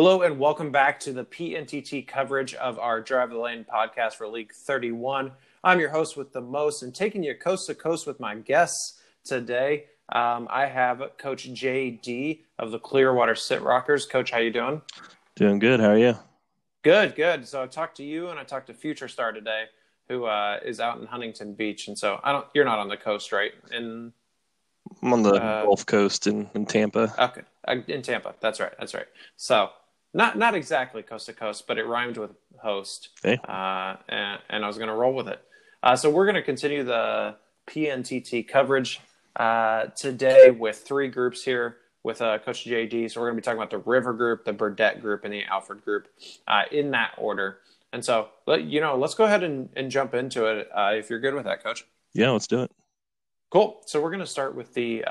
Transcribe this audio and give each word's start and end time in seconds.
Hello 0.00 0.22
and 0.22 0.38
welcome 0.38 0.70
back 0.70 1.00
to 1.00 1.12
the 1.12 1.24
PNTT 1.24 2.06
coverage 2.06 2.54
of 2.54 2.78
our 2.78 3.00
Drive 3.00 3.30
the 3.30 3.38
Lane 3.38 3.66
podcast 3.68 4.14
for 4.14 4.28
League 4.28 4.52
31. 4.52 5.32
I'm 5.64 5.80
your 5.80 5.88
host 5.88 6.16
with 6.16 6.32
the 6.32 6.40
most 6.40 6.84
and 6.84 6.94
taking 6.94 7.24
you 7.24 7.34
coast 7.34 7.66
to 7.66 7.74
coast 7.74 8.06
with 8.06 8.20
my 8.20 8.36
guests 8.36 9.00
today. 9.24 9.86
Um, 10.10 10.46
I 10.52 10.66
have 10.66 11.02
Coach 11.18 11.52
JD 11.52 12.42
of 12.60 12.70
the 12.70 12.78
Clearwater 12.78 13.34
Sit 13.34 13.60
Rockers. 13.60 14.06
Coach, 14.06 14.30
how 14.30 14.38
you 14.38 14.52
doing? 14.52 14.80
Doing 15.34 15.58
good. 15.58 15.80
How 15.80 15.88
are 15.88 15.98
you? 15.98 16.16
Good, 16.84 17.16
good. 17.16 17.48
So 17.48 17.64
I 17.64 17.66
talked 17.66 17.96
to 17.96 18.04
you 18.04 18.28
and 18.28 18.38
I 18.38 18.44
talked 18.44 18.68
to 18.68 18.74
Future 18.74 19.08
Star 19.08 19.32
today, 19.32 19.64
who 20.08 20.26
uh, 20.26 20.60
is 20.64 20.78
out 20.78 21.00
in 21.00 21.06
Huntington 21.06 21.54
Beach, 21.54 21.88
and 21.88 21.98
so 21.98 22.20
I 22.22 22.30
don't. 22.30 22.46
You're 22.54 22.64
not 22.64 22.78
on 22.78 22.86
the 22.86 22.96
coast, 22.96 23.32
right? 23.32 23.50
In 23.72 24.12
I'm 25.02 25.12
on 25.12 25.24
the 25.24 25.34
uh, 25.34 25.64
Gulf 25.64 25.86
Coast 25.86 26.28
in, 26.28 26.48
in 26.54 26.66
Tampa. 26.66 27.12
Okay, 27.18 27.42
uh, 27.66 27.76
in 27.88 28.02
Tampa. 28.02 28.36
That's 28.38 28.60
right. 28.60 28.72
That's 28.78 28.94
right. 28.94 29.06
So 29.36 29.70
not 30.14 30.38
not 30.38 30.54
exactly 30.54 31.02
coast 31.02 31.26
to 31.26 31.32
coast, 31.32 31.66
but 31.66 31.78
it 31.78 31.86
rhymed 31.86 32.16
with 32.16 32.30
host. 32.60 33.10
Hey. 33.22 33.38
Uh, 33.46 33.96
and, 34.08 34.40
and, 34.48 34.64
I 34.64 34.66
was 34.66 34.76
going 34.76 34.88
to 34.88 34.94
roll 34.94 35.14
with 35.14 35.28
it. 35.28 35.40
Uh, 35.82 35.96
so 35.96 36.10
we're 36.10 36.24
going 36.24 36.34
to 36.36 36.42
continue 36.42 36.82
the 36.82 37.36
PNTT 37.68 38.48
coverage 38.48 39.00
uh, 39.36 39.86
today 39.96 40.50
with 40.50 40.78
three 40.78 41.08
groups 41.08 41.44
here 41.44 41.76
with 42.02 42.20
uh, 42.22 42.38
Coach 42.38 42.64
JD. 42.64 43.10
So 43.10 43.20
we're 43.20 43.28
going 43.28 43.36
to 43.36 43.42
be 43.42 43.44
talking 43.44 43.58
about 43.58 43.70
the 43.70 43.78
River 43.78 44.12
Group, 44.12 44.44
the 44.44 44.52
Burdett 44.52 45.00
Group, 45.00 45.24
and 45.24 45.32
the 45.32 45.44
Alfred 45.44 45.84
Group 45.84 46.08
uh, 46.46 46.62
in 46.72 46.90
that 46.92 47.12
order. 47.18 47.58
And 47.92 48.04
so, 48.04 48.28
let, 48.46 48.64
you 48.64 48.80
know, 48.80 48.96
let's 48.96 49.14
go 49.14 49.24
ahead 49.24 49.42
and, 49.42 49.68
and 49.76 49.90
jump 49.90 50.14
into 50.14 50.46
it 50.46 50.68
uh, 50.74 50.92
if 50.94 51.08
you're 51.10 51.20
good 51.20 51.34
with 51.34 51.44
that, 51.44 51.62
Coach. 51.62 51.86
Yeah, 52.12 52.30
let's 52.30 52.46
do 52.46 52.62
it. 52.62 52.70
Cool. 53.50 53.80
So 53.86 54.00
we're 54.00 54.10
going 54.10 54.20
to 54.20 54.26
start 54.26 54.54
with 54.54 54.74
the 54.74 55.04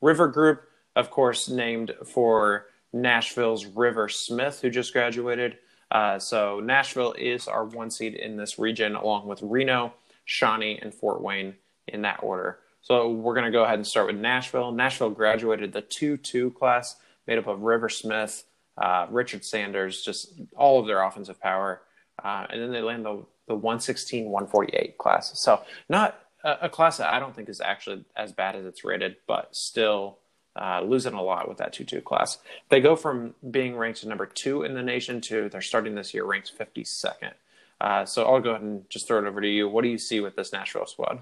River 0.00 0.28
Group, 0.28 0.62
of 0.94 1.10
course, 1.10 1.48
named 1.48 1.92
for 2.04 2.66
Nashville's 2.94 3.66
River 3.66 4.08
Smith, 4.08 4.60
who 4.60 4.70
just 4.70 4.92
graduated. 4.92 5.58
Uh, 5.90 6.18
so 6.18 6.60
Nashville 6.60 7.12
is 7.12 7.48
our 7.48 7.64
one 7.64 7.90
seed 7.90 8.14
in 8.14 8.36
this 8.36 8.58
region, 8.58 8.94
along 8.94 9.26
with 9.26 9.42
Reno, 9.42 9.92
Shawnee, 10.24 10.78
and 10.80 10.94
Fort 10.94 11.20
Wayne 11.20 11.56
in 11.88 12.02
that 12.02 12.20
order. 12.22 12.60
So 12.80 13.10
we're 13.10 13.34
going 13.34 13.46
to 13.46 13.50
go 13.50 13.64
ahead 13.64 13.76
and 13.76 13.86
start 13.86 14.06
with 14.06 14.16
Nashville. 14.16 14.70
Nashville 14.72 15.10
graduated 15.10 15.72
the 15.72 15.80
2 15.80 16.16
2 16.18 16.52
class, 16.52 16.96
made 17.26 17.38
up 17.38 17.46
of 17.46 17.62
River 17.62 17.88
Smith, 17.88 18.44
uh, 18.78 19.06
Richard 19.10 19.44
Sanders, 19.44 20.02
just 20.02 20.32
all 20.56 20.80
of 20.80 20.86
their 20.86 21.02
offensive 21.02 21.40
power. 21.40 21.82
Uh, 22.22 22.46
and 22.48 22.62
then 22.62 22.72
they 22.72 22.82
land 22.82 23.04
the, 23.04 23.24
the 23.48 23.54
116 23.54 24.26
148 24.26 24.98
class. 24.98 25.38
So 25.40 25.62
not 25.88 26.18
a, 26.44 26.58
a 26.62 26.68
class 26.68 26.98
that 26.98 27.12
I 27.12 27.18
don't 27.18 27.34
think 27.34 27.48
is 27.48 27.60
actually 27.60 28.04
as 28.16 28.32
bad 28.32 28.54
as 28.54 28.64
it's 28.66 28.84
rated, 28.84 29.16
but 29.26 29.54
still 29.56 30.18
uh, 30.56 30.80
losing 30.82 31.14
a 31.14 31.22
lot 31.22 31.48
with 31.48 31.58
that 31.58 31.74
2-2 31.74 32.04
class. 32.04 32.38
They 32.68 32.80
go 32.80 32.96
from 32.96 33.34
being 33.50 33.76
ranked 33.76 34.04
number 34.06 34.26
two 34.26 34.62
in 34.62 34.74
the 34.74 34.82
nation 34.82 35.20
to 35.22 35.48
they're 35.48 35.60
starting 35.60 35.94
this 35.94 36.14
year 36.14 36.24
ranked 36.24 36.52
52nd. 36.58 37.32
Uh, 37.80 38.04
so 38.04 38.24
I'll 38.24 38.40
go 38.40 38.50
ahead 38.50 38.62
and 38.62 38.88
just 38.88 39.06
throw 39.06 39.18
it 39.18 39.26
over 39.26 39.40
to 39.40 39.48
you. 39.48 39.68
What 39.68 39.82
do 39.82 39.88
you 39.88 39.98
see 39.98 40.20
with 40.20 40.36
this 40.36 40.52
Nashville 40.52 40.86
squad? 40.86 41.20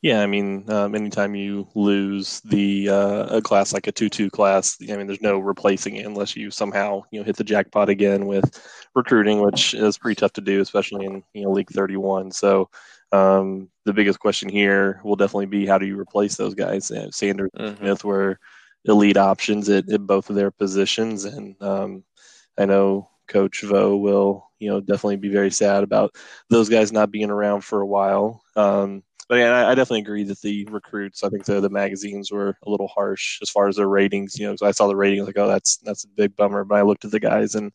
Yeah, 0.00 0.20
I 0.20 0.26
mean, 0.26 0.70
um, 0.70 0.94
anytime 0.94 1.34
you 1.34 1.66
lose 1.74 2.40
the 2.42 2.88
uh, 2.88 3.36
a 3.36 3.42
class 3.42 3.72
like 3.72 3.88
a 3.88 3.92
two-two 3.92 4.30
class, 4.30 4.78
I 4.88 4.96
mean, 4.96 5.08
there's 5.08 5.20
no 5.20 5.40
replacing 5.40 5.96
it 5.96 6.06
unless 6.06 6.36
you 6.36 6.52
somehow 6.52 7.02
you 7.10 7.18
know 7.18 7.24
hit 7.24 7.36
the 7.36 7.42
jackpot 7.42 7.88
again 7.88 8.26
with 8.26 8.62
recruiting, 8.94 9.40
which 9.40 9.74
is 9.74 9.98
pretty 9.98 10.14
tough 10.14 10.32
to 10.34 10.40
do, 10.40 10.60
especially 10.60 11.04
in 11.04 11.24
you 11.34 11.42
know 11.42 11.50
League 11.50 11.70
31. 11.70 12.30
So 12.30 12.70
um, 13.10 13.70
the 13.86 13.92
biggest 13.92 14.20
question 14.20 14.48
here 14.48 15.00
will 15.02 15.16
definitely 15.16 15.46
be 15.46 15.66
how 15.66 15.78
do 15.78 15.86
you 15.86 15.98
replace 15.98 16.36
those 16.36 16.54
guys? 16.54 16.92
Sanders, 17.10 17.50
mm-hmm. 17.58 17.78
Smith 17.78 18.04
were 18.04 18.38
elite 18.84 19.16
options 19.16 19.68
at, 19.68 19.88
at 19.90 20.06
both 20.06 20.30
of 20.30 20.36
their 20.36 20.50
positions. 20.50 21.24
And 21.24 21.60
um, 21.62 22.04
I 22.58 22.64
know 22.64 23.10
Coach 23.28 23.62
Vo 23.62 23.96
will, 23.96 24.50
you 24.58 24.68
know, 24.68 24.80
definitely 24.80 25.16
be 25.16 25.28
very 25.28 25.50
sad 25.50 25.84
about 25.84 26.14
those 26.50 26.68
guys 26.68 26.92
not 26.92 27.10
being 27.10 27.30
around 27.30 27.62
for 27.62 27.80
a 27.80 27.86
while. 27.86 28.42
Um, 28.56 29.02
but 29.28 29.36
yeah, 29.36 29.50
I, 29.50 29.72
I, 29.72 29.74
definitely 29.74 30.00
agree 30.00 30.24
that 30.24 30.40
the 30.40 30.64
recruits, 30.66 31.22
I 31.22 31.28
think 31.28 31.44
the, 31.44 31.60
the 31.60 31.68
magazines 31.68 32.32
were 32.32 32.56
a 32.64 32.70
little 32.70 32.88
harsh 32.88 33.38
as 33.42 33.50
far 33.50 33.68
as 33.68 33.76
their 33.76 33.88
ratings. 33.88 34.38
You 34.38 34.46
know, 34.46 34.56
I 34.66 34.70
saw 34.70 34.86
the 34.86 34.96
ratings 34.96 35.26
like, 35.26 35.36
oh, 35.36 35.46
that's 35.46 35.76
that's 35.78 36.04
a 36.04 36.08
big 36.08 36.34
bummer. 36.34 36.64
But 36.64 36.76
I 36.76 36.82
looked 36.82 37.04
at 37.04 37.10
the 37.10 37.20
guys 37.20 37.54
and 37.54 37.70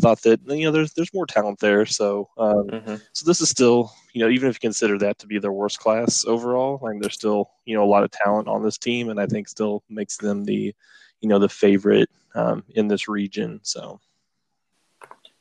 thought 0.00 0.22
that 0.22 0.40
you 0.46 0.64
know 0.64 0.72
there's 0.72 0.92
there's 0.92 1.14
more 1.14 1.26
talent 1.26 1.58
there. 1.60 1.86
So 1.86 2.28
um, 2.38 2.68
mm-hmm. 2.68 2.96
so 3.12 3.26
this 3.26 3.40
is 3.40 3.48
still 3.48 3.92
you 4.12 4.22
know 4.22 4.30
even 4.30 4.48
if 4.48 4.56
you 4.56 4.60
consider 4.60 4.98
that 4.98 5.18
to 5.20 5.26
be 5.26 5.38
their 5.38 5.52
worst 5.52 5.78
class 5.78 6.24
overall, 6.26 6.78
like 6.82 7.00
there's 7.00 7.14
still 7.14 7.50
you 7.64 7.76
know 7.76 7.84
a 7.84 7.86
lot 7.88 8.04
of 8.04 8.10
talent 8.10 8.48
on 8.48 8.62
this 8.62 8.78
team, 8.78 9.08
and 9.08 9.20
I 9.20 9.26
think 9.26 9.48
still 9.48 9.82
makes 9.88 10.16
them 10.16 10.44
the 10.44 10.74
you 11.20 11.28
know 11.28 11.38
the 11.38 11.48
favorite 11.48 12.10
um, 12.34 12.64
in 12.74 12.88
this 12.88 13.08
region. 13.08 13.60
So. 13.62 14.00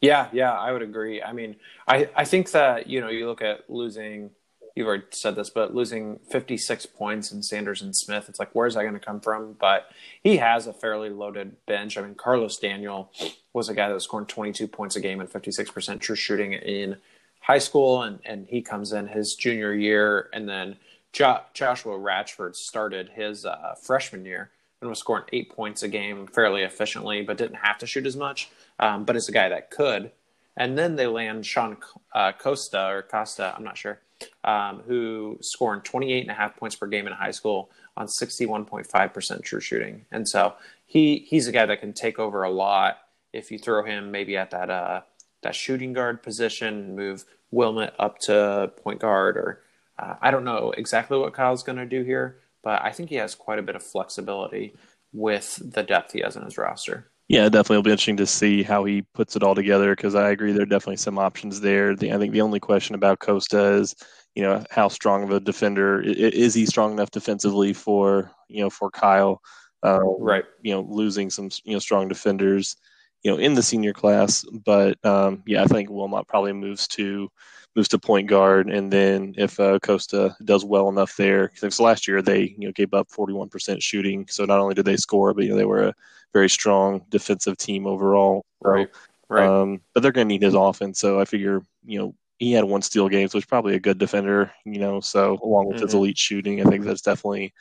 Yeah, 0.02 0.28
yeah, 0.34 0.52
I 0.52 0.72
would 0.72 0.84
agree. 0.84 1.24
I 1.24 1.34
mean, 1.34 1.56
I, 1.88 2.10
I 2.16 2.26
think 2.26 2.52
that, 2.52 2.86
you 2.86 3.02
know, 3.02 3.08
you 3.08 3.28
look 3.28 3.42
at 3.42 3.68
losing 3.70 4.30
you've 4.76 4.88
already 4.88 5.06
said 5.12 5.36
this, 5.36 5.50
but 5.50 5.74
losing 5.74 6.20
56 6.30 6.86
points 6.88 7.32
in 7.32 7.42
Sanders 7.42 7.82
and 7.82 7.96
Smith, 7.96 8.28
it's 8.28 8.40
like, 8.40 8.50
where's 8.52 8.76
that 8.76 8.82
going 8.82 8.94
to 8.94 9.00
come 9.00 9.22
from? 9.22 9.54
But 9.54 9.90
he 10.22 10.38
has 10.38 10.68
a 10.68 10.74
fairly 10.74 11.10
loaded 11.10 11.56
bench. 11.66 11.98
I 11.98 12.02
mean, 12.02 12.16
Carlos 12.16 12.58
Daniel 12.58 13.10
was 13.54 13.70
a 13.70 13.74
guy 13.74 13.88
that 13.88 13.94
was 13.94 14.04
scoring 14.04 14.26
22 14.26 14.68
points 14.68 14.98
a 14.98 15.00
game 15.00 15.22
and 15.22 15.30
56% 15.30 16.00
true 16.02 16.16
shooting 16.16 16.54
in 16.54 16.98
high 17.40 17.60
school, 17.60 18.04
and, 18.04 18.20
and 18.26 18.48
he 18.48 18.62
comes 18.62 18.92
in 18.92 19.08
his 19.08 19.36
junior 19.36 19.74
year. 19.74 20.30
And 20.34 20.48
then 20.48 20.76
jo- 21.14 21.42
Joshua 21.54 21.98
Ratchford 21.98 22.56
started 22.56 23.10
his 23.16 23.46
uh, 23.46 23.76
freshman 23.82 24.26
year 24.26 24.52
and 24.82 24.90
was 24.90 25.00
scoring 25.00 25.24
eight 25.32 25.56
points 25.56 25.84
a 25.84 25.88
game 25.88 26.28
fairly 26.28 26.64
efficiently, 26.64 27.22
but 27.22 27.38
didn't 27.38 27.56
have 27.56 27.78
to 27.78 27.88
shoot 27.88 28.06
as 28.06 28.18
much. 28.18 28.50
Um, 28.78 29.06
but 29.06 29.16
it's 29.16 29.30
a 29.30 29.32
guy 29.32 29.48
that 29.48 29.72
could. 29.72 30.12
And 30.58 30.78
then 30.78 30.98
they 30.98 31.08
land 31.08 31.46
Sean 31.46 31.78
uh, 32.14 32.34
Costa 32.34 32.88
or 32.88 33.02
Costa, 33.04 33.54
I'm 33.56 33.64
not 33.64 33.78
sure 33.78 34.00
um, 34.44 34.82
who 34.88 35.38
scored 35.42 35.86
28 35.86 36.22
and 36.22 36.32
a 36.32 36.34
half 36.34 36.56
points 36.56 36.76
per 36.76 36.88
game 36.88 37.08
in 37.08 37.14
high 37.14 37.32
school 37.32 37.70
on 37.98 38.08
61.5% 38.08 39.44
true 39.44 39.60
shooting. 39.60 40.06
And 40.12 40.28
so 40.28 40.54
he 40.86 41.26
he's 41.28 41.48
a 41.48 41.52
guy 41.52 41.66
that 41.66 41.80
can 41.80 41.94
take 41.94 42.20
over 42.20 42.44
a 42.44 42.52
lot 42.52 43.00
if 43.34 43.52
you 43.52 43.60
throw 43.60 43.84
him 43.84 44.12
maybe 44.12 44.38
at 44.38 44.52
that 44.52 44.70
uh, 44.70 45.02
that 45.44 45.56
shooting 45.56 45.94
guard 45.94 46.24
position, 46.24 46.96
move 46.96 47.26
Wilmot 47.52 47.94
up 48.00 48.20
to 48.20 48.72
point 48.84 49.00
guard, 49.00 49.38
or 49.38 49.62
uh, 50.00 50.16
I 50.22 50.32
don't 50.32 50.44
know 50.44 50.74
exactly 50.78 51.18
what 51.18 51.34
Kyle's 51.34 51.64
going 51.64 51.78
to 51.78 51.86
do 51.86 52.04
here, 52.04 52.40
but 52.64 52.82
I 52.82 52.92
think 52.92 53.10
he 53.10 53.16
has 53.16 53.36
quite 53.36 53.60
a 53.60 53.64
bit 53.64 53.76
of 53.76 53.84
flexibility 53.84 54.76
with 55.14 55.62
the 55.64 55.84
depth 55.84 56.12
he 56.14 56.22
has 56.22 56.36
in 56.36 56.44
his 56.44 56.58
roster. 56.58 57.10
Yeah, 57.28 57.50
definitely. 57.50 57.76
It'll 57.76 57.84
be 57.84 57.92
interesting 57.92 58.18
to 58.18 58.28
see 58.28 58.62
how 58.62 58.84
he 58.84 59.02
puts 59.02 59.36
it 59.36 59.42
all 59.44 59.56
together 59.56 59.96
because 59.96 60.14
I 60.14 60.30
agree 60.30 60.52
there 60.52 60.62
are 60.62 60.66
definitely 60.68 60.98
some 60.98 61.18
options 61.18 61.60
there. 61.60 61.96
The, 61.96 62.14
I 62.14 62.18
think 62.20 62.34
the 62.34 62.42
only 62.42 62.60
question 62.60 62.94
about 62.94 63.20
Costa 63.20 63.74
is, 63.74 63.96
you 64.36 64.44
know, 64.44 64.64
how 64.70 64.90
strong 64.90 65.24
of 65.24 65.32
a 65.32 65.40
defender 65.40 66.02
is 66.02 66.54
he 66.54 66.66
strong 66.68 66.94
enough 66.94 67.10
defensively 67.12 67.74
for 67.74 68.32
you 68.48 68.62
know 68.64 68.70
for 68.70 68.92
Kyle? 68.92 69.42
Uh, 69.82 70.00
right. 70.20 70.44
You 70.62 70.74
know, 70.76 70.88
losing 70.88 71.30
some 71.32 71.50
you 71.64 71.74
know 71.74 71.80
strong 71.80 72.08
defenders, 72.08 72.76
you 73.24 73.32
know, 73.32 73.38
in 73.38 73.56
the 73.56 73.64
senior 73.64 73.94
class. 73.94 74.46
But 74.64 75.04
um, 75.04 75.42
yeah, 75.48 75.64
I 75.64 75.66
think 75.66 75.90
Wilmot 75.90 76.28
probably 76.28 76.54
moves 76.54 76.88
to 76.90 77.30
moves 77.76 77.90
to 77.90 78.00
point 78.00 78.28
guard, 78.28 78.70
and 78.70 78.92
then 78.92 79.36
if 79.38 79.60
uh, 79.60 79.80
Costa 79.80 80.36
does 80.44 80.64
well 80.64 80.90
enough 80.90 81.16
there, 81.18 81.50
because 81.54 81.80
last 81.80 82.08
year 82.08 82.22
they 82.22 82.56
you 82.58 82.68
know 82.68 82.72
gave 82.72 82.94
up 82.94 83.10
41% 83.10 83.82
shooting, 83.82 84.26
so 84.30 84.46
not 84.46 84.60
only 84.60 84.76
did 84.76 84.86
they 84.86 84.98
score, 84.98 85.34
but 85.34 85.44
you 85.44 85.50
know 85.50 85.58
they 85.58 85.66
were 85.66 85.88
a 85.88 85.96
very 86.34 86.50
strong 86.50 87.02
defensive 87.10 87.58
team 87.58 87.88
overall. 87.88 88.46
Right. 88.62 88.90
Right. 89.30 89.48
Um, 89.48 89.82
but 89.94 90.04
they're 90.04 90.12
going 90.12 90.28
to 90.28 90.34
need 90.34 90.44
his 90.44 90.54
offense. 90.54 91.00
So 91.00 91.20
I 91.20 91.26
figure, 91.26 91.62
you 91.84 91.98
know, 91.98 92.16
he 92.38 92.52
had 92.52 92.66
one 92.66 92.82
steal 92.82 93.10
game, 93.10 93.28
so 93.28 93.38
he's 93.38 93.46
probably 93.46 93.76
a 93.76 93.80
good 93.80 93.98
defender, 93.98 94.52
you 94.66 94.80
know. 94.80 95.00
So 95.00 95.40
along 95.42 95.68
with 95.68 95.78
mm-hmm. 95.78 95.86
his 95.86 95.94
elite 95.94 96.18
shooting, 96.18 96.62
I 96.62 96.70
think 96.70 96.84
that's 96.84 97.02
definitely, 97.02 97.54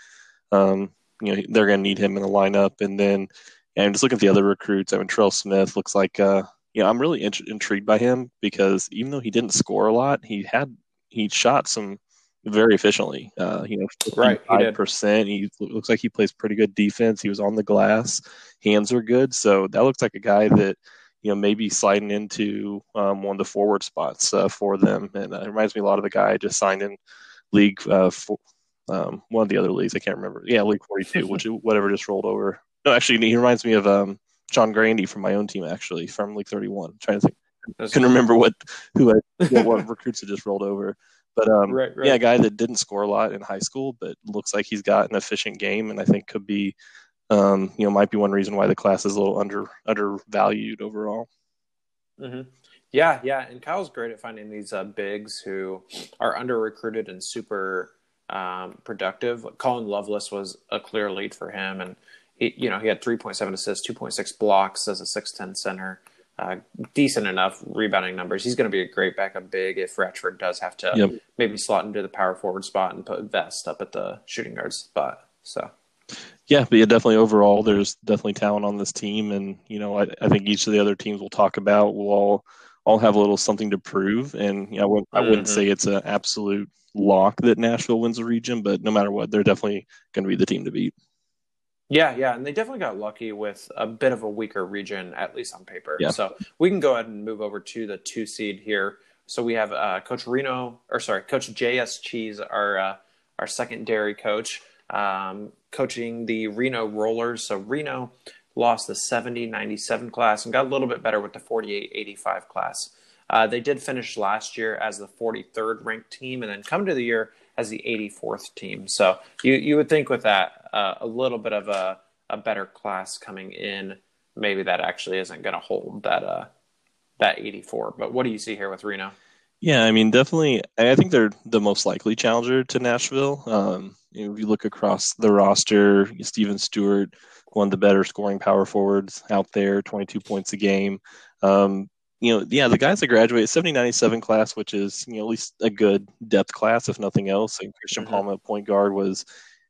um, 0.52 0.90
you 1.22 1.36
know, 1.36 1.42
they're 1.48 1.66
going 1.66 1.78
to 1.78 1.82
need 1.82 1.98
him 1.98 2.16
in 2.16 2.22
the 2.22 2.28
lineup. 2.28 2.80
And 2.80 2.98
then, 2.98 3.28
and 3.76 3.94
just 3.94 4.02
look 4.02 4.12
at 4.12 4.18
the 4.18 4.28
other 4.28 4.44
recruits. 4.44 4.92
I 4.92 4.98
mean, 4.98 5.06
Trell 5.06 5.32
Smith 5.32 5.76
looks 5.76 5.94
like, 5.94 6.18
uh, 6.20 6.42
you 6.74 6.82
know, 6.82 6.88
I'm 6.88 7.00
really 7.00 7.22
int- 7.22 7.48
intrigued 7.48 7.86
by 7.86 7.98
him 7.98 8.30
because 8.42 8.88
even 8.90 9.12
though 9.12 9.20
he 9.20 9.30
didn't 9.30 9.54
score 9.54 9.86
a 9.86 9.94
lot, 9.94 10.24
he 10.24 10.42
had 10.42 10.76
he 11.08 11.28
shot 11.28 11.68
some 11.68 11.98
very 12.44 12.74
efficiently. 12.74 13.30
Uh, 13.38 13.64
you 13.66 13.78
know, 13.78 13.86
right, 14.16 14.44
five 14.46 14.74
percent. 14.74 15.28
He 15.28 15.48
looks 15.60 15.88
like 15.88 16.00
he 16.00 16.08
plays 16.08 16.32
pretty 16.32 16.56
good 16.56 16.74
defense. 16.74 17.22
He 17.22 17.28
was 17.28 17.40
on 17.40 17.54
the 17.54 17.62
glass, 17.62 18.20
hands 18.62 18.92
are 18.92 19.02
good, 19.02 19.32
so 19.32 19.68
that 19.68 19.84
looks 19.84 20.02
like 20.02 20.14
a 20.14 20.20
guy 20.20 20.48
that 20.48 20.76
you 21.22 21.30
know 21.30 21.36
maybe 21.36 21.70
sliding 21.70 22.10
into 22.10 22.82
um, 22.96 23.22
one 23.22 23.36
of 23.36 23.38
the 23.38 23.44
forward 23.44 23.84
spots 23.84 24.34
uh, 24.34 24.48
for 24.48 24.76
them. 24.76 25.10
And 25.14 25.32
uh, 25.32 25.40
it 25.40 25.46
reminds 25.46 25.76
me 25.76 25.80
a 25.80 25.84
lot 25.84 25.98
of 25.98 26.02
the 26.02 26.10
guy 26.10 26.32
I 26.32 26.36
just 26.36 26.58
signed 26.58 26.82
in 26.82 26.96
league 27.52 27.78
uh, 27.88 28.10
for, 28.10 28.36
um, 28.88 29.22
one 29.30 29.42
of 29.42 29.48
the 29.48 29.56
other 29.56 29.70
leagues. 29.72 29.94
I 29.94 30.00
can't 30.00 30.16
remember. 30.16 30.42
Yeah, 30.44 30.62
League 30.62 30.84
Forty 30.84 31.04
Two, 31.04 31.28
which 31.28 31.44
whatever 31.44 31.88
just 31.88 32.08
rolled 32.08 32.24
over. 32.24 32.60
No, 32.84 32.92
actually, 32.92 33.26
he 33.26 33.36
reminds 33.36 33.64
me 33.64 33.74
of 33.74 33.86
um, 33.86 34.18
John 34.50 34.72
Grandy 34.72 35.06
from 35.06 35.22
my 35.22 35.34
own 35.34 35.46
team, 35.46 35.64
actually 35.64 36.06
from 36.06 36.36
League 36.36 36.48
Thirty 36.48 36.68
One. 36.68 36.90
I'm 36.90 36.98
Trying 37.00 37.20
to 37.20 37.26
think. 37.28 37.36
I 37.78 37.86
can 37.86 38.02
remember 38.02 38.34
what 38.36 38.52
who 38.94 39.10
I, 39.10 39.20
what, 39.48 39.64
what 39.64 39.88
recruits 39.88 40.20
had 40.20 40.28
just 40.28 40.46
rolled 40.46 40.62
over. 40.62 40.96
But 41.36 41.48
um, 41.48 41.72
right, 41.72 41.96
right. 41.96 42.06
yeah, 42.06 42.14
a 42.14 42.18
guy 42.18 42.36
that 42.38 42.56
didn't 42.56 42.76
score 42.76 43.02
a 43.02 43.08
lot 43.08 43.32
in 43.32 43.40
high 43.40 43.58
school, 43.58 43.96
but 44.00 44.16
looks 44.26 44.54
like 44.54 44.66
he's 44.66 44.82
got 44.82 45.10
an 45.10 45.16
efficient 45.16 45.58
game, 45.58 45.90
and 45.90 46.00
I 46.00 46.04
think 46.04 46.28
could 46.28 46.46
be 46.46 46.76
um, 47.30 47.72
you 47.76 47.84
know, 47.84 47.90
might 47.90 48.10
be 48.10 48.16
one 48.16 48.32
reason 48.32 48.56
why 48.56 48.66
the 48.66 48.74
class 48.74 49.04
is 49.04 49.16
a 49.16 49.20
little 49.20 49.38
under 49.38 49.66
undervalued 49.86 50.80
overall. 50.82 51.28
Mm-hmm. 52.20 52.48
Yeah, 52.92 53.20
yeah, 53.24 53.46
and 53.48 53.60
Kyle's 53.60 53.90
great 53.90 54.12
at 54.12 54.20
finding 54.20 54.50
these 54.50 54.72
uh, 54.72 54.84
bigs 54.84 55.40
who 55.40 55.82
are 56.20 56.36
under 56.36 56.60
recruited 56.60 57.08
and 57.08 57.22
super 57.22 57.92
um, 58.30 58.78
productive. 58.84 59.44
Colin 59.58 59.86
Lovelace 59.86 60.30
was 60.30 60.58
a 60.70 60.78
clear 60.78 61.10
lead 61.10 61.34
for 61.34 61.50
him, 61.50 61.80
and 61.80 61.96
he, 62.44 62.54
you 62.64 62.70
know, 62.70 62.78
he 62.78 62.88
had 62.88 63.02
3.7 63.02 63.52
assists, 63.52 63.88
2.6 63.88 64.38
blocks 64.38 64.88
as 64.88 65.00
a 65.00 65.20
6'10 65.20 65.56
center. 65.56 66.00
Uh, 66.36 66.56
decent 66.94 67.28
enough 67.28 67.62
rebounding 67.64 68.16
numbers. 68.16 68.42
He's 68.42 68.56
going 68.56 68.68
to 68.68 68.70
be 68.70 68.80
a 68.80 68.88
great 68.88 69.16
backup 69.16 69.52
big 69.52 69.78
if 69.78 69.94
Ratchford 69.94 70.36
does 70.36 70.58
have 70.58 70.76
to 70.78 70.92
yep. 70.96 71.10
maybe 71.38 71.56
slot 71.56 71.84
into 71.84 72.02
the 72.02 72.08
power 72.08 72.34
forward 72.34 72.64
spot 72.64 72.92
and 72.92 73.06
put 73.06 73.30
Vest 73.30 73.68
up 73.68 73.80
at 73.80 73.92
the 73.92 74.18
shooting 74.26 74.54
guard 74.54 74.72
spot. 74.72 75.28
So, 75.44 75.70
yeah, 76.48 76.66
but 76.68 76.76
yeah, 76.80 76.86
definitely 76.86 77.16
overall, 77.16 77.62
there's 77.62 77.94
definitely 78.04 78.32
talent 78.32 78.64
on 78.64 78.78
this 78.78 78.92
team, 78.92 79.30
and 79.30 79.60
you 79.68 79.78
know, 79.78 79.96
I, 79.96 80.08
I 80.20 80.28
think 80.28 80.48
each 80.48 80.66
of 80.66 80.72
the 80.72 80.80
other 80.80 80.96
teams 80.96 81.20
we'll 81.20 81.30
talk 81.30 81.56
about 81.56 81.94
will 81.94 82.08
all 82.08 82.44
all 82.84 82.98
have 82.98 83.14
a 83.14 83.20
little 83.20 83.36
something 83.36 83.70
to 83.70 83.78
prove, 83.78 84.34
and 84.34 84.68
you 84.72 84.78
know, 84.78 84.82
I 84.82 84.86
wouldn't, 84.86 85.10
mm-hmm. 85.10 85.24
I 85.24 85.28
wouldn't 85.30 85.48
say 85.48 85.68
it's 85.68 85.86
an 85.86 86.02
absolute 86.04 86.68
lock 86.94 87.36
that 87.42 87.58
Nashville 87.58 88.00
wins 88.00 88.16
the 88.16 88.24
region, 88.24 88.62
but 88.62 88.82
no 88.82 88.90
matter 88.90 89.12
what, 89.12 89.30
they're 89.30 89.44
definitely 89.44 89.86
going 90.12 90.24
to 90.24 90.28
be 90.28 90.36
the 90.36 90.46
team 90.46 90.64
to 90.64 90.72
beat. 90.72 90.94
Yeah, 91.94 92.16
yeah, 92.16 92.34
and 92.34 92.44
they 92.44 92.50
definitely 92.50 92.80
got 92.80 92.98
lucky 92.98 93.30
with 93.30 93.70
a 93.76 93.86
bit 93.86 94.10
of 94.10 94.24
a 94.24 94.28
weaker 94.28 94.66
region, 94.66 95.14
at 95.14 95.36
least 95.36 95.54
on 95.54 95.64
paper. 95.64 95.96
Yeah. 96.00 96.10
So 96.10 96.34
we 96.58 96.68
can 96.68 96.80
go 96.80 96.94
ahead 96.94 97.06
and 97.06 97.24
move 97.24 97.40
over 97.40 97.60
to 97.60 97.86
the 97.86 97.98
two 97.98 98.26
seed 98.26 98.58
here. 98.64 98.98
So 99.26 99.44
we 99.44 99.54
have 99.54 99.70
uh, 99.70 100.00
Coach 100.00 100.26
Reno, 100.26 100.80
or 100.90 100.98
sorry, 100.98 101.22
Coach 101.22 101.54
J.S. 101.54 102.00
Cheese, 102.00 102.40
our 102.40 102.78
uh, 102.78 102.96
our 103.38 103.46
secondary 103.46 104.16
coach, 104.16 104.60
um, 104.90 105.52
coaching 105.70 106.26
the 106.26 106.48
Reno 106.48 106.84
Rollers. 106.84 107.46
So 107.46 107.58
Reno 107.58 108.10
lost 108.56 108.88
the 108.88 108.94
70-97 108.94 110.10
class 110.10 110.44
and 110.44 110.52
got 110.52 110.66
a 110.66 110.68
little 110.68 110.88
bit 110.88 111.00
better 111.00 111.20
with 111.20 111.32
the 111.32 111.40
48-85 111.40 112.48
class. 112.48 112.90
Uh, 113.30 113.46
they 113.46 113.60
did 113.60 113.80
finish 113.80 114.16
last 114.16 114.56
year 114.56 114.76
as 114.76 114.98
the 114.98 115.08
43rd 115.08 115.84
ranked 115.84 116.10
team, 116.10 116.42
and 116.42 116.50
then 116.50 116.64
come 116.64 116.86
to 116.86 116.94
the 116.94 117.04
year 117.04 117.30
as 117.56 117.68
the 117.68 117.82
84th 117.86 118.54
team. 118.54 118.88
So 118.88 119.18
you 119.42 119.54
you 119.54 119.76
would 119.76 119.88
think 119.88 120.08
with 120.08 120.22
that 120.22 120.68
uh, 120.72 120.94
a 121.00 121.06
little 121.06 121.38
bit 121.38 121.52
of 121.52 121.68
a 121.68 121.98
a 122.30 122.36
better 122.36 122.66
class 122.66 123.18
coming 123.18 123.52
in, 123.52 123.96
maybe 124.34 124.62
that 124.62 124.80
actually 124.80 125.18
isn't 125.18 125.42
going 125.42 125.54
to 125.54 125.60
hold 125.60 126.02
that 126.04 126.24
uh 126.24 126.44
that 127.20 127.38
84. 127.38 127.94
But 127.96 128.12
what 128.12 128.24
do 128.24 128.30
you 128.30 128.38
see 128.38 128.56
here 128.56 128.70
with 128.70 128.84
Reno? 128.84 129.12
Yeah, 129.60 129.84
I 129.84 129.92
mean, 129.92 130.10
definitely. 130.10 130.62
I 130.76 130.94
think 130.94 131.10
they're 131.10 131.30
the 131.46 131.60
most 131.60 131.86
likely 131.86 132.16
challenger 132.16 132.64
to 132.64 132.78
Nashville. 132.78 133.42
Um, 133.46 133.96
you 134.10 134.26
know, 134.26 134.34
if 134.34 134.38
you 134.38 134.46
look 134.46 134.64
across 134.64 135.14
the 135.14 135.32
roster, 135.32 136.10
Steven 136.22 136.58
Stewart, 136.58 137.14
one 137.52 137.68
of 137.68 137.70
the 137.70 137.76
better 137.76 138.04
scoring 138.04 138.38
power 138.38 138.66
forwards 138.66 139.22
out 139.30 139.50
there, 139.52 139.80
22 139.80 140.20
points 140.20 140.52
a 140.52 140.56
game. 140.56 141.00
Um, 141.42 141.88
you 142.24 142.38
know, 142.38 142.46
yeah, 142.48 142.68
the 142.68 142.78
guys 142.78 143.00
that 143.00 143.08
graduated 143.08 143.50
70 143.50 143.72
97 143.72 144.20
class, 144.22 144.56
which 144.56 144.72
is, 144.72 145.04
you 145.06 145.14
know, 145.14 145.20
at 145.20 145.26
least 145.26 145.54
a 145.60 145.68
good 145.68 146.08
depth 146.26 146.52
class, 146.52 146.88
if 146.88 146.98
nothing 146.98 147.28
else. 147.28 147.60
And 147.60 147.74
Christian 147.74 148.04
mm-hmm. 148.04 148.14
Palma, 148.14 148.38
point 148.38 148.66
guard, 148.66 148.94
was, 148.94 149.26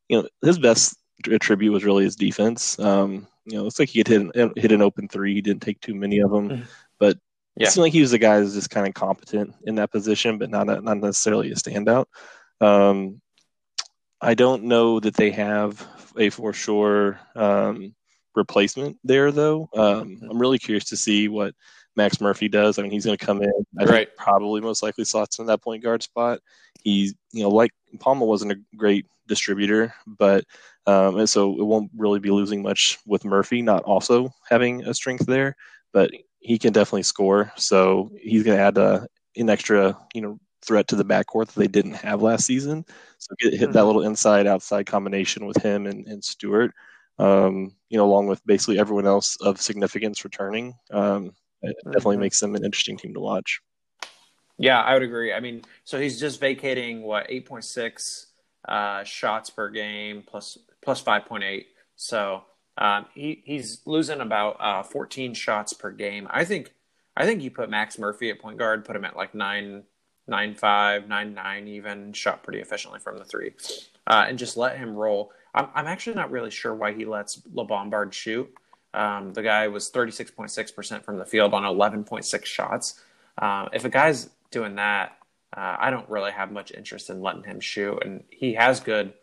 you 0.07 0.21
know, 0.21 0.29
his 0.41 0.57
best 0.57 0.95
attribute 1.29 1.73
was 1.73 1.83
really 1.83 2.05
his 2.05 2.15
defense. 2.15 2.79
Um, 2.79 3.27
you 3.43 3.57
know, 3.57 3.63
looks 3.63 3.77
like 3.77 3.89
he 3.89 4.01
could 4.01 4.31
hit, 4.33 4.57
hit 4.57 4.71
an 4.71 4.81
open 4.81 5.09
three. 5.09 5.33
He 5.33 5.41
didn't 5.41 5.63
take 5.63 5.81
too 5.81 5.95
many 5.95 6.19
of 6.19 6.31
them, 6.31 6.49
mm-hmm. 6.49 6.63
but 6.97 7.17
yeah. 7.57 7.67
it 7.67 7.71
seemed 7.71 7.83
like 7.83 7.93
he 7.93 7.99
was 7.99 8.13
a 8.13 8.17
guy 8.17 8.39
who's 8.39 8.53
just 8.53 8.69
kind 8.69 8.87
of 8.87 8.93
competent 8.93 9.53
in 9.63 9.75
that 9.75 9.91
position, 9.91 10.37
but 10.37 10.49
not, 10.49 10.69
a, 10.69 10.79
not 10.79 10.97
necessarily 10.97 11.51
a 11.51 11.55
standout. 11.55 12.05
Um, 12.61 13.21
I 14.21 14.33
don't 14.33 14.63
know 14.63 15.01
that 15.01 15.15
they 15.15 15.31
have 15.31 15.85
a 16.17 16.29
for 16.29 16.53
sure 16.53 17.19
um, 17.35 17.93
replacement 18.33 18.97
there, 19.03 19.33
though. 19.33 19.69
Um, 19.73 20.09
mm-hmm. 20.09 20.29
I'm 20.31 20.39
really 20.39 20.57
curious 20.57 20.85
to 20.85 20.97
see 20.97 21.27
what 21.27 21.53
Max 21.95 22.19
Murphy 22.19 22.47
does. 22.47 22.77
I 22.77 22.81
mean, 22.81 22.91
he's 22.91 23.05
going 23.05 23.17
to 23.17 23.25
come 23.25 23.41
in. 23.41 23.51
I 23.79 23.85
right. 23.85 24.15
probably 24.17 24.61
most 24.61 24.83
likely 24.83 25.05
slots 25.05 25.39
in 25.39 25.45
that 25.47 25.61
point 25.61 25.83
guard 25.83 26.03
spot. 26.03 26.39
He's, 26.83 27.13
you 27.31 27.43
know, 27.43 27.49
like 27.49 27.71
Palma 27.99 28.25
wasn't 28.25 28.51
a 28.51 28.59
great 28.75 29.05
distributor, 29.27 29.93
but 30.05 30.45
um, 30.85 31.17
and 31.17 31.29
so 31.29 31.51
it 31.59 31.63
won't 31.63 31.91
really 31.97 32.19
be 32.19 32.29
losing 32.29 32.61
much 32.61 32.99
with 33.07 33.25
Murphy 33.25 33.61
not 33.61 33.83
also 33.83 34.33
having 34.47 34.83
a 34.85 34.93
strength 34.93 35.25
there. 35.25 35.55
But 35.93 36.11
he 36.39 36.59
can 36.59 36.73
definitely 36.73 37.03
score, 37.03 37.51
so 37.55 38.11
he's 38.19 38.43
going 38.43 38.57
to 38.57 38.63
add 38.63 38.77
a, 38.77 39.07
an 39.37 39.49
extra, 39.49 39.97
you 40.13 40.21
know, 40.21 40.39
threat 40.61 40.87
to 40.89 40.95
the 40.95 41.05
backcourt 41.05 41.47
that 41.47 41.55
they 41.55 41.67
didn't 41.67 41.93
have 41.93 42.21
last 42.21 42.45
season. 42.45 42.85
So 43.17 43.33
get, 43.39 43.53
hit 43.53 43.61
mm-hmm. 43.61 43.71
that 43.71 43.85
little 43.85 44.03
inside 44.03 44.45
outside 44.45 44.85
combination 44.85 45.45
with 45.45 45.57
him 45.57 45.85
and, 45.87 46.05
and 46.07 46.23
Stewart. 46.23 46.73
Um, 47.17 47.73
you 47.89 47.97
know, 47.97 48.05
along 48.05 48.27
with 48.27 48.45
basically 48.45 48.77
everyone 48.77 49.07
else 49.07 49.37
of 49.37 49.61
significance 49.61 50.25
returning. 50.25 50.75
Um, 50.91 51.31
it 51.65 51.77
definitely 51.85 52.15
mm-hmm. 52.15 52.21
makes 52.21 52.39
them 52.39 52.55
an 52.55 52.63
interesting 52.63 52.97
team 52.97 53.13
to 53.13 53.19
watch. 53.19 53.61
Yeah, 54.57 54.81
I 54.81 54.93
would 54.93 55.03
agree. 55.03 55.33
I 55.33 55.39
mean, 55.39 55.63
so 55.83 55.99
he's 55.99 56.19
just 56.19 56.39
vacating 56.39 57.01
what 57.01 57.25
eight 57.29 57.45
point 57.45 57.65
six 57.65 58.27
uh, 58.67 59.03
shots 59.03 59.49
per 59.49 59.69
game 59.69 60.23
plus 60.25 60.57
plus 60.81 61.01
five 61.01 61.25
point 61.25 61.43
eight. 61.43 61.67
So 61.95 62.43
um, 62.77 63.05
he 63.13 63.41
he's 63.45 63.81
losing 63.85 64.21
about 64.21 64.57
uh, 64.59 64.83
fourteen 64.83 65.33
shots 65.33 65.73
per 65.73 65.91
game. 65.91 66.27
I 66.29 66.45
think 66.45 66.73
I 67.17 67.25
think 67.25 67.41
you 67.41 67.51
put 67.51 67.69
Max 67.69 67.99
Murphy 67.99 68.29
at 68.29 68.39
point 68.39 68.57
guard, 68.57 68.85
put 68.85 68.95
him 68.95 69.05
at 69.05 69.15
like 69.15 69.35
nine 69.35 69.83
nine 70.27 70.55
five 70.55 71.07
nine 71.07 71.33
nine 71.33 71.67
even 71.67 72.13
shot 72.13 72.43
pretty 72.43 72.59
efficiently 72.59 72.99
from 72.99 73.17
the 73.17 73.25
three, 73.25 73.53
uh, 74.07 74.25
and 74.27 74.39
just 74.39 74.57
let 74.57 74.77
him 74.77 74.95
roll. 74.95 75.31
I'm 75.53 75.67
I'm 75.75 75.87
actually 75.87 76.15
not 76.15 76.31
really 76.31 76.51
sure 76.51 76.73
why 76.73 76.93
he 76.93 77.05
lets 77.05 77.41
LeBombard 77.41 78.13
shoot. 78.13 78.49
Um, 78.95 79.33
the 79.33 79.43
guy 79.43 79.67
was 79.67 79.91
36.6% 79.91 81.03
from 81.03 81.17
the 81.17 81.25
field 81.25 81.53
on 81.53 81.63
11.6 81.63 82.45
shots. 82.45 83.01
Uh, 83.37 83.67
if 83.73 83.83
a 83.83 83.89
guy's 83.89 84.29
doing 84.51 84.75
that, 84.75 85.17
uh, 85.55 85.75
I 85.77 85.89
don't 85.89 86.09
really 86.09 86.31
have 86.31 86.51
much 86.51 86.71
interest 86.71 87.09
in 87.09 87.21
letting 87.21 87.43
him 87.43 87.59
shoot. 87.59 87.99
And 88.03 88.23
he 88.29 88.53
has 88.53 88.79
good 88.79 89.13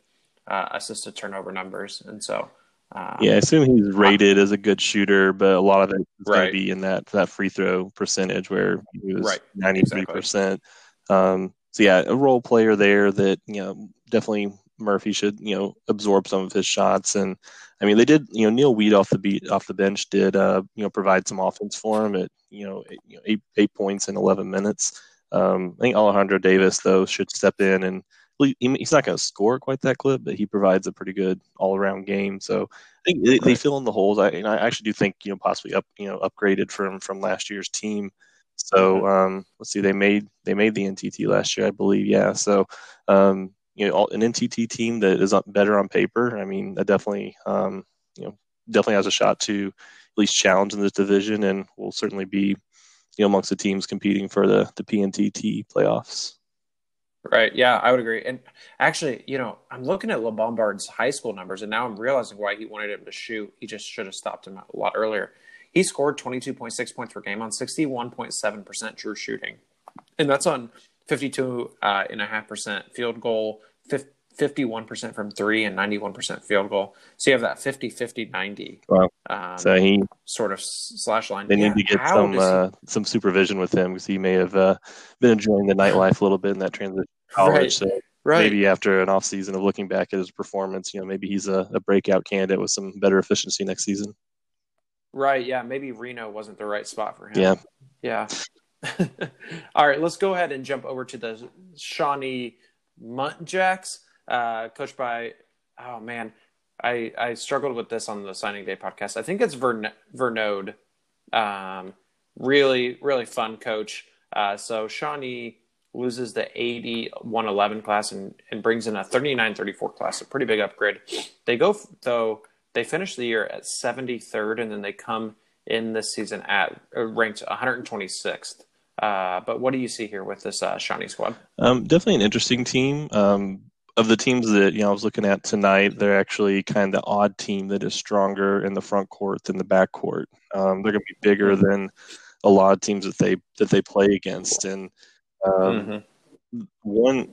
uh, 0.46 0.68
assist 0.72 1.04
to 1.04 1.12
turnover 1.12 1.52
numbers. 1.52 2.02
And 2.06 2.22
so. 2.22 2.50
Um, 2.94 3.16
yeah, 3.22 3.32
I 3.32 3.36
assume 3.36 3.64
he's 3.64 3.94
rated 3.94 4.36
as 4.36 4.52
a 4.52 4.58
good 4.58 4.78
shooter, 4.78 5.32
but 5.32 5.54
a 5.54 5.60
lot 5.60 5.82
of 5.82 5.90
it 5.90 6.02
is 6.02 6.26
right. 6.26 6.36
going 6.36 6.46
to 6.48 6.52
be 6.52 6.70
in 6.70 6.82
that, 6.82 7.06
that 7.06 7.30
free 7.30 7.48
throw 7.48 7.88
percentage 7.90 8.50
where 8.50 8.82
he 8.92 9.14
was 9.14 9.24
right. 9.24 9.40
93%. 9.56 10.14
Exactly. 10.18 10.60
Um, 11.08 11.54
so, 11.70 11.82
yeah, 11.82 12.02
a 12.06 12.14
role 12.14 12.42
player 12.42 12.76
there 12.76 13.10
that, 13.10 13.40
you 13.46 13.62
know, 13.62 13.88
definitely 14.10 14.52
Murphy 14.78 15.12
should, 15.12 15.38
you 15.40 15.56
know, 15.56 15.74
absorb 15.88 16.28
some 16.28 16.42
of 16.42 16.52
his 16.52 16.66
shots. 16.66 17.14
And 17.14 17.36
I 17.80 17.84
mean, 17.84 17.96
they 17.96 18.04
did, 18.04 18.26
you 18.30 18.46
know, 18.46 18.54
Neil 18.54 18.74
Weed 18.74 18.92
off 18.94 19.10
the 19.10 19.18
beat 19.18 19.48
off 19.50 19.66
the 19.66 19.74
bench 19.74 20.08
did, 20.10 20.36
uh, 20.36 20.62
you 20.74 20.82
know, 20.82 20.90
provide 20.90 21.28
some 21.28 21.40
offense 21.40 21.76
for 21.76 22.04
him 22.04 22.16
at, 22.16 22.30
you 22.50 22.66
know, 22.66 22.84
eight, 22.90 23.00
you 23.06 23.16
know, 23.16 23.22
eight, 23.26 23.40
eight 23.56 23.74
points 23.74 24.08
in 24.08 24.16
11 24.16 24.50
minutes. 24.50 25.00
Um, 25.32 25.76
I 25.78 25.82
think 25.82 25.96
Alejandro 25.96 26.38
Davis 26.38 26.80
though 26.80 27.06
should 27.06 27.30
step 27.30 27.60
in 27.60 27.84
and 27.84 28.02
he's 28.38 28.92
not 28.92 29.04
going 29.04 29.16
to 29.16 29.22
score 29.22 29.58
quite 29.60 29.80
that 29.82 29.98
clip, 29.98 30.22
but 30.24 30.34
he 30.34 30.46
provides 30.46 30.86
a 30.86 30.92
pretty 30.92 31.12
good 31.12 31.40
all 31.58 31.76
around 31.76 32.06
game. 32.06 32.40
So 32.40 32.64
I 32.72 33.02
think 33.04 33.24
they, 33.24 33.38
they 33.38 33.54
fill 33.54 33.78
in 33.78 33.84
the 33.84 33.92
holes. 33.92 34.18
I, 34.18 34.30
and 34.30 34.48
I 34.48 34.56
actually 34.56 34.84
do 34.84 34.92
think, 34.92 35.16
you 35.24 35.30
know, 35.30 35.38
possibly 35.40 35.74
up, 35.74 35.86
you 35.96 36.08
know, 36.08 36.18
upgraded 36.18 36.70
from, 36.70 36.98
from 36.98 37.20
last 37.20 37.50
year's 37.50 37.68
team. 37.68 38.10
So 38.56 39.06
um, 39.06 39.44
let's 39.58 39.72
see, 39.72 39.80
they 39.80 39.92
made 39.92 40.28
they 40.44 40.54
made 40.54 40.74
the 40.74 40.84
NTT 40.84 41.26
last 41.26 41.56
year, 41.56 41.66
I 41.66 41.70
believe. 41.70 42.06
Yeah. 42.06 42.32
So 42.32 42.66
um, 43.08 43.50
you 43.74 43.88
know 43.88 44.06
an 44.12 44.20
NTT 44.20 44.68
team 44.68 45.00
that 45.00 45.20
is 45.20 45.34
better 45.46 45.78
on 45.78 45.88
paper. 45.88 46.38
I 46.38 46.44
mean, 46.44 46.74
that 46.74 46.86
definitely 46.86 47.36
um, 47.46 47.84
you 48.16 48.24
know 48.24 48.38
definitely 48.70 48.94
has 48.94 49.06
a 49.06 49.10
shot 49.10 49.40
to 49.40 49.68
at 49.68 50.18
least 50.18 50.36
challenge 50.36 50.74
in 50.74 50.80
this 50.80 50.92
division, 50.92 51.42
and 51.44 51.66
will 51.76 51.92
certainly 51.92 52.24
be 52.24 52.56
you 53.16 53.20
know 53.20 53.26
amongst 53.26 53.50
the 53.50 53.56
teams 53.56 53.86
competing 53.86 54.28
for 54.28 54.46
the 54.46 54.70
the 54.76 54.84
PNTT 54.84 55.66
playoffs. 55.74 56.34
Right. 57.30 57.54
Yeah, 57.54 57.76
I 57.76 57.92
would 57.92 58.00
agree. 58.00 58.24
And 58.24 58.40
actually, 58.80 59.22
you 59.28 59.38
know, 59.38 59.58
I'm 59.70 59.84
looking 59.84 60.10
at 60.10 60.18
LeBombard's 60.18 60.88
high 60.88 61.10
school 61.10 61.32
numbers, 61.32 61.62
and 61.62 61.70
now 61.70 61.86
I'm 61.86 61.96
realizing 61.96 62.36
why 62.36 62.56
he 62.56 62.66
wanted 62.66 62.90
him 62.90 63.04
to 63.04 63.12
shoot. 63.12 63.52
He 63.60 63.66
just 63.68 63.86
should 63.86 64.06
have 64.06 64.14
stopped 64.14 64.48
him 64.48 64.58
a 64.58 64.76
lot 64.76 64.94
earlier. 64.96 65.32
He 65.70 65.84
scored 65.84 66.18
22.6 66.18 66.94
points 66.96 67.14
per 67.14 67.20
game 67.20 67.40
on 67.40 67.50
61.7% 67.50 68.96
true 68.96 69.14
shooting, 69.14 69.58
and 70.18 70.28
that's 70.28 70.46
on 70.46 70.70
52 71.08 71.70
uh, 71.82 72.04
and 72.10 72.20
a 72.20 72.26
half 72.26 72.48
percent 72.48 72.92
field 72.94 73.20
goal, 73.20 73.60
51% 74.38 75.14
from 75.14 75.30
three 75.30 75.64
and 75.64 75.76
91% 75.76 76.44
field 76.44 76.70
goal. 76.70 76.96
So 77.16 77.30
you 77.30 77.34
have 77.34 77.42
that 77.42 77.58
50, 77.58 77.90
50, 77.90 78.26
90. 78.26 78.80
Wow. 78.88 79.08
Um, 79.28 79.58
so 79.58 79.74
he 79.76 80.02
sort 80.24 80.52
of 80.52 80.60
slash 80.60 81.30
line. 81.30 81.48
They 81.48 81.56
yeah, 81.56 81.72
need 81.72 81.86
to 81.86 81.96
get 81.96 82.08
some, 82.08 82.38
uh, 82.38 82.70
some 82.86 83.04
supervision 83.04 83.58
with 83.58 83.74
him 83.74 83.92
because 83.92 84.06
he 84.06 84.18
may 84.18 84.34
have 84.34 84.54
uh, 84.54 84.76
been 85.20 85.30
enjoying 85.30 85.66
the 85.66 85.74
nightlife 85.74 86.20
a 86.20 86.24
little 86.24 86.38
bit 86.38 86.52
in 86.52 86.58
that 86.60 86.72
transition 86.72 87.04
college. 87.30 87.54
Right. 87.54 87.72
So 87.72 88.00
right. 88.24 88.44
maybe 88.44 88.66
after 88.66 89.02
an 89.02 89.08
off 89.08 89.24
season 89.24 89.54
of 89.54 89.62
looking 89.62 89.88
back 89.88 90.08
at 90.12 90.18
his 90.18 90.30
performance, 90.30 90.94
you 90.94 91.00
know, 91.00 91.06
maybe 91.06 91.28
he's 91.28 91.48
a, 91.48 91.68
a 91.74 91.80
breakout 91.80 92.24
candidate 92.24 92.60
with 92.60 92.70
some 92.70 92.92
better 93.00 93.18
efficiency 93.18 93.64
next 93.64 93.84
season. 93.84 94.14
Right. 95.12 95.44
Yeah. 95.44 95.62
Maybe 95.62 95.92
Reno 95.92 96.30
wasn't 96.30 96.58
the 96.58 96.66
right 96.66 96.86
spot 96.86 97.18
for 97.18 97.28
him. 97.28 97.38
Yeah. 97.38 97.54
Yeah. 98.02 98.28
All 99.74 99.86
right, 99.86 100.00
let's 100.00 100.16
go 100.16 100.34
ahead 100.34 100.52
and 100.52 100.64
jump 100.64 100.84
over 100.84 101.04
to 101.04 101.16
the 101.16 101.48
Shawnee 101.76 102.56
Muntjacks, 103.02 104.00
uh, 104.28 104.68
coached 104.70 104.96
by 104.96 105.34
oh 105.78 106.00
man, 106.00 106.32
I 106.82 107.12
I 107.18 107.34
struggled 107.34 107.76
with 107.76 107.88
this 107.88 108.08
on 108.08 108.24
the 108.24 108.34
signing 108.34 108.64
day 108.64 108.76
podcast. 108.76 109.16
I 109.16 109.22
think 109.22 109.40
it's 109.40 109.54
Vern, 109.54 109.88
Vernode, 110.14 110.74
um, 111.32 111.94
really 112.38 112.98
really 113.00 113.24
fun 113.24 113.56
coach. 113.56 114.06
Uh, 114.34 114.56
so 114.56 114.88
Shawnee 114.88 115.58
loses 115.94 116.32
the 116.32 116.48
80 116.54 117.10
111 117.20 117.82
class 117.82 118.12
and, 118.12 118.34
and 118.50 118.62
brings 118.62 118.86
in 118.86 118.96
a 118.96 119.04
39 119.04 119.54
34 119.54 119.92
class, 119.92 120.20
a 120.22 120.24
pretty 120.24 120.46
big 120.46 120.60
upgrade. 120.60 121.00
They 121.44 121.56
go 121.56 121.76
though 122.02 122.42
they 122.74 122.84
finish 122.84 123.16
the 123.16 123.26
year 123.26 123.44
at 123.44 123.64
73rd, 123.64 124.60
and 124.60 124.70
then 124.70 124.82
they 124.82 124.92
come 124.92 125.36
in 125.66 125.92
this 125.92 126.14
season 126.14 126.42
at 126.42 126.80
uh, 126.96 127.04
ranked 127.04 127.42
126th. 127.46 128.62
Uh, 129.02 129.40
but 129.44 129.60
what 129.60 129.72
do 129.72 129.78
you 129.78 129.88
see 129.88 130.06
here 130.06 130.22
with 130.22 130.42
this 130.42 130.62
uh, 130.62 130.78
Shawnee 130.78 131.08
squad? 131.08 131.34
Um, 131.58 131.82
definitely 131.82 132.14
an 132.14 132.22
interesting 132.22 132.62
team. 132.64 133.08
Um, 133.10 133.62
of 133.96 134.08
the 134.08 134.16
teams 134.16 134.48
that 134.50 134.72
you 134.72 134.80
know 134.80 134.88
I 134.88 134.92
was 134.92 135.04
looking 135.04 135.26
at 135.26 135.42
tonight, 135.42 135.98
they're 135.98 136.18
actually 136.18 136.62
kind 136.62 136.94
of 136.94 137.02
the 137.02 137.06
odd 137.06 137.36
team 137.36 137.68
that 137.68 137.82
is 137.82 137.94
stronger 137.94 138.64
in 138.64 138.74
the 138.74 138.80
front 138.80 139.10
court 139.10 139.44
than 139.44 139.58
the 139.58 139.64
back 139.64 139.92
court. 139.92 140.28
Um, 140.54 140.82
they're 140.82 140.92
going 140.92 141.04
to 141.06 141.14
be 141.14 141.28
bigger 141.28 141.54
mm-hmm. 141.54 141.68
than 141.68 141.90
a 142.44 142.48
lot 142.48 142.72
of 142.72 142.80
teams 142.80 143.04
that 143.04 143.18
they 143.18 143.36
that 143.58 143.70
they 143.70 143.82
play 143.82 144.06
against, 144.06 144.64
and 144.64 144.88
um, 145.44 146.04
mm-hmm. 146.54 146.62
one 146.82 147.28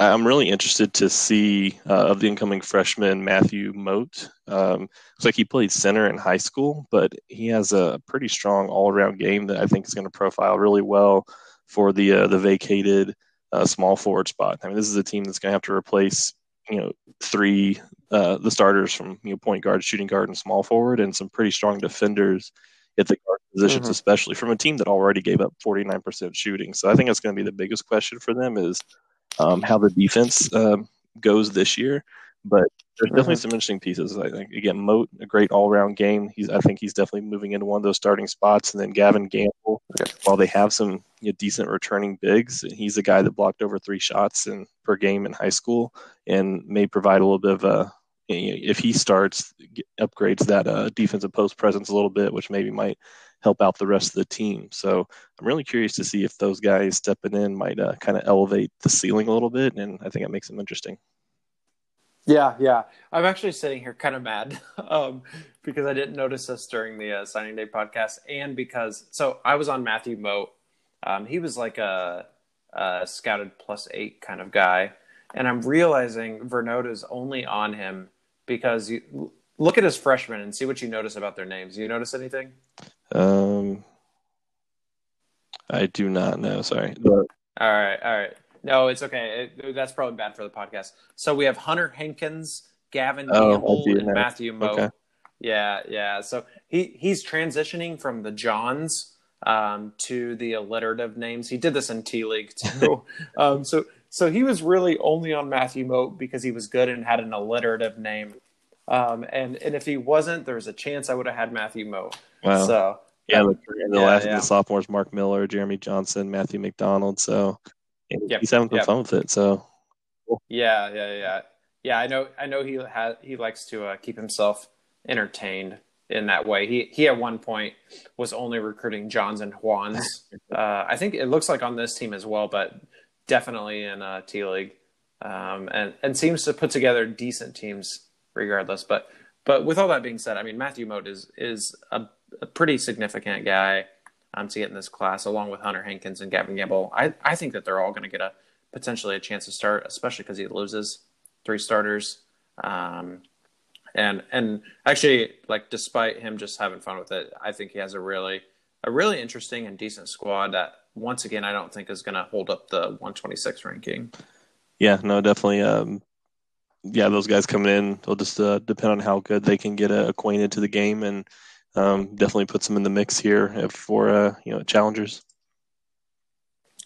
I'm 0.00 0.26
really 0.26 0.48
interested 0.48 0.92
to 0.94 1.08
see 1.08 1.78
uh, 1.88 2.06
of 2.06 2.20
the 2.20 2.26
incoming 2.26 2.60
freshman 2.60 3.24
Matthew 3.24 3.72
Moat. 3.74 4.28
Um, 4.48 4.80
looks 4.80 5.24
like 5.24 5.36
he 5.36 5.44
played 5.44 5.70
center 5.70 6.08
in 6.08 6.18
high 6.18 6.36
school, 6.36 6.86
but 6.90 7.12
he 7.28 7.46
has 7.48 7.72
a 7.72 8.00
pretty 8.06 8.28
strong 8.28 8.68
all 8.68 8.90
around 8.90 9.20
game 9.20 9.46
that 9.46 9.58
I 9.58 9.66
think 9.66 9.86
is 9.86 9.94
going 9.94 10.06
to 10.06 10.10
profile 10.10 10.58
really 10.58 10.82
well 10.82 11.26
for 11.66 11.92
the 11.92 12.12
uh, 12.12 12.26
the 12.26 12.38
vacated 12.38 13.14
uh, 13.52 13.64
small 13.64 13.96
forward 13.96 14.28
spot. 14.28 14.58
I 14.62 14.66
mean, 14.66 14.76
this 14.76 14.88
is 14.88 14.96
a 14.96 15.04
team 15.04 15.24
that's 15.24 15.38
going 15.38 15.50
to 15.50 15.54
have 15.54 15.62
to 15.62 15.72
replace 15.72 16.34
you 16.68 16.80
know 16.80 16.92
three 17.20 17.80
uh, 18.10 18.38
the 18.38 18.50
starters 18.50 18.92
from 18.92 19.18
you 19.22 19.30
know 19.30 19.36
point 19.36 19.62
guard, 19.62 19.84
shooting 19.84 20.06
guard, 20.06 20.28
and 20.28 20.36
small 20.36 20.62
forward, 20.62 21.00
and 21.00 21.14
some 21.14 21.28
pretty 21.28 21.50
strong 21.50 21.78
defenders 21.78 22.52
at 22.98 23.08
the 23.08 23.16
guard 23.26 23.38
positions, 23.52 23.84
mm-hmm. 23.84 23.92
especially 23.92 24.34
from 24.34 24.50
a 24.50 24.56
team 24.56 24.76
that 24.76 24.88
already 24.88 25.20
gave 25.20 25.40
up 25.40 25.52
49% 25.64 26.34
shooting. 26.34 26.74
So 26.74 26.88
I 26.88 26.94
think 26.94 27.08
that's 27.08 27.20
going 27.20 27.34
to 27.34 27.40
be 27.40 27.44
the 27.44 27.52
biggest 27.52 27.86
question 27.86 28.20
for 28.20 28.34
them 28.34 28.56
is 28.56 28.80
um, 29.38 29.62
how 29.62 29.78
the 29.78 29.90
defense 29.90 30.52
um, 30.54 30.88
goes 31.20 31.50
this 31.50 31.76
year. 31.78 32.04
But 32.44 32.64
there's 32.98 33.10
definitely 33.10 33.36
some 33.36 33.50
interesting 33.50 33.80
pieces. 33.80 34.16
I 34.18 34.30
think 34.30 34.52
again, 34.52 34.78
Moat, 34.78 35.08
a 35.20 35.26
great 35.26 35.50
all 35.50 35.70
round 35.70 35.96
game. 35.96 36.30
He's 36.34 36.50
I 36.50 36.58
think 36.58 36.78
he's 36.78 36.92
definitely 36.92 37.28
moving 37.28 37.52
into 37.52 37.66
one 37.66 37.78
of 37.78 37.82
those 37.82 37.96
starting 37.96 38.26
spots. 38.26 38.72
And 38.72 38.80
then 38.80 38.90
Gavin 38.90 39.26
Gamble, 39.28 39.82
while 40.24 40.36
they 40.36 40.46
have 40.46 40.72
some 40.72 41.02
you 41.20 41.32
know, 41.32 41.36
decent 41.38 41.68
returning 41.68 42.18
bigs, 42.20 42.64
he's 42.74 42.98
a 42.98 43.02
guy 43.02 43.22
that 43.22 43.32
blocked 43.32 43.62
over 43.62 43.78
three 43.78 43.98
shots 43.98 44.46
in 44.46 44.66
per 44.84 44.96
game 44.96 45.26
in 45.26 45.32
high 45.32 45.48
school 45.48 45.92
and 46.26 46.62
may 46.66 46.86
provide 46.86 47.20
a 47.20 47.24
little 47.24 47.38
bit 47.38 47.52
of 47.52 47.64
a 47.64 47.92
if 48.28 48.78
he 48.78 48.92
starts 48.92 49.52
upgrades 50.00 50.46
that 50.46 50.66
uh, 50.66 50.88
defensive 50.90 51.32
post 51.32 51.56
presence 51.56 51.88
a 51.88 51.94
little 51.94 52.10
bit, 52.10 52.32
which 52.32 52.48
maybe 52.48 52.70
might 52.70 52.98
help 53.44 53.62
out 53.62 53.78
the 53.78 53.86
rest 53.86 54.08
of 54.08 54.14
the 54.14 54.24
team. 54.24 54.68
So 54.72 55.06
I'm 55.38 55.46
really 55.46 55.62
curious 55.62 55.92
to 55.92 56.04
see 56.04 56.24
if 56.24 56.36
those 56.38 56.58
guys 56.58 56.96
stepping 56.96 57.34
in 57.34 57.54
might 57.54 57.78
uh, 57.78 57.94
kind 58.00 58.18
of 58.18 58.24
elevate 58.26 58.72
the 58.82 58.88
ceiling 58.88 59.28
a 59.28 59.32
little 59.32 59.50
bit, 59.50 59.76
and 59.76 60.00
I 60.02 60.08
think 60.08 60.24
it 60.24 60.30
makes 60.30 60.48
them 60.48 60.58
interesting. 60.58 60.98
Yeah, 62.26 62.54
yeah. 62.58 62.84
I'm 63.12 63.26
actually 63.26 63.52
sitting 63.52 63.80
here 63.80 63.92
kind 63.92 64.14
of 64.14 64.22
mad 64.22 64.58
um, 64.88 65.22
because 65.62 65.86
I 65.86 65.92
didn't 65.92 66.16
notice 66.16 66.46
this 66.46 66.66
during 66.66 66.98
the 66.98 67.12
uh, 67.12 67.24
signing 67.26 67.54
day 67.54 67.66
podcast, 67.66 68.18
and 68.28 68.56
because 68.56 69.04
so 69.10 69.38
I 69.44 69.56
was 69.56 69.68
on 69.68 69.84
Matthew 69.84 70.16
Moat. 70.16 70.50
Um, 71.06 71.26
he 71.26 71.38
was 71.38 71.58
like 71.58 71.76
a, 71.76 72.24
a, 72.72 73.02
scouted 73.06 73.58
plus 73.58 73.88
eight 73.92 74.22
kind 74.22 74.40
of 74.40 74.50
guy, 74.50 74.92
and 75.34 75.46
I'm 75.46 75.60
realizing 75.60 76.40
Vernode 76.48 76.90
is 76.90 77.04
only 77.10 77.44
on 77.44 77.74
him 77.74 78.08
because 78.46 78.88
you 78.88 79.30
look 79.58 79.76
at 79.76 79.84
his 79.84 79.98
freshmen 79.98 80.40
and 80.40 80.54
see 80.54 80.64
what 80.64 80.80
you 80.80 80.88
notice 80.88 81.16
about 81.16 81.36
their 81.36 81.44
names. 81.44 81.76
You 81.76 81.88
notice 81.88 82.14
anything? 82.14 82.52
Um, 83.12 83.84
I 85.68 85.86
do 85.86 86.08
not 86.08 86.38
know. 86.40 86.62
Sorry. 86.62 86.94
All 87.04 87.24
right, 87.60 87.98
all 88.02 88.18
right. 88.18 88.34
No, 88.62 88.88
it's 88.88 89.02
okay. 89.02 89.50
It, 89.56 89.74
that's 89.74 89.92
probably 89.92 90.16
bad 90.16 90.36
for 90.36 90.42
the 90.42 90.50
podcast. 90.50 90.92
So 91.16 91.34
we 91.34 91.44
have 91.44 91.56
Hunter 91.56 91.88
Hankins, 91.88 92.62
Gavin 92.90 93.28
oh, 93.30 93.52
Gamble, 93.52 93.84
and 93.86 94.06
Matthew 94.14 94.52
Moat. 94.52 94.70
Okay. 94.70 94.90
Yeah, 95.38 95.80
yeah. 95.88 96.20
So 96.22 96.44
he 96.66 96.96
he's 96.98 97.24
transitioning 97.24 98.00
from 98.00 98.22
the 98.22 98.30
Johns 98.30 99.14
um, 99.46 99.92
to 99.98 100.36
the 100.36 100.54
alliterative 100.54 101.16
names. 101.16 101.48
He 101.48 101.58
did 101.58 101.74
this 101.74 101.90
in 101.90 102.02
T 102.02 102.24
League 102.24 102.54
too. 102.56 103.04
um, 103.36 103.64
so 103.64 103.84
so 104.08 104.30
he 104.30 104.42
was 104.42 104.62
really 104.62 104.96
only 104.98 105.32
on 105.34 105.48
Matthew 105.48 105.84
Moat 105.84 106.18
because 106.18 106.42
he 106.42 106.50
was 106.50 106.66
good 106.66 106.88
and 106.88 107.04
had 107.04 107.20
an 107.20 107.32
alliterative 107.32 107.98
name. 107.98 108.34
Um, 108.86 109.24
and 109.30 109.56
and 109.56 109.74
if 109.74 109.86
he 109.86 109.96
wasn't, 109.96 110.44
there 110.44 110.56
was 110.56 110.66
a 110.66 110.72
chance 110.72 111.08
I 111.08 111.14
would 111.14 111.26
have 111.26 111.36
had 111.36 111.52
Matthew 111.52 111.86
Moat. 111.86 112.16
Wow. 112.42 112.66
So 112.66 113.00
yeah, 113.26 113.42
the, 113.42 113.58
the 113.88 113.98
yeah, 113.98 114.00
last 114.00 114.26
yeah. 114.26 114.36
the 114.36 114.42
sophomores: 114.42 114.88
Mark 114.88 115.12
Miller, 115.12 115.46
Jeremy 115.46 115.78
Johnson, 115.78 116.30
Matthew 116.30 116.60
McDonald. 116.60 117.18
So 117.18 117.58
yep. 118.10 118.40
he's 118.40 118.50
having 118.50 118.68
yep. 118.70 118.84
fun 118.84 118.98
with 118.98 119.12
it. 119.14 119.30
So 119.30 119.66
cool. 120.28 120.42
yeah, 120.48 120.92
yeah, 120.92 121.14
yeah, 121.14 121.40
yeah. 121.82 121.98
I 121.98 122.06
know. 122.06 122.28
I 122.38 122.46
know 122.46 122.62
he 122.62 122.74
has. 122.74 123.16
He 123.22 123.36
likes 123.36 123.64
to 123.66 123.86
uh, 123.86 123.96
keep 123.96 124.16
himself 124.16 124.68
entertained 125.08 125.78
in 126.10 126.26
that 126.26 126.46
way. 126.46 126.66
He 126.66 126.90
he 126.92 127.08
at 127.08 127.16
one 127.16 127.38
point 127.38 127.72
was 128.18 128.34
only 128.34 128.58
recruiting 128.58 129.08
Johns 129.08 129.40
and 129.40 129.54
Juans. 129.54 130.24
uh, 130.54 130.84
I 130.86 130.96
think 130.96 131.14
it 131.14 131.26
looks 131.26 131.48
like 131.48 131.62
on 131.62 131.76
this 131.76 131.94
team 131.94 132.12
as 132.12 132.26
well, 132.26 132.48
but 132.48 132.74
definitely 133.26 133.84
in 133.84 134.02
uh, 134.02 134.20
T 134.20 134.44
League, 134.44 134.72
um, 135.22 135.70
and 135.72 135.94
and 136.02 136.16
seems 136.16 136.42
to 136.44 136.52
put 136.52 136.70
together 136.70 137.06
decent 137.06 137.56
teams 137.56 138.08
regardless. 138.34 138.84
But 138.84 139.08
but 139.44 139.64
with 139.64 139.78
all 139.78 139.88
that 139.88 140.02
being 140.02 140.18
said, 140.18 140.36
I 140.36 140.42
mean 140.42 140.58
Matthew 140.58 140.86
Moat 140.86 141.06
is 141.06 141.30
is 141.36 141.74
a, 141.90 142.06
a 142.40 142.46
pretty 142.46 142.78
significant 142.78 143.44
guy 143.44 143.86
um, 144.34 144.48
to 144.48 144.58
get 144.58 144.68
in 144.68 144.74
this 144.74 144.88
class, 144.88 145.24
along 145.24 145.50
with 145.50 145.60
Hunter 145.60 145.82
Hankins 145.82 146.20
and 146.20 146.30
Gavin 146.30 146.56
Gamble. 146.56 146.92
I 146.94 147.14
I 147.24 147.34
think 147.36 147.52
that 147.52 147.64
they're 147.64 147.80
all 147.80 147.90
going 147.90 148.02
to 148.02 148.08
get 148.08 148.20
a 148.20 148.32
potentially 148.72 149.16
a 149.16 149.20
chance 149.20 149.44
to 149.46 149.52
start, 149.52 149.84
especially 149.86 150.24
because 150.24 150.38
he 150.38 150.46
loses 150.46 151.00
three 151.44 151.58
starters. 151.58 152.18
Um, 152.62 153.22
and 153.94 154.22
and 154.32 154.62
actually, 154.84 155.34
like 155.48 155.70
despite 155.70 156.18
him 156.18 156.36
just 156.36 156.58
having 156.58 156.80
fun 156.80 156.98
with 156.98 157.12
it, 157.12 157.32
I 157.40 157.52
think 157.52 157.70
he 157.70 157.78
has 157.78 157.94
a 157.94 158.00
really 158.00 158.42
a 158.82 158.90
really 158.90 159.20
interesting 159.20 159.66
and 159.66 159.78
decent 159.78 160.08
squad 160.08 160.52
that 160.52 160.74
once 160.94 161.24
again 161.24 161.44
I 161.44 161.52
don't 161.52 161.72
think 161.72 161.88
is 161.88 162.02
going 162.02 162.16
to 162.16 162.24
hold 162.24 162.50
up 162.50 162.68
the 162.68 162.80
126 162.80 163.64
ranking. 163.64 164.12
Yeah, 164.78 165.00
no, 165.02 165.20
definitely. 165.20 165.62
Um, 165.62 166.02
yeah, 166.84 167.08
those 167.08 167.26
guys 167.26 167.46
coming 167.46 167.74
in, 167.74 167.98
they'll 168.02 168.16
just 168.16 168.38
uh, 168.38 168.58
depend 168.60 168.92
on 168.92 168.98
how 169.00 169.20
good 169.20 169.44
they 169.44 169.56
can 169.56 169.74
get 169.74 169.90
uh, 169.90 170.06
acquainted 170.06 170.52
to 170.52 170.60
the 170.60 170.68
game, 170.68 171.02
and 171.02 171.26
um, 171.74 172.14
definitely 172.14 172.46
puts 172.46 172.68
them 172.68 172.76
in 172.76 172.82
the 172.82 172.90
mix 172.90 173.18
here 173.18 173.68
for 173.70 174.10
uh, 174.10 174.34
you 174.44 174.52
know 174.52 174.62
challengers. 174.62 175.22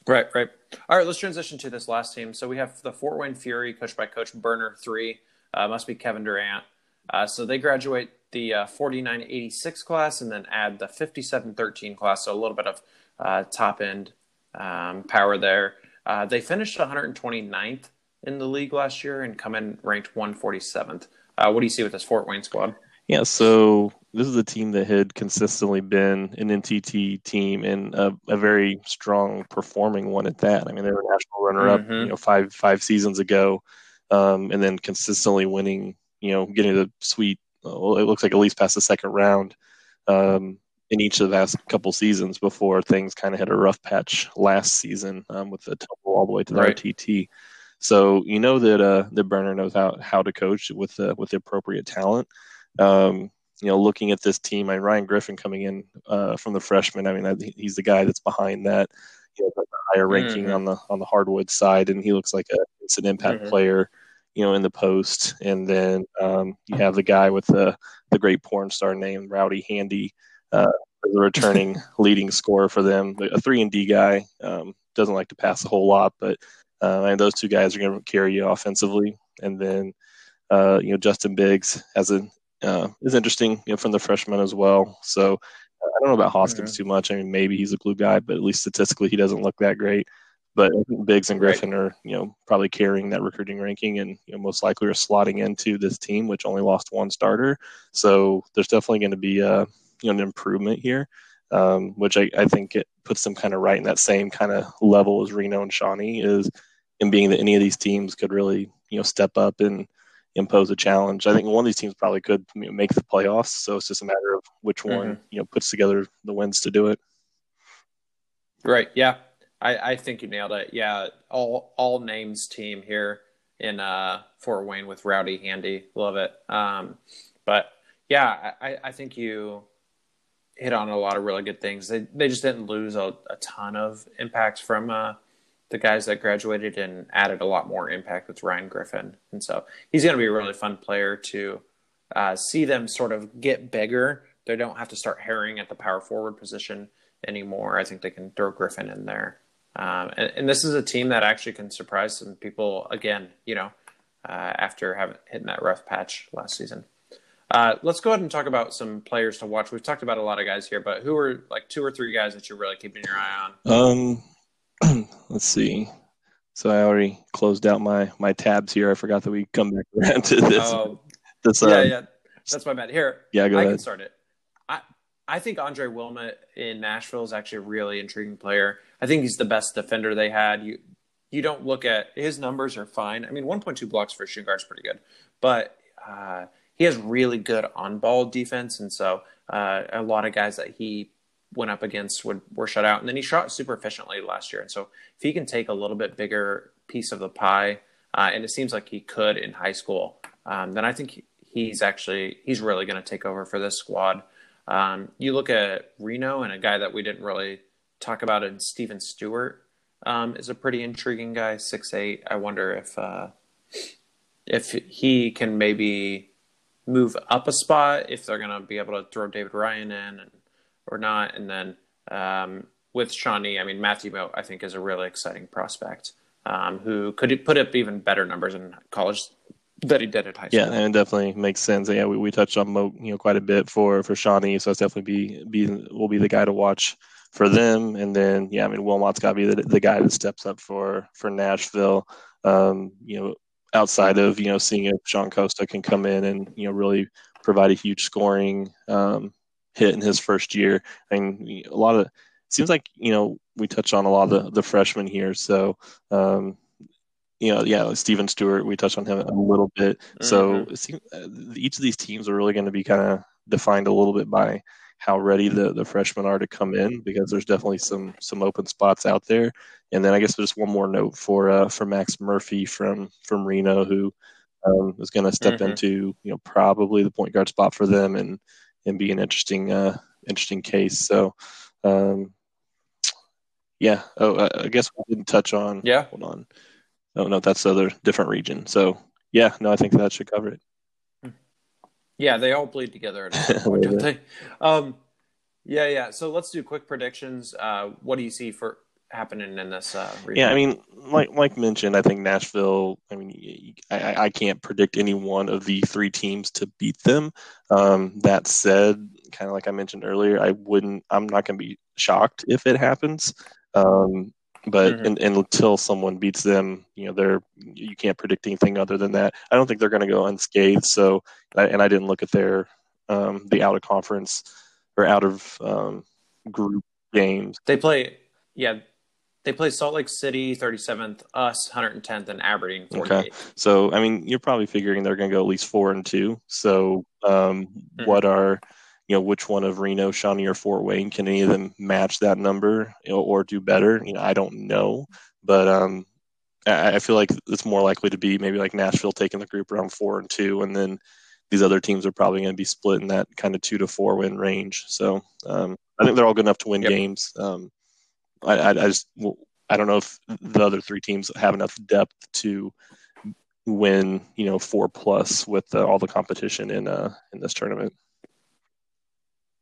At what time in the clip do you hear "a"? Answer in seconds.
12.33-12.39, 24.37-24.45, 27.95-28.15, 28.29-28.37, 43.49-43.57, 62.53-62.59, 73.21-73.41, 75.65-75.69, 82.11-82.27, 87.75-87.77, 99.41-99.67, 110.71-110.77, 114.03-114.07, 130.89-130.99, 132.97-133.15, 133.31-133.37, 137.41-137.47, 140.27-140.33, 150.75-150.83, 160.19-160.23, 177.59-177.63, 184.25-184.27, 189.93-190.03, 195.69-195.73, 206.53-206.59, 210.49-210.55, 217.47-217.53, 224.75-224.81, 233.37-233.41, 247.71-247.75, 251.71-251.77, 254.05-254.11, 259.21-259.33, 263.87-263.93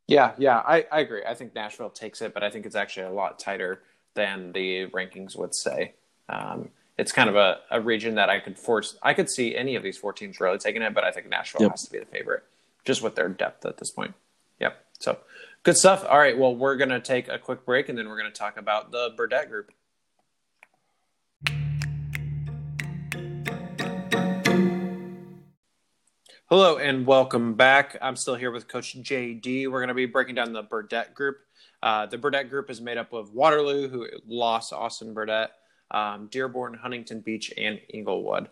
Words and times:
Yeah, 0.06 0.34
yeah, 0.38 0.58
I, 0.58 0.86
I 0.92 1.00
agree. 1.00 1.22
I 1.26 1.34
think 1.34 1.54
Nashville 1.54 1.90
takes 1.90 2.22
it, 2.22 2.32
but 2.32 2.44
I 2.44 2.50
think 2.50 2.64
it's 2.64 2.76
actually 2.76 3.06
a 3.06 3.10
lot 3.10 3.40
tighter 3.40 3.82
than 4.14 4.52
the 4.52 4.86
rankings 4.88 5.36
would 5.36 5.54
say. 5.54 5.94
Um, 6.28 6.70
it's 6.96 7.12
kind 7.12 7.28
of 7.28 7.36
a, 7.36 7.58
a 7.70 7.80
region 7.80 8.14
that 8.14 8.30
I 8.30 8.38
could 8.38 8.58
force. 8.58 8.96
I 9.02 9.14
could 9.14 9.28
see 9.28 9.56
any 9.56 9.74
of 9.74 9.82
these 9.82 9.98
four 9.98 10.12
teams 10.12 10.40
really 10.40 10.58
taking 10.58 10.82
it, 10.82 10.94
but 10.94 11.02
I 11.04 11.10
think 11.10 11.28
Nashville 11.28 11.62
yep. 11.62 11.72
has 11.72 11.82
to 11.84 11.90
be 11.90 11.98
the 11.98 12.06
favorite, 12.06 12.44
just 12.84 13.02
with 13.02 13.16
their 13.16 13.28
depth 13.28 13.66
at 13.66 13.78
this 13.78 13.90
point. 13.90 14.14
Yep. 14.60 14.84
So 15.00 15.18
good 15.66 15.76
stuff. 15.76 16.06
All 16.08 16.16
right. 16.16 16.38
Well, 16.38 16.54
we're 16.54 16.76
gonna 16.76 17.00
take 17.00 17.28
a 17.28 17.40
quick 17.40 17.66
break, 17.66 17.88
and 17.88 17.98
then 17.98 18.08
we're 18.08 18.16
gonna 18.16 18.30
talk 18.30 18.56
about 18.56 18.92
the 18.92 19.12
Burdett 19.16 19.50
group. 19.50 19.72
Hello 26.48 26.76
and 26.78 27.04
welcome 27.04 27.54
back. 27.54 27.96
I'm 28.00 28.14
still 28.14 28.36
here 28.36 28.52
with 28.52 28.68
Coach 28.68 28.96
JD. 28.96 29.68
We're 29.68 29.80
going 29.80 29.88
to 29.88 29.94
be 29.94 30.06
breaking 30.06 30.36
down 30.36 30.52
the 30.52 30.62
Burdett 30.62 31.12
group. 31.12 31.38
Uh, 31.82 32.06
the 32.06 32.18
Burdett 32.18 32.48
group 32.48 32.70
is 32.70 32.80
made 32.80 32.98
up 32.98 33.12
of 33.12 33.34
Waterloo, 33.34 33.88
who 33.88 34.06
lost 34.28 34.72
Austin 34.72 35.12
Burdett, 35.12 35.50
um, 35.90 36.28
Dearborn, 36.28 36.74
Huntington 36.74 37.18
Beach, 37.18 37.52
and 37.58 37.80
Englewood. 37.92 38.48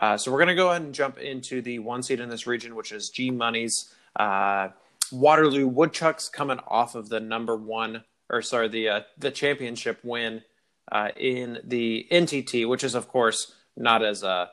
Uh, 0.00 0.16
so 0.16 0.30
we're 0.30 0.38
going 0.38 0.46
to 0.46 0.54
go 0.54 0.70
ahead 0.70 0.82
and 0.82 0.94
jump 0.94 1.18
into 1.18 1.60
the 1.60 1.80
one 1.80 2.04
seed 2.04 2.20
in 2.20 2.28
this 2.28 2.46
region, 2.46 2.76
which 2.76 2.92
is 2.92 3.10
G 3.10 3.32
Money's 3.32 3.92
uh, 4.14 4.68
Waterloo 5.12 5.66
Woodchucks, 5.66 6.28
coming 6.28 6.58
off 6.66 6.94
of 6.94 7.08
the 7.08 7.20
number 7.20 7.56
one, 7.56 8.04
or 8.30 8.42
sorry, 8.42 8.68
the 8.68 8.88
uh, 8.88 9.00
the 9.18 9.30
championship 9.30 10.00
win 10.02 10.42
uh, 10.90 11.10
in 11.16 11.58
the 11.64 12.06
NTT, 12.10 12.68
which 12.68 12.84
is 12.84 12.94
of 12.94 13.08
course 13.08 13.54
not 13.76 14.02
as 14.02 14.24
uh, 14.24 14.46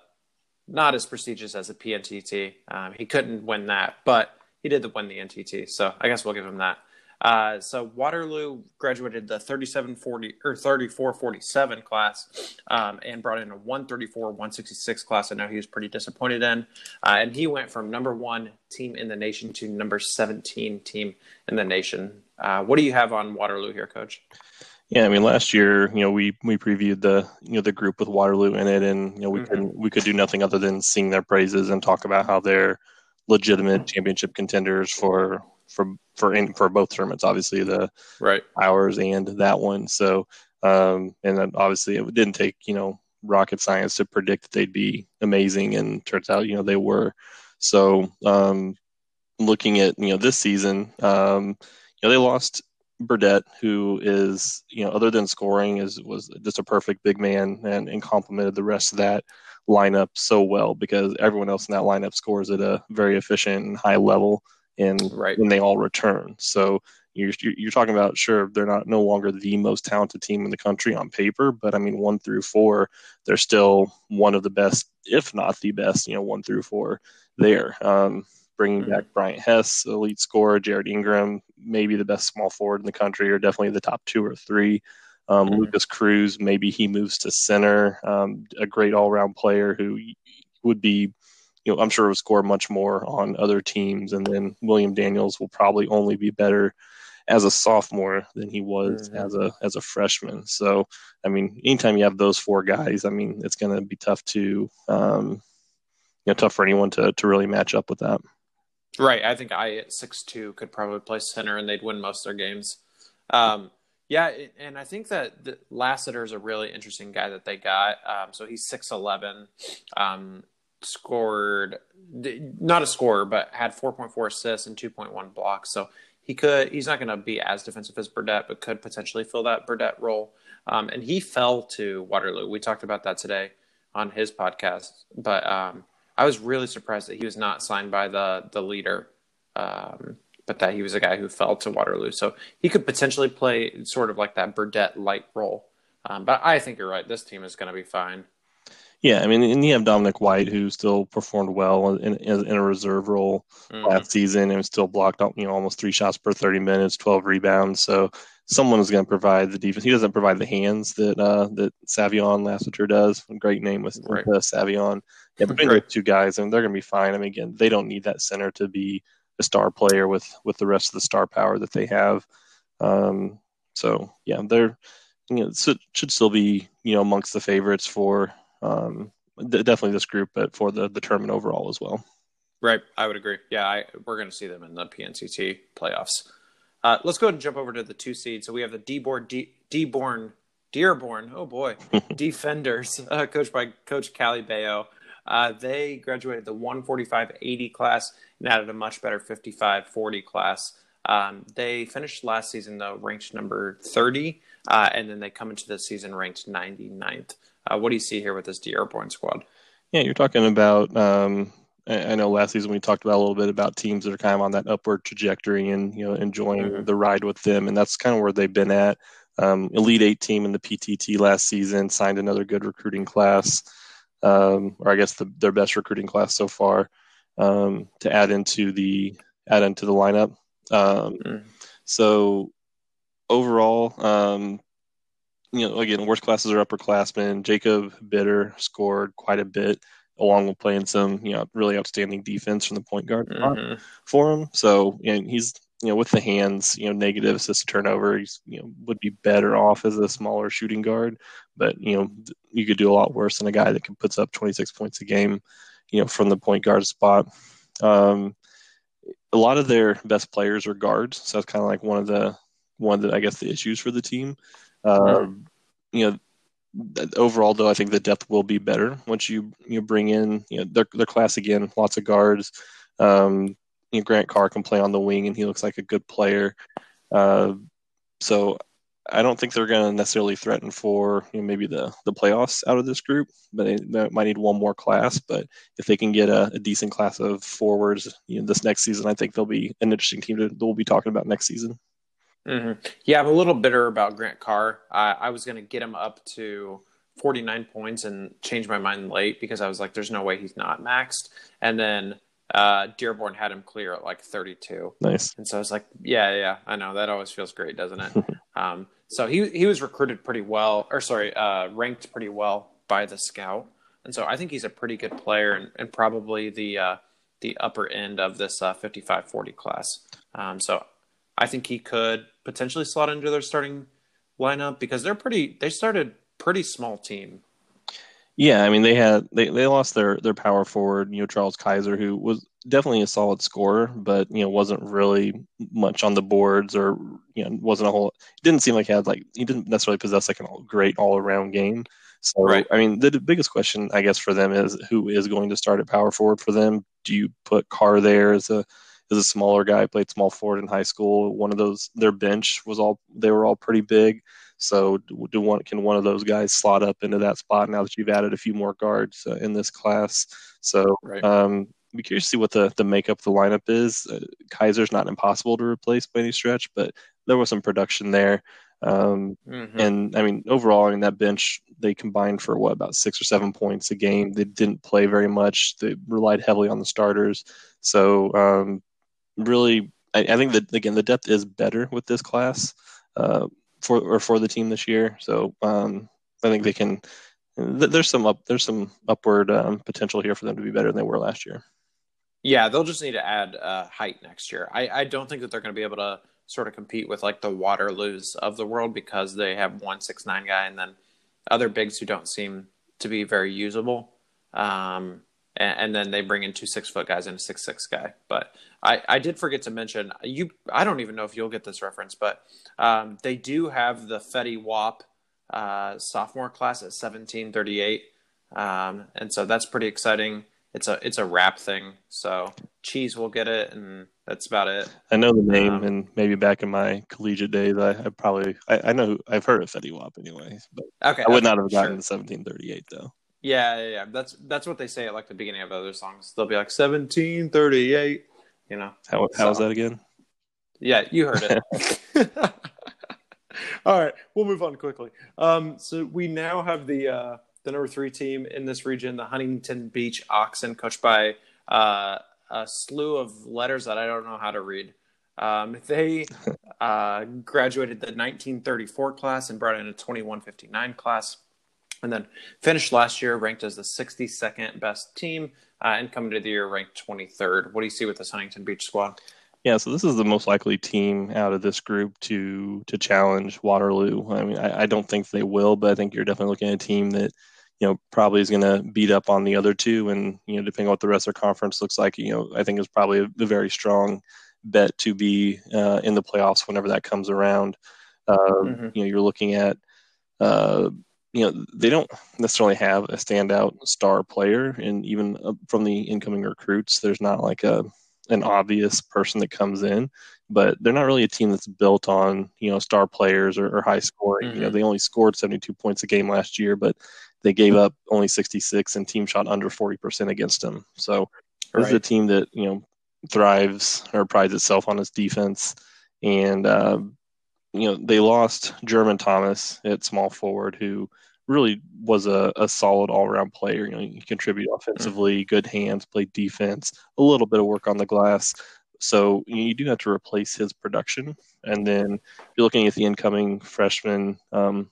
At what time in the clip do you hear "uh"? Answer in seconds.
7.21-7.59, 17.03-17.17, 22.37-22.63, 161.17-161.47, 164.37-164.39, 186.83-186.97, 193.09-193.25, 195.25-195.51, 204.67-204.89, 207.69-207.77, 277.11-277.53, 302.53-302.87, 311.33-311.69, 316.77-316.95, 318.61-318.73, 359.25-359.35, 364.05-364.19, 383.15-383.47, 393.55-393.87, 415.49-415.97, 447.07-447.37, 451.67-452.19, 456.81-457.25, 465.83-465.95, 485.73-485.99, 488.29-488.37, 490.39-490.89, 495.43-495.53, 516.65-516.99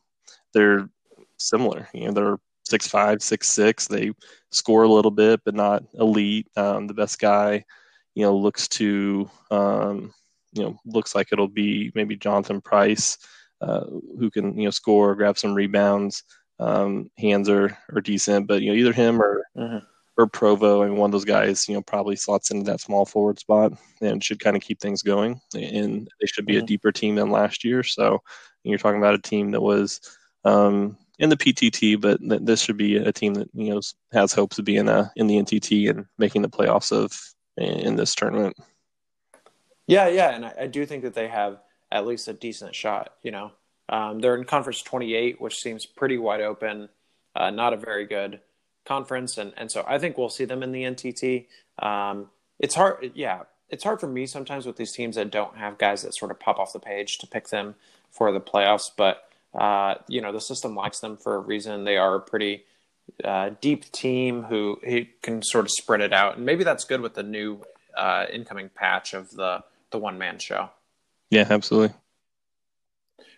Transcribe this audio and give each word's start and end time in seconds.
they're 0.54 0.90
similar. 1.38 1.88
You 1.94 2.08
know, 2.08 2.12
they're 2.13 2.38
six 2.66 2.88
five, 2.88 3.22
six 3.22 3.52
six. 3.52 3.88
They 3.88 4.12
score 4.52 4.84
a 4.84 4.90
little 4.90 5.12
bit, 5.12 5.42
but 5.44 5.56
not 5.56 5.84
elite. 5.94 6.48
Um, 6.56 6.88
the 6.88 6.94
best 6.94 7.20
guy, 7.20 7.66
you 8.16 8.24
know, 8.24 8.36
looks 8.36 8.68
to 8.70 9.30
um, 9.52 10.13
you 10.53 10.63
know 10.63 10.77
looks 10.86 11.15
like 11.15 11.29
it'll 11.31 11.47
be 11.47 11.91
maybe 11.95 12.15
Jonathan 12.15 12.62
Price, 12.62 13.17
uh, 13.62 13.86
who 14.19 14.29
can 14.31 14.57
you 14.57 14.65
know 14.65 14.71
score, 14.71 15.15
grab 15.15 15.38
some 15.38 15.53
rebounds. 15.53 16.23
Um, 16.60 17.12
hands 17.17 17.49
are 17.49 17.77
are 17.93 18.01
decent, 18.01 18.47
but 18.47 18.62
you 18.62 18.71
know 18.71 18.77
either 18.77 18.93
him 18.93 19.21
or 19.21 19.45
mm-hmm. 19.55 19.86
or 20.17 20.27
Provo, 20.27 20.81
and 20.81 20.97
one 20.97 21.10
of 21.10 21.12
those 21.12 21.25
guys, 21.25 21.67
you 21.67 21.75
know, 21.75 21.81
probably 21.81 22.15
slots 22.15 22.51
into 22.51 22.69
that 22.71 22.81
small 22.81 23.05
forward 23.05 23.39
spot 23.39 23.73
and 24.01 24.23
should 24.23 24.39
kind 24.39 24.55
of 24.55 24.63
keep 24.63 24.79
things 24.79 25.01
going. 25.03 25.39
And 25.53 26.10
they 26.19 26.27
should 26.27 26.45
be 26.45 26.53
mm-hmm. 26.53 26.63
a 26.63 26.67
deeper 26.67 26.91
team 26.91 27.15
than 27.15 27.29
last 27.29 27.63
year. 27.63 27.83
So 27.83 28.21
you're 28.63 28.79
talking 28.79 28.99
about 28.99 29.15
a 29.15 29.19
team 29.19 29.51
that 29.51 29.62
was 29.62 30.01
um, 30.43 30.97
in 31.19 31.29
the 31.29 31.38
PTT, 31.38 31.99
but 31.99 32.19
th- 32.19 32.41
this 32.43 32.62
should 32.62 32.77
be 32.77 32.97
a 32.97 33.12
team 33.12 33.33
that 33.36 33.49
you 33.53 33.73
know 33.73 33.81
has 34.12 34.33
hopes 34.33 34.60
of 34.60 34.65
being 34.65 34.89
uh, 34.89 35.10
in 35.15 35.27
the 35.27 35.38
NTT 35.38 35.89
and 35.89 36.05
making 36.17 36.41
the 36.41 36.49
playoffs 36.49 36.91
of 36.91 37.19
in 37.57 37.95
this 37.95 38.13
tournament. 38.15 38.55
Yeah, 39.88 40.10
yeah, 40.10 40.36
and 40.36 40.45
I, 40.45 40.54
I 40.62 40.67
do 40.67 40.86
think 40.86 41.04
that 41.04 41.13
they 41.13 41.30
have 41.30 41.60
at 41.91 42.06
least 42.06 42.28
a 42.28 42.34
decent 42.34 42.76
shot. 42.76 43.13
You 43.23 43.32
know, 43.32 43.52
um, 43.89 44.19
they're 44.19 44.36
in 44.36 44.43
conference 44.43 44.82
28, 44.82 45.41
which 45.41 45.56
seems 45.56 45.86
pretty 45.86 46.17
wide 46.17 46.41
open. 46.41 46.89
Uh, 47.36 47.50
not 47.50 47.73
a 47.73 47.78
very 47.78 48.06
good 48.06 48.41
conference, 48.86 49.38
and 49.38 49.54
and 49.58 49.71
so 49.71 49.84
I 49.88 49.97
think 49.97 50.17
we'll 50.17 50.30
see 50.30 50.45
them 50.45 50.62
in 50.62 50.71
the 50.71 50.84
NTT. 50.84 51.45
Um, 51.80 52.30
it's 52.60 52.76
hard, 52.76 53.12
yeah, 53.15 53.43
it's 53.69 53.84
hard 53.84 54.00
for 54.00 54.08
me 54.08 54.26
sometimes 54.26 54.65
with 54.65 54.76
these 54.78 54.91
teams 54.91 55.15
that 55.15 55.32
don't 55.32 55.58
have 55.58 55.78
guys 55.78 56.02
that 56.04 56.15
sort 56.15 56.32
of 56.32 56.39
pop 56.39 56.60
off 56.60 56.73
the 56.73 56.80
page 56.80 57.17
to 57.19 57.28
pick 57.28 57.50
them 57.50 57.76
for 58.12 58.32
the 58.32 58.41
playoffs, 58.41 58.89
but 58.95 59.30
uh, 59.54 59.95
you 60.08 60.21
know, 60.21 60.32
the 60.32 60.41
system 60.41 60.76
likes 60.76 61.00
them 61.00 61.17
for 61.17 61.36
a 61.36 61.39
reason. 61.39 61.84
They 61.84 61.97
are 61.97 62.15
a 62.15 62.19
pretty 62.19 62.63
uh, 63.23 63.52
deep 63.62 63.91
team 63.91 64.43
who, 64.43 64.80
who 64.84 65.06
can 65.21 65.41
sort 65.41 65.65
of 65.65 65.71
spread 65.71 66.02
it 66.02 66.13
out, 66.13 66.38
and 66.38 66.45
maybe 66.45 66.63
that's 66.63 66.84
good 66.84 67.02
with 67.02 67.13
the 67.13 67.23
new 67.23 67.62
uh, 67.95 68.26
incoming 68.32 68.69
patch 68.69 69.13
of 69.13 69.32
the 69.32 69.63
the 69.91 70.00
one 70.00 70.17
man 70.17 70.39
show. 70.39 70.69
Yeah, 71.30 71.47
absolutely. 71.50 71.95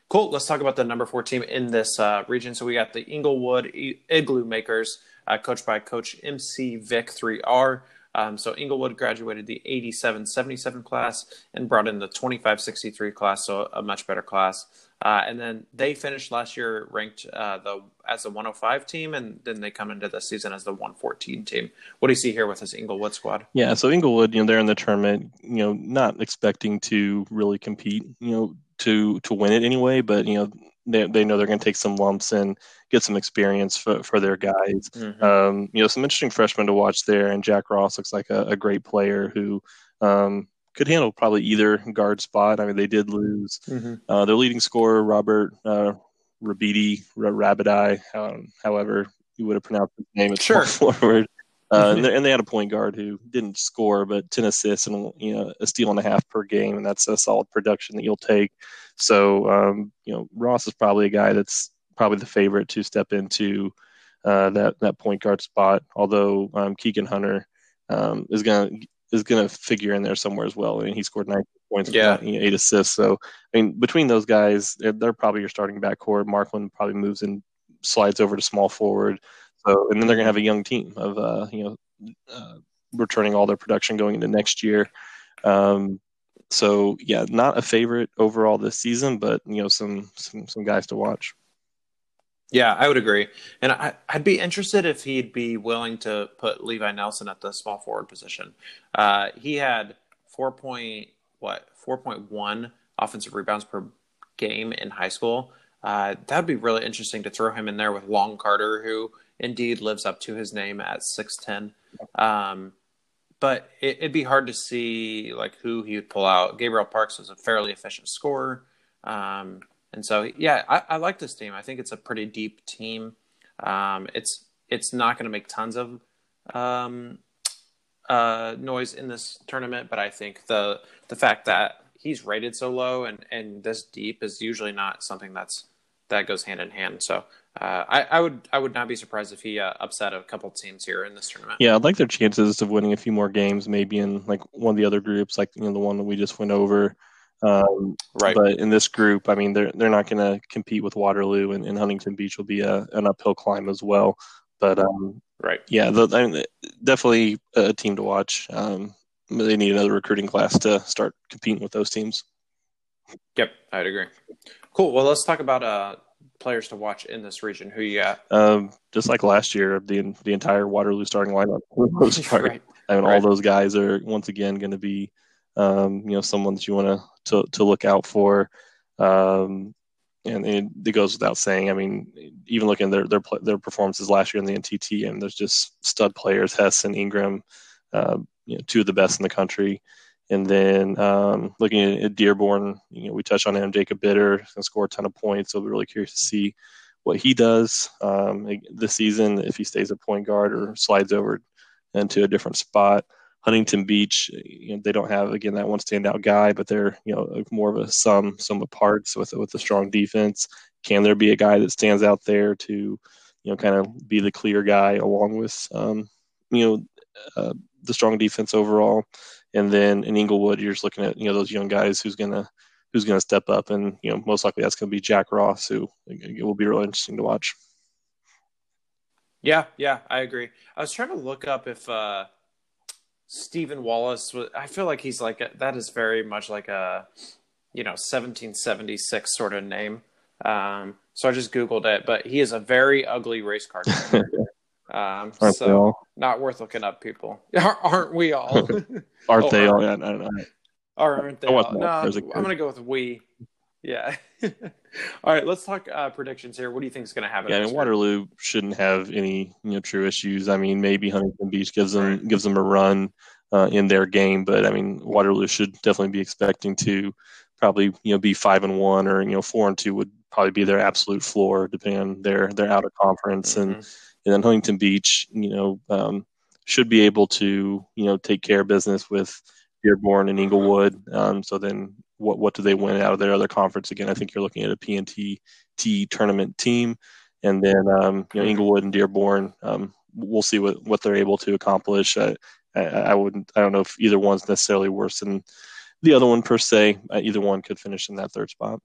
Cool. 0.09 0.31
Let's 0.31 0.47
talk 0.47 0.61
about 0.61 0.75
the 0.75 0.83
number 0.83 1.05
four 1.05 1.21
team 1.21 1.43
in 1.43 1.67
this 1.67 1.99
uh, 1.99 2.23
region. 2.27 2.55
So 2.55 2.65
we 2.65 2.73
got 2.73 2.93
the 2.93 3.03
Inglewood 3.03 3.71
Igloo 4.09 4.43
Makers, 4.43 4.99
uh, 5.27 5.37
coached 5.37 5.65
by 5.65 5.79
Coach 5.79 6.15
MC 6.23 6.77
Vic 6.77 7.11
3R. 7.11 7.81
Um, 8.15 8.37
so 8.37 8.55
Inglewood 8.55 8.97
graduated 8.97 9.45
the 9.45 9.61
87-77 9.67 10.83
class 10.83 11.25
and 11.53 11.69
brought 11.69 11.87
in 11.87 11.99
the 11.99 12.07
25-63 12.07 13.13
class, 13.13 13.45
so 13.45 13.69
a 13.71 13.83
much 13.83 14.07
better 14.07 14.23
class. 14.23 14.65
Uh, 15.01 15.23
and 15.25 15.39
then 15.39 15.65
they 15.73 15.93
finished 15.93 16.29
last 16.31 16.57
year 16.57 16.87
ranked 16.91 17.25
uh, 17.31 17.57
the 17.59 17.81
as 18.07 18.25
a 18.25 18.29
105 18.29 18.85
team, 18.85 19.13
and 19.13 19.39
then 19.45 19.61
they 19.61 19.71
come 19.71 19.91
into 19.91 20.09
the 20.09 20.19
season 20.19 20.51
as 20.51 20.65
the 20.65 20.73
114 20.73 21.45
team. 21.45 21.71
What 21.99 22.09
do 22.09 22.11
you 22.11 22.17
see 22.17 22.33
here 22.33 22.47
with 22.47 22.59
this 22.59 22.73
Inglewood 22.73 23.13
squad? 23.13 23.45
Yeah, 23.53 23.73
so 23.75 23.89
Inglewood, 23.89 24.33
you 24.33 24.41
know, 24.41 24.47
they're 24.47 24.59
in 24.59 24.65
the 24.65 24.75
tournament, 24.75 25.31
you 25.41 25.57
know, 25.57 25.73
not 25.73 26.21
expecting 26.21 26.79
to 26.81 27.25
really 27.31 27.57
compete, 27.57 28.03
you 28.19 28.31
know, 28.31 28.55
to 28.79 29.19
to 29.21 29.33
win 29.33 29.53
it 29.53 29.63
anyway, 29.63 30.01
but 30.01 30.25
you 30.25 30.33
know, 30.33 30.51
they 30.85 31.07
they 31.07 31.23
know 31.23 31.37
they're 31.37 31.47
going 31.47 31.59
to 31.59 31.65
take 31.65 31.77
some 31.77 31.95
lumps 31.95 32.33
and 32.33 32.57
get 32.91 33.03
some 33.03 33.15
experience 33.15 33.77
for, 33.77 34.03
for 34.03 34.19
their 34.19 34.35
guys. 34.35 34.89
Mm-hmm. 34.89 35.23
Um, 35.23 35.69
you 35.71 35.81
know, 35.81 35.87
some 35.87 36.03
interesting 36.03 36.29
freshmen 36.29 36.67
to 36.67 36.73
watch 36.73 37.05
there, 37.05 37.27
and 37.27 37.43
Jack 37.43 37.69
Ross 37.69 37.97
looks 37.97 38.11
like 38.11 38.29
a, 38.29 38.43
a 38.43 38.55
great 38.57 38.83
player 38.83 39.29
who. 39.29 39.63
Um, 40.01 40.47
could 40.79 40.87
handle 40.87 41.11
probably 41.11 41.43
either 41.43 41.77
guard 41.91 42.21
spot. 42.21 42.61
I 42.61 42.65
mean, 42.65 42.77
they 42.77 42.87
did 42.87 43.09
lose 43.09 43.59
mm-hmm. 43.67 43.95
uh, 44.07 44.23
their 44.23 44.37
leading 44.37 44.61
scorer, 44.61 45.03
Robert 45.03 45.53
uh, 45.65 45.91
Rabidi, 46.41 47.01
um, 48.15 48.47
however 48.63 49.07
you 49.35 49.45
would 49.45 49.55
have 49.55 49.63
pronounced 49.63 49.93
his 49.97 50.05
name. 50.15 50.31
It's 50.31 50.41
sure. 50.41 50.63
forward. 50.65 51.27
Uh, 51.69 51.95
and, 51.97 52.05
they, 52.05 52.15
and, 52.15 52.25
they, 52.25 52.31
had 52.31 52.39
a 52.39 52.45
point 52.45 52.71
guard 52.71 52.95
who 52.95 53.19
didn't 53.29 53.57
score, 53.57 54.05
but 54.05 54.31
ten 54.31 54.45
assists 54.45 54.87
and 54.87 55.11
you 55.17 55.35
know 55.35 55.53
a 55.59 55.67
steal 55.67 55.89
and 55.89 55.99
a 55.99 56.01
half 56.01 56.27
per 56.29 56.43
game, 56.43 56.77
and 56.77 56.85
that's 56.85 57.09
a 57.09 57.17
solid 57.17 57.49
production 57.51 57.97
that 57.97 58.03
you'll 58.03 58.15
take. 58.15 58.53
So 58.95 59.49
um, 59.49 59.91
you 60.05 60.13
know 60.13 60.29
Ross 60.33 60.65
is 60.65 60.73
probably 60.73 61.07
a 61.07 61.09
guy 61.09 61.33
that's 61.33 61.71
probably 61.97 62.19
the 62.19 62.25
favorite 62.25 62.69
to 62.69 62.83
step 62.83 63.11
into 63.11 63.71
uh, 64.23 64.49
that 64.51 64.79
that 64.79 64.97
point 64.97 65.21
guard 65.21 65.41
spot. 65.41 65.83
Although 65.93 66.49
um, 66.53 66.73
Keegan 66.77 67.05
Hunter 67.05 67.45
um, 67.89 68.25
is 68.29 68.43
going 68.43 68.79
to 68.81 68.87
is 69.11 69.23
going 69.23 69.47
to 69.47 69.53
figure 69.53 69.93
in 69.93 70.03
there 70.03 70.15
somewhere 70.15 70.45
as 70.45 70.55
well. 70.55 70.81
I 70.81 70.85
mean, 70.85 70.95
he 70.95 71.03
scored 71.03 71.27
nine 71.27 71.43
points, 71.71 71.89
yeah, 71.91 72.17
eight 72.21 72.53
assists. 72.53 72.95
So, 72.95 73.17
I 73.53 73.57
mean, 73.57 73.79
between 73.79 74.07
those 74.07 74.25
guys, 74.25 74.75
they're, 74.75 74.91
they're 74.91 75.13
probably 75.13 75.41
your 75.41 75.49
starting 75.49 75.81
backcourt. 75.81 76.27
Markland 76.27 76.73
probably 76.73 76.95
moves 76.95 77.21
and 77.21 77.41
slides 77.81 78.19
over 78.19 78.35
to 78.35 78.41
small 78.41 78.69
forward. 78.69 79.19
So, 79.65 79.89
and 79.89 79.99
then 79.99 80.07
they're 80.07 80.15
going 80.15 80.25
to 80.25 80.29
have 80.29 80.37
a 80.37 80.41
young 80.41 80.63
team 80.63 80.93
of, 80.95 81.17
uh, 81.17 81.47
you 81.51 81.63
know, 81.63 82.13
uh, 82.31 82.55
returning 82.93 83.35
all 83.35 83.45
their 83.45 83.57
production 83.57 83.97
going 83.97 84.15
into 84.15 84.27
next 84.27 84.63
year. 84.63 84.89
Um, 85.43 85.99
so, 86.49 86.97
yeah, 86.99 87.25
not 87.29 87.57
a 87.57 87.61
favorite 87.61 88.09
overall 88.17 88.57
this 88.57 88.77
season, 88.77 89.17
but 89.17 89.41
you 89.45 89.61
know, 89.61 89.67
some 89.67 90.09
some 90.15 90.47
some 90.47 90.63
guys 90.63 90.87
to 90.87 90.95
watch. 90.95 91.33
Yeah, 92.51 92.73
I 92.73 92.87
would 92.87 92.97
agree, 92.97 93.27
and 93.61 93.71
I, 93.71 93.93
would 94.11 94.23
be 94.23 94.39
interested 94.39 94.85
if 94.85 95.03
he'd 95.03 95.31
be 95.31 95.55
willing 95.57 95.99
to 95.99 96.29
put 96.39 96.63
Levi 96.63 96.91
Nelson 96.91 97.27
at 97.27 97.41
the 97.41 97.51
small 97.51 97.77
forward 97.77 98.07
position. 98.07 98.53
Uh, 98.95 99.27
he 99.39 99.55
had 99.55 99.95
four 100.25 100.51
point 100.51 101.09
what 101.39 101.67
four 101.75 101.97
point 101.97 102.31
one 102.31 102.71
offensive 102.97 103.35
rebounds 103.35 103.65
per 103.65 103.83
game 104.37 104.73
in 104.73 104.89
high 104.89 105.09
school. 105.09 105.51
Uh, 105.83 106.15
that'd 106.25 106.47
be 106.47 106.55
really 106.55 106.83
interesting 106.83 107.23
to 107.23 107.29
throw 107.29 107.53
him 107.53 107.67
in 107.67 107.77
there 107.77 107.91
with 107.91 108.07
Long 108.07 108.37
Carter, 108.37 108.81
who 108.83 109.11
indeed 109.39 109.79
lives 109.79 110.05
up 110.05 110.19
to 110.21 110.33
his 110.33 110.51
name 110.51 110.81
at 110.81 111.03
six 111.03 111.37
ten. 111.37 111.73
Um, 112.15 112.73
but 113.39 113.69
it, 113.79 114.01
would 114.01 114.11
be 114.11 114.23
hard 114.23 114.47
to 114.47 114.53
see 114.53 115.33
like 115.33 115.55
who 115.61 115.83
he 115.83 115.95
would 115.95 116.09
pull 116.09 116.25
out. 116.25 116.57
Gabriel 116.57 116.85
Parks 116.85 117.19
was 117.19 117.29
a 117.29 117.35
fairly 117.35 117.71
efficient 117.71 118.09
scorer. 118.09 118.63
Um, 119.03 119.61
and 119.93 120.05
so, 120.05 120.29
yeah, 120.37 120.63
I, 120.67 120.83
I, 120.89 120.97
like 120.97 121.19
this 121.19 121.33
team. 121.33 121.53
I 121.53 121.61
think 121.61 121.79
it's 121.79 121.91
a 121.91 121.97
pretty 121.97 122.25
deep 122.25 122.65
team. 122.65 123.15
Um, 123.61 124.07
it's 124.13 124.45
it's 124.69 124.93
not 124.93 125.17
going 125.17 125.25
to 125.25 125.31
make 125.31 125.47
tons 125.47 125.75
of 125.75 125.99
um, 126.53 127.19
uh, 128.07 128.55
noise 128.59 128.93
in 128.93 129.07
this 129.07 129.39
tournament, 129.47 129.89
but 129.89 129.99
I 129.99 130.09
think 130.09 130.45
the 130.47 130.81
the 131.07 131.15
fact 131.15 131.45
that 131.45 131.83
he's 131.99 132.25
rated 132.25 132.55
so 132.55 132.69
low 132.69 133.03
and, 133.05 133.25
and 133.31 133.63
this 133.63 133.83
deep 133.83 134.23
is 134.23 134.41
usually 134.41 134.71
not 134.71 135.03
something 135.03 135.33
that's 135.33 135.65
that 136.09 136.27
goes 136.27 136.43
hand 136.43 136.59
in 136.59 136.71
hand. 136.71 137.03
So 137.03 137.23
uh, 137.59 137.83
I, 137.87 138.01
I, 138.03 138.19
would 138.19 138.47
I 138.51 138.59
would 138.59 138.73
not 138.73 138.87
be 138.87 138.95
surprised 138.95 139.33
if 139.33 139.41
he 139.41 139.59
uh, 139.59 139.73
upset 139.79 140.13
a 140.13 140.21
couple 140.23 140.49
teams 140.49 140.85
here 140.85 141.03
in 141.03 141.13
this 141.13 141.29
tournament. 141.29 141.57
Yeah, 141.59 141.75
I'd 141.75 141.83
like 141.83 141.97
their 141.97 142.07
chances 142.07 142.61
of 142.61 142.69
winning 142.69 142.93
a 142.93 142.97
few 142.97 143.11
more 143.11 143.29
games, 143.29 143.67
maybe 143.67 143.99
in 143.99 144.25
like 144.25 144.41
one 144.51 144.73
of 144.73 144.77
the 144.77 144.85
other 144.85 145.01
groups, 145.01 145.37
like 145.37 145.49
you 145.55 145.63
know 145.63 145.73
the 145.73 145.79
one 145.79 145.97
that 145.97 146.03
we 146.03 146.15
just 146.15 146.39
went 146.39 146.51
over. 146.51 146.95
Um, 147.41 147.95
right. 148.21 148.35
But 148.35 148.59
in 148.59 148.69
this 148.69 148.87
group, 148.87 149.29
I 149.29 149.35
mean, 149.35 149.53
they're 149.53 149.71
they're 149.73 149.89
not 149.89 150.09
going 150.09 150.17
to 150.17 150.45
compete 150.49 150.83
with 150.83 150.95
Waterloo, 150.95 151.51
and, 151.51 151.65
and, 151.65 151.77
Huntington 151.77 152.15
Beach 152.15 152.37
will 152.37 152.45
be 152.45 152.61
a, 152.61 152.85
an 152.91 153.07
uphill 153.07 153.33
climb 153.33 153.69
as 153.69 153.81
well. 153.81 154.17
But 154.59 154.79
um, 154.79 155.21
right, 155.41 155.61
yeah, 155.69 155.89
the, 155.89 156.09
I 156.11 156.27
mean, 156.27 156.43
definitely 156.83 157.39
a 157.55 157.73
team 157.73 157.95
to 157.95 158.03
watch. 158.03 158.47
Um, 158.49 158.93
they 159.29 159.55
need 159.55 159.71
another 159.71 159.93
recruiting 159.93 160.27
class 160.27 160.57
to 160.59 160.81
start 160.81 161.15
competing 161.29 161.63
with 161.63 161.71
those 161.71 161.89
teams. 161.89 162.23
Yep, 163.37 163.51
I'd 163.71 163.87
agree. 163.87 164.05
Cool. 164.73 164.91
Well, 164.91 165.05
let's 165.05 165.23
talk 165.23 165.39
about 165.39 165.63
uh, 165.63 165.95
players 166.39 166.67
to 166.69 166.75
watch 166.75 167.05
in 167.05 167.23
this 167.23 167.41
region. 167.41 167.69
Who 167.69 167.81
you 167.81 168.01
got? 168.01 168.19
Um, 168.31 168.71
just 168.91 169.07
like 169.07 169.23
last 169.23 169.55
year, 169.55 169.79
the 169.79 170.13
the 170.23 170.33
entire 170.33 170.67
Waterloo 170.67 171.05
starting 171.05 171.33
lineup. 171.33 171.61
right. 172.31 172.61
I 172.89 172.95
mean, 172.95 173.03
right. 173.03 173.15
all 173.15 173.21
those 173.21 173.41
guys 173.41 173.75
are 173.75 174.01
once 174.03 174.27
again 174.27 174.55
going 174.55 174.71
to 174.71 174.77
be 174.77 175.11
um, 175.55 176.01
you 176.05 176.11
know, 176.11 176.21
someone 176.21 176.55
that 176.55 176.67
you 176.67 176.75
want 176.75 177.01
to 177.25 177.45
to 177.51 177.63
look 177.63 177.85
out 177.85 178.05
for. 178.05 178.49
Um, 178.97 179.73
and 180.25 180.45
it, 180.45 180.65
it, 180.85 180.91
goes 180.91 181.13
without 181.13 181.37
saying. 181.37 181.69
I 181.69 181.73
mean, 181.73 182.07
even 182.45 182.67
looking 182.67 182.87
at 182.87 182.91
their 182.91 183.07
their 183.07 183.21
their 183.41 183.57
performances 183.57 184.09
last 184.09 184.33
year 184.33 184.39
in 184.39 184.45
the 184.45 184.57
NTT, 184.57 185.07
and 185.07 185.21
there's 185.21 185.35
just 185.35 185.83
stud 185.85 186.13
players, 186.15 186.53
Hess 186.53 186.83
and 186.83 186.95
Ingram, 186.95 187.41
uh, 187.93 188.17
you 188.45 188.57
know, 188.57 188.63
two 188.67 188.81
of 188.81 188.85
the 188.85 188.93
best 188.93 189.19
in 189.19 189.23
the 189.23 189.29
country. 189.29 189.81
And 190.29 190.45
then 190.45 190.99
um, 190.99 191.55
looking 191.59 191.81
at, 191.81 192.03
at, 192.03 192.15
Dearborn, 192.15 192.79
you 192.91 193.07
know, 193.07 193.13
we 193.13 193.23
touched 193.23 193.47
on 193.47 193.55
him. 193.55 193.71
Jacob 193.71 193.99
Bitter 193.99 194.45
can 194.53 194.61
score 194.61 194.85
a 194.85 194.89
ton 194.89 195.05
of 195.05 195.15
points. 195.15 195.51
So 195.51 195.59
we're 195.59 195.71
really 195.71 195.87
curious 195.87 196.11
to 196.11 196.25
see 196.25 196.55
what 197.03 197.17
he 197.17 197.33
does 197.33 197.89
um, 198.01 198.47
this 198.69 198.95
season 198.95 199.39
if 199.39 199.57
he 199.57 199.63
stays 199.63 199.89
a 199.89 199.95
point 199.95 200.27
guard 200.27 200.53
or 200.53 200.75
slides 200.75 201.13
over 201.13 201.41
into 201.93 202.23
a 202.23 202.27
different 202.27 202.57
spot. 202.57 203.05
Huntington 203.41 203.85
Beach, 203.85 204.29
you 204.43 204.75
know, 204.75 204.81
they 204.83 204.91
don't 204.91 205.09
have 205.09 205.31
again 205.31 205.53
that 205.53 205.67
one 205.67 205.79
standout 205.79 206.21
guy, 206.21 206.51
but 206.51 206.67
they're 206.67 206.97
you 207.05 207.15
know 207.15 207.43
more 207.51 207.69
of 207.69 207.77
a 207.77 207.91
sum 207.91 208.37
sum 208.37 208.61
of 208.61 208.69
parts 208.69 209.15
with 209.15 209.31
with 209.33 209.53
a 209.53 209.59
strong 209.59 209.89
defense. 209.89 210.47
Can 210.83 211.03
there 211.03 211.15
be 211.15 211.31
a 211.31 211.37
guy 211.37 211.59
that 211.59 211.71
stands 211.71 212.03
out 212.03 212.23
there 212.25 212.55
to 212.55 212.73
you 212.73 212.99
know 213.51 213.55
kind 213.55 213.75
of 213.75 214.07
be 214.07 214.19
the 214.19 214.31
clear 214.31 214.61
guy 214.63 214.93
along 214.93 215.37
with 215.37 215.67
um, 215.73 216.09
you 216.51 216.65
know 216.65 216.85
uh, 217.37 217.53
the 217.83 217.93
strong 217.93 218.17
defense 218.17 218.53
overall? 218.53 219.03
And 219.53 219.71
then 219.71 220.03
in 220.03 220.17
Inglewood, 220.17 220.59
you're 220.59 220.73
just 220.73 220.83
looking 220.83 221.05
at 221.05 221.17
you 221.17 221.25
know 221.25 221.33
those 221.33 221.51
young 221.51 221.69
guys 221.69 222.01
who's 222.01 222.17
gonna 222.17 222.49
who's 222.91 223.05
gonna 223.05 223.21
step 223.21 223.47
up, 223.47 223.69
and 223.69 223.97
you 224.03 224.11
know 224.11 224.21
most 224.25 224.43
likely 224.43 224.63
that's 224.63 224.75
gonna 224.75 224.89
be 224.89 224.99
Jack 224.99 225.31
Ross, 225.31 225.67
who 225.67 225.87
it 226.07 226.43
will 226.43 226.55
be 226.55 226.65
really 226.65 226.83
interesting 226.83 227.15
to 227.15 227.23
watch. 227.23 227.55
Yeah, 229.41 229.65
yeah, 229.77 229.99
I 230.09 230.19
agree. 230.19 230.49
I 230.75 230.81
was 230.81 230.91
trying 230.91 231.09
to 231.09 231.15
look 231.15 231.47
up 231.47 231.69
if. 231.69 231.87
Uh 231.87 232.25
Stephen 233.29 233.83
Wallace. 233.83 234.35
I 234.55 234.65
feel 234.65 234.85
like 234.85 235.01
he's 235.01 235.21
like 235.21 235.39
a, 235.39 235.51
that 235.59 235.77
is 235.77 235.91
very 235.91 236.23
much 236.23 236.49
like 236.49 236.67
a 236.67 237.07
you 237.73 237.83
know 237.83 237.91
1776 237.91 239.37
sort 239.37 239.53
of 239.53 239.63
name. 239.63 240.01
Um, 240.43 240.95
so 241.13 241.29
I 241.29 241.31
just 241.31 241.53
googled 241.53 241.85
it, 241.85 242.05
but 242.05 242.25
he 242.25 242.39
is 242.39 242.51
a 242.51 242.59
very 242.59 243.05
ugly 243.05 243.41
race 243.41 243.67
car 243.67 243.83
driver. 243.83 244.29
um, 244.91 245.31
so 245.53 245.95
not 246.17 246.41
worth 246.41 246.59
looking 246.59 246.83
up, 246.83 247.01
people. 247.01 247.39
Aren't 247.83 248.13
we 248.15 248.33
all? 248.33 248.57
Aren't 249.29 249.45
oh, 249.45 249.49
they 249.51 249.67
all? 249.67 249.81
Yeah, 249.81 249.95
no, 249.95 250.17
no. 250.17 250.29
Aren't 250.97 251.39
they 251.39 251.47
all? 251.47 251.71
No, 251.73 251.87
I'm 251.87 252.43
gonna 252.43 252.55
go 252.55 252.67
with 252.67 252.79
we. 252.79 253.21
Yeah. 253.83 254.15
All 255.23 255.33
right, 255.33 255.45
let's 255.45 255.65
talk 255.65 255.87
uh, 255.93 256.09
predictions 256.09 256.57
here. 256.57 256.71
What 256.71 256.81
do 256.81 256.85
you 256.85 256.91
think 256.91 257.03
is 257.03 257.13
going 257.13 257.23
to 257.23 257.29
happen? 257.29 257.51
Yeah, 257.51 257.59
I 257.59 257.65
mean, 257.65 257.73
Waterloo 257.73 258.27
shouldn't 258.37 258.75
have 258.75 259.11
any 259.11 259.53
you 259.63 259.71
know 259.71 259.79
true 259.79 260.07
issues. 260.07 260.49
I 260.49 260.57
mean, 260.57 260.81
maybe 260.81 261.09
Huntington 261.09 261.49
Beach 261.49 261.73
gives 261.73 261.93
them 261.93 262.03
right. 262.03 262.27
gives 262.27 262.43
them 262.43 262.57
a 262.57 262.63
run 262.63 263.11
uh, 263.51 263.69
in 263.71 263.87
their 263.87 264.05
game, 264.05 264.45
but 264.45 264.65
I 264.65 264.71
mean, 264.71 264.99
Waterloo 265.03 265.47
should 265.47 265.73
definitely 265.81 266.09
be 266.09 266.21
expecting 266.21 266.75
to 266.77 267.13
probably 267.57 267.93
you 268.03 268.13
know 268.13 268.17
be 268.17 268.33
five 268.33 268.63
and 268.63 268.79
one 268.79 269.07
or 269.07 269.21
you 269.21 269.31
know 269.31 269.41
four 269.41 269.67
and 269.67 269.77
two 269.77 269.93
would 269.95 270.11
probably 270.31 270.51
be 270.51 270.63
their 270.63 270.79
absolute 270.79 271.23
floor, 271.23 271.67
depending 271.67 272.01
on 272.01 272.21
their 272.21 272.47
their 272.49 272.71
out 272.71 272.85
of 272.85 272.93
conference 272.95 273.55
mm-hmm. 273.55 273.73
and 273.73 273.85
and 274.25 274.33
then 274.33 274.43
Huntington 274.43 274.77
Beach, 274.77 275.27
you 275.31 275.49
know, 275.49 275.79
um, 275.89 276.25
should 276.65 276.89
be 276.89 277.01
able 277.01 277.27
to 277.27 277.85
you 277.95 278.05
know 278.05 278.17
take 278.17 278.41
care 278.41 278.61
of 278.61 278.67
business 278.67 279.09
with 279.09 279.41
Dearborn 279.83 280.29
and 280.29 280.39
Englewood. 280.39 281.01
Um, 281.13 281.43
so 281.43 281.57
then 281.57 281.93
what 282.19 282.37
what 282.37 282.53
do 282.53 282.61
they 282.61 282.75
win 282.75 283.01
out 283.01 283.13
of 283.13 283.19
their 283.19 283.33
other 283.33 283.47
conference? 283.47 283.91
Again, 283.91 284.09
I 284.09 284.13
think 284.13 284.33
you're 284.33 284.43
looking 284.43 284.63
at 284.63 284.71
a 284.71 284.77
PNT 284.77 285.39
tournament 286.09 286.57
team, 286.57 286.97
and 287.41 287.63
then 287.63 287.87
um, 288.01 288.27
you 288.33 288.41
know 288.41 288.47
Englewood 288.47 288.83
and 288.83 288.93
Dearborn. 288.93 289.53
Um, 289.63 289.93
we'll 290.13 290.41
see 290.41 290.59
what 290.59 290.83
what 290.83 291.01
they're 291.01 291.15
able 291.15 291.37
to 291.39 291.53
accomplish. 291.53 292.17
I, 292.17 292.35
I, 292.75 292.81
I 292.81 293.13
wouldn't. 293.15 293.51
I 293.55 293.61
don't 293.61 293.71
know 293.71 293.81
if 293.81 293.99
either 293.99 294.19
one's 294.19 294.47
necessarily 294.47 294.89
worse 294.89 295.19
than 295.19 295.43
the 296.01 296.13
other 296.13 296.25
one 296.25 296.41
per 296.41 296.57
se. 296.57 296.99
Uh, 297.09 297.21
either 297.23 297.41
one 297.41 297.61
could 297.61 297.79
finish 297.79 298.09
in 298.09 298.15
that 298.15 298.31
third 298.31 298.49
spot. 298.49 298.81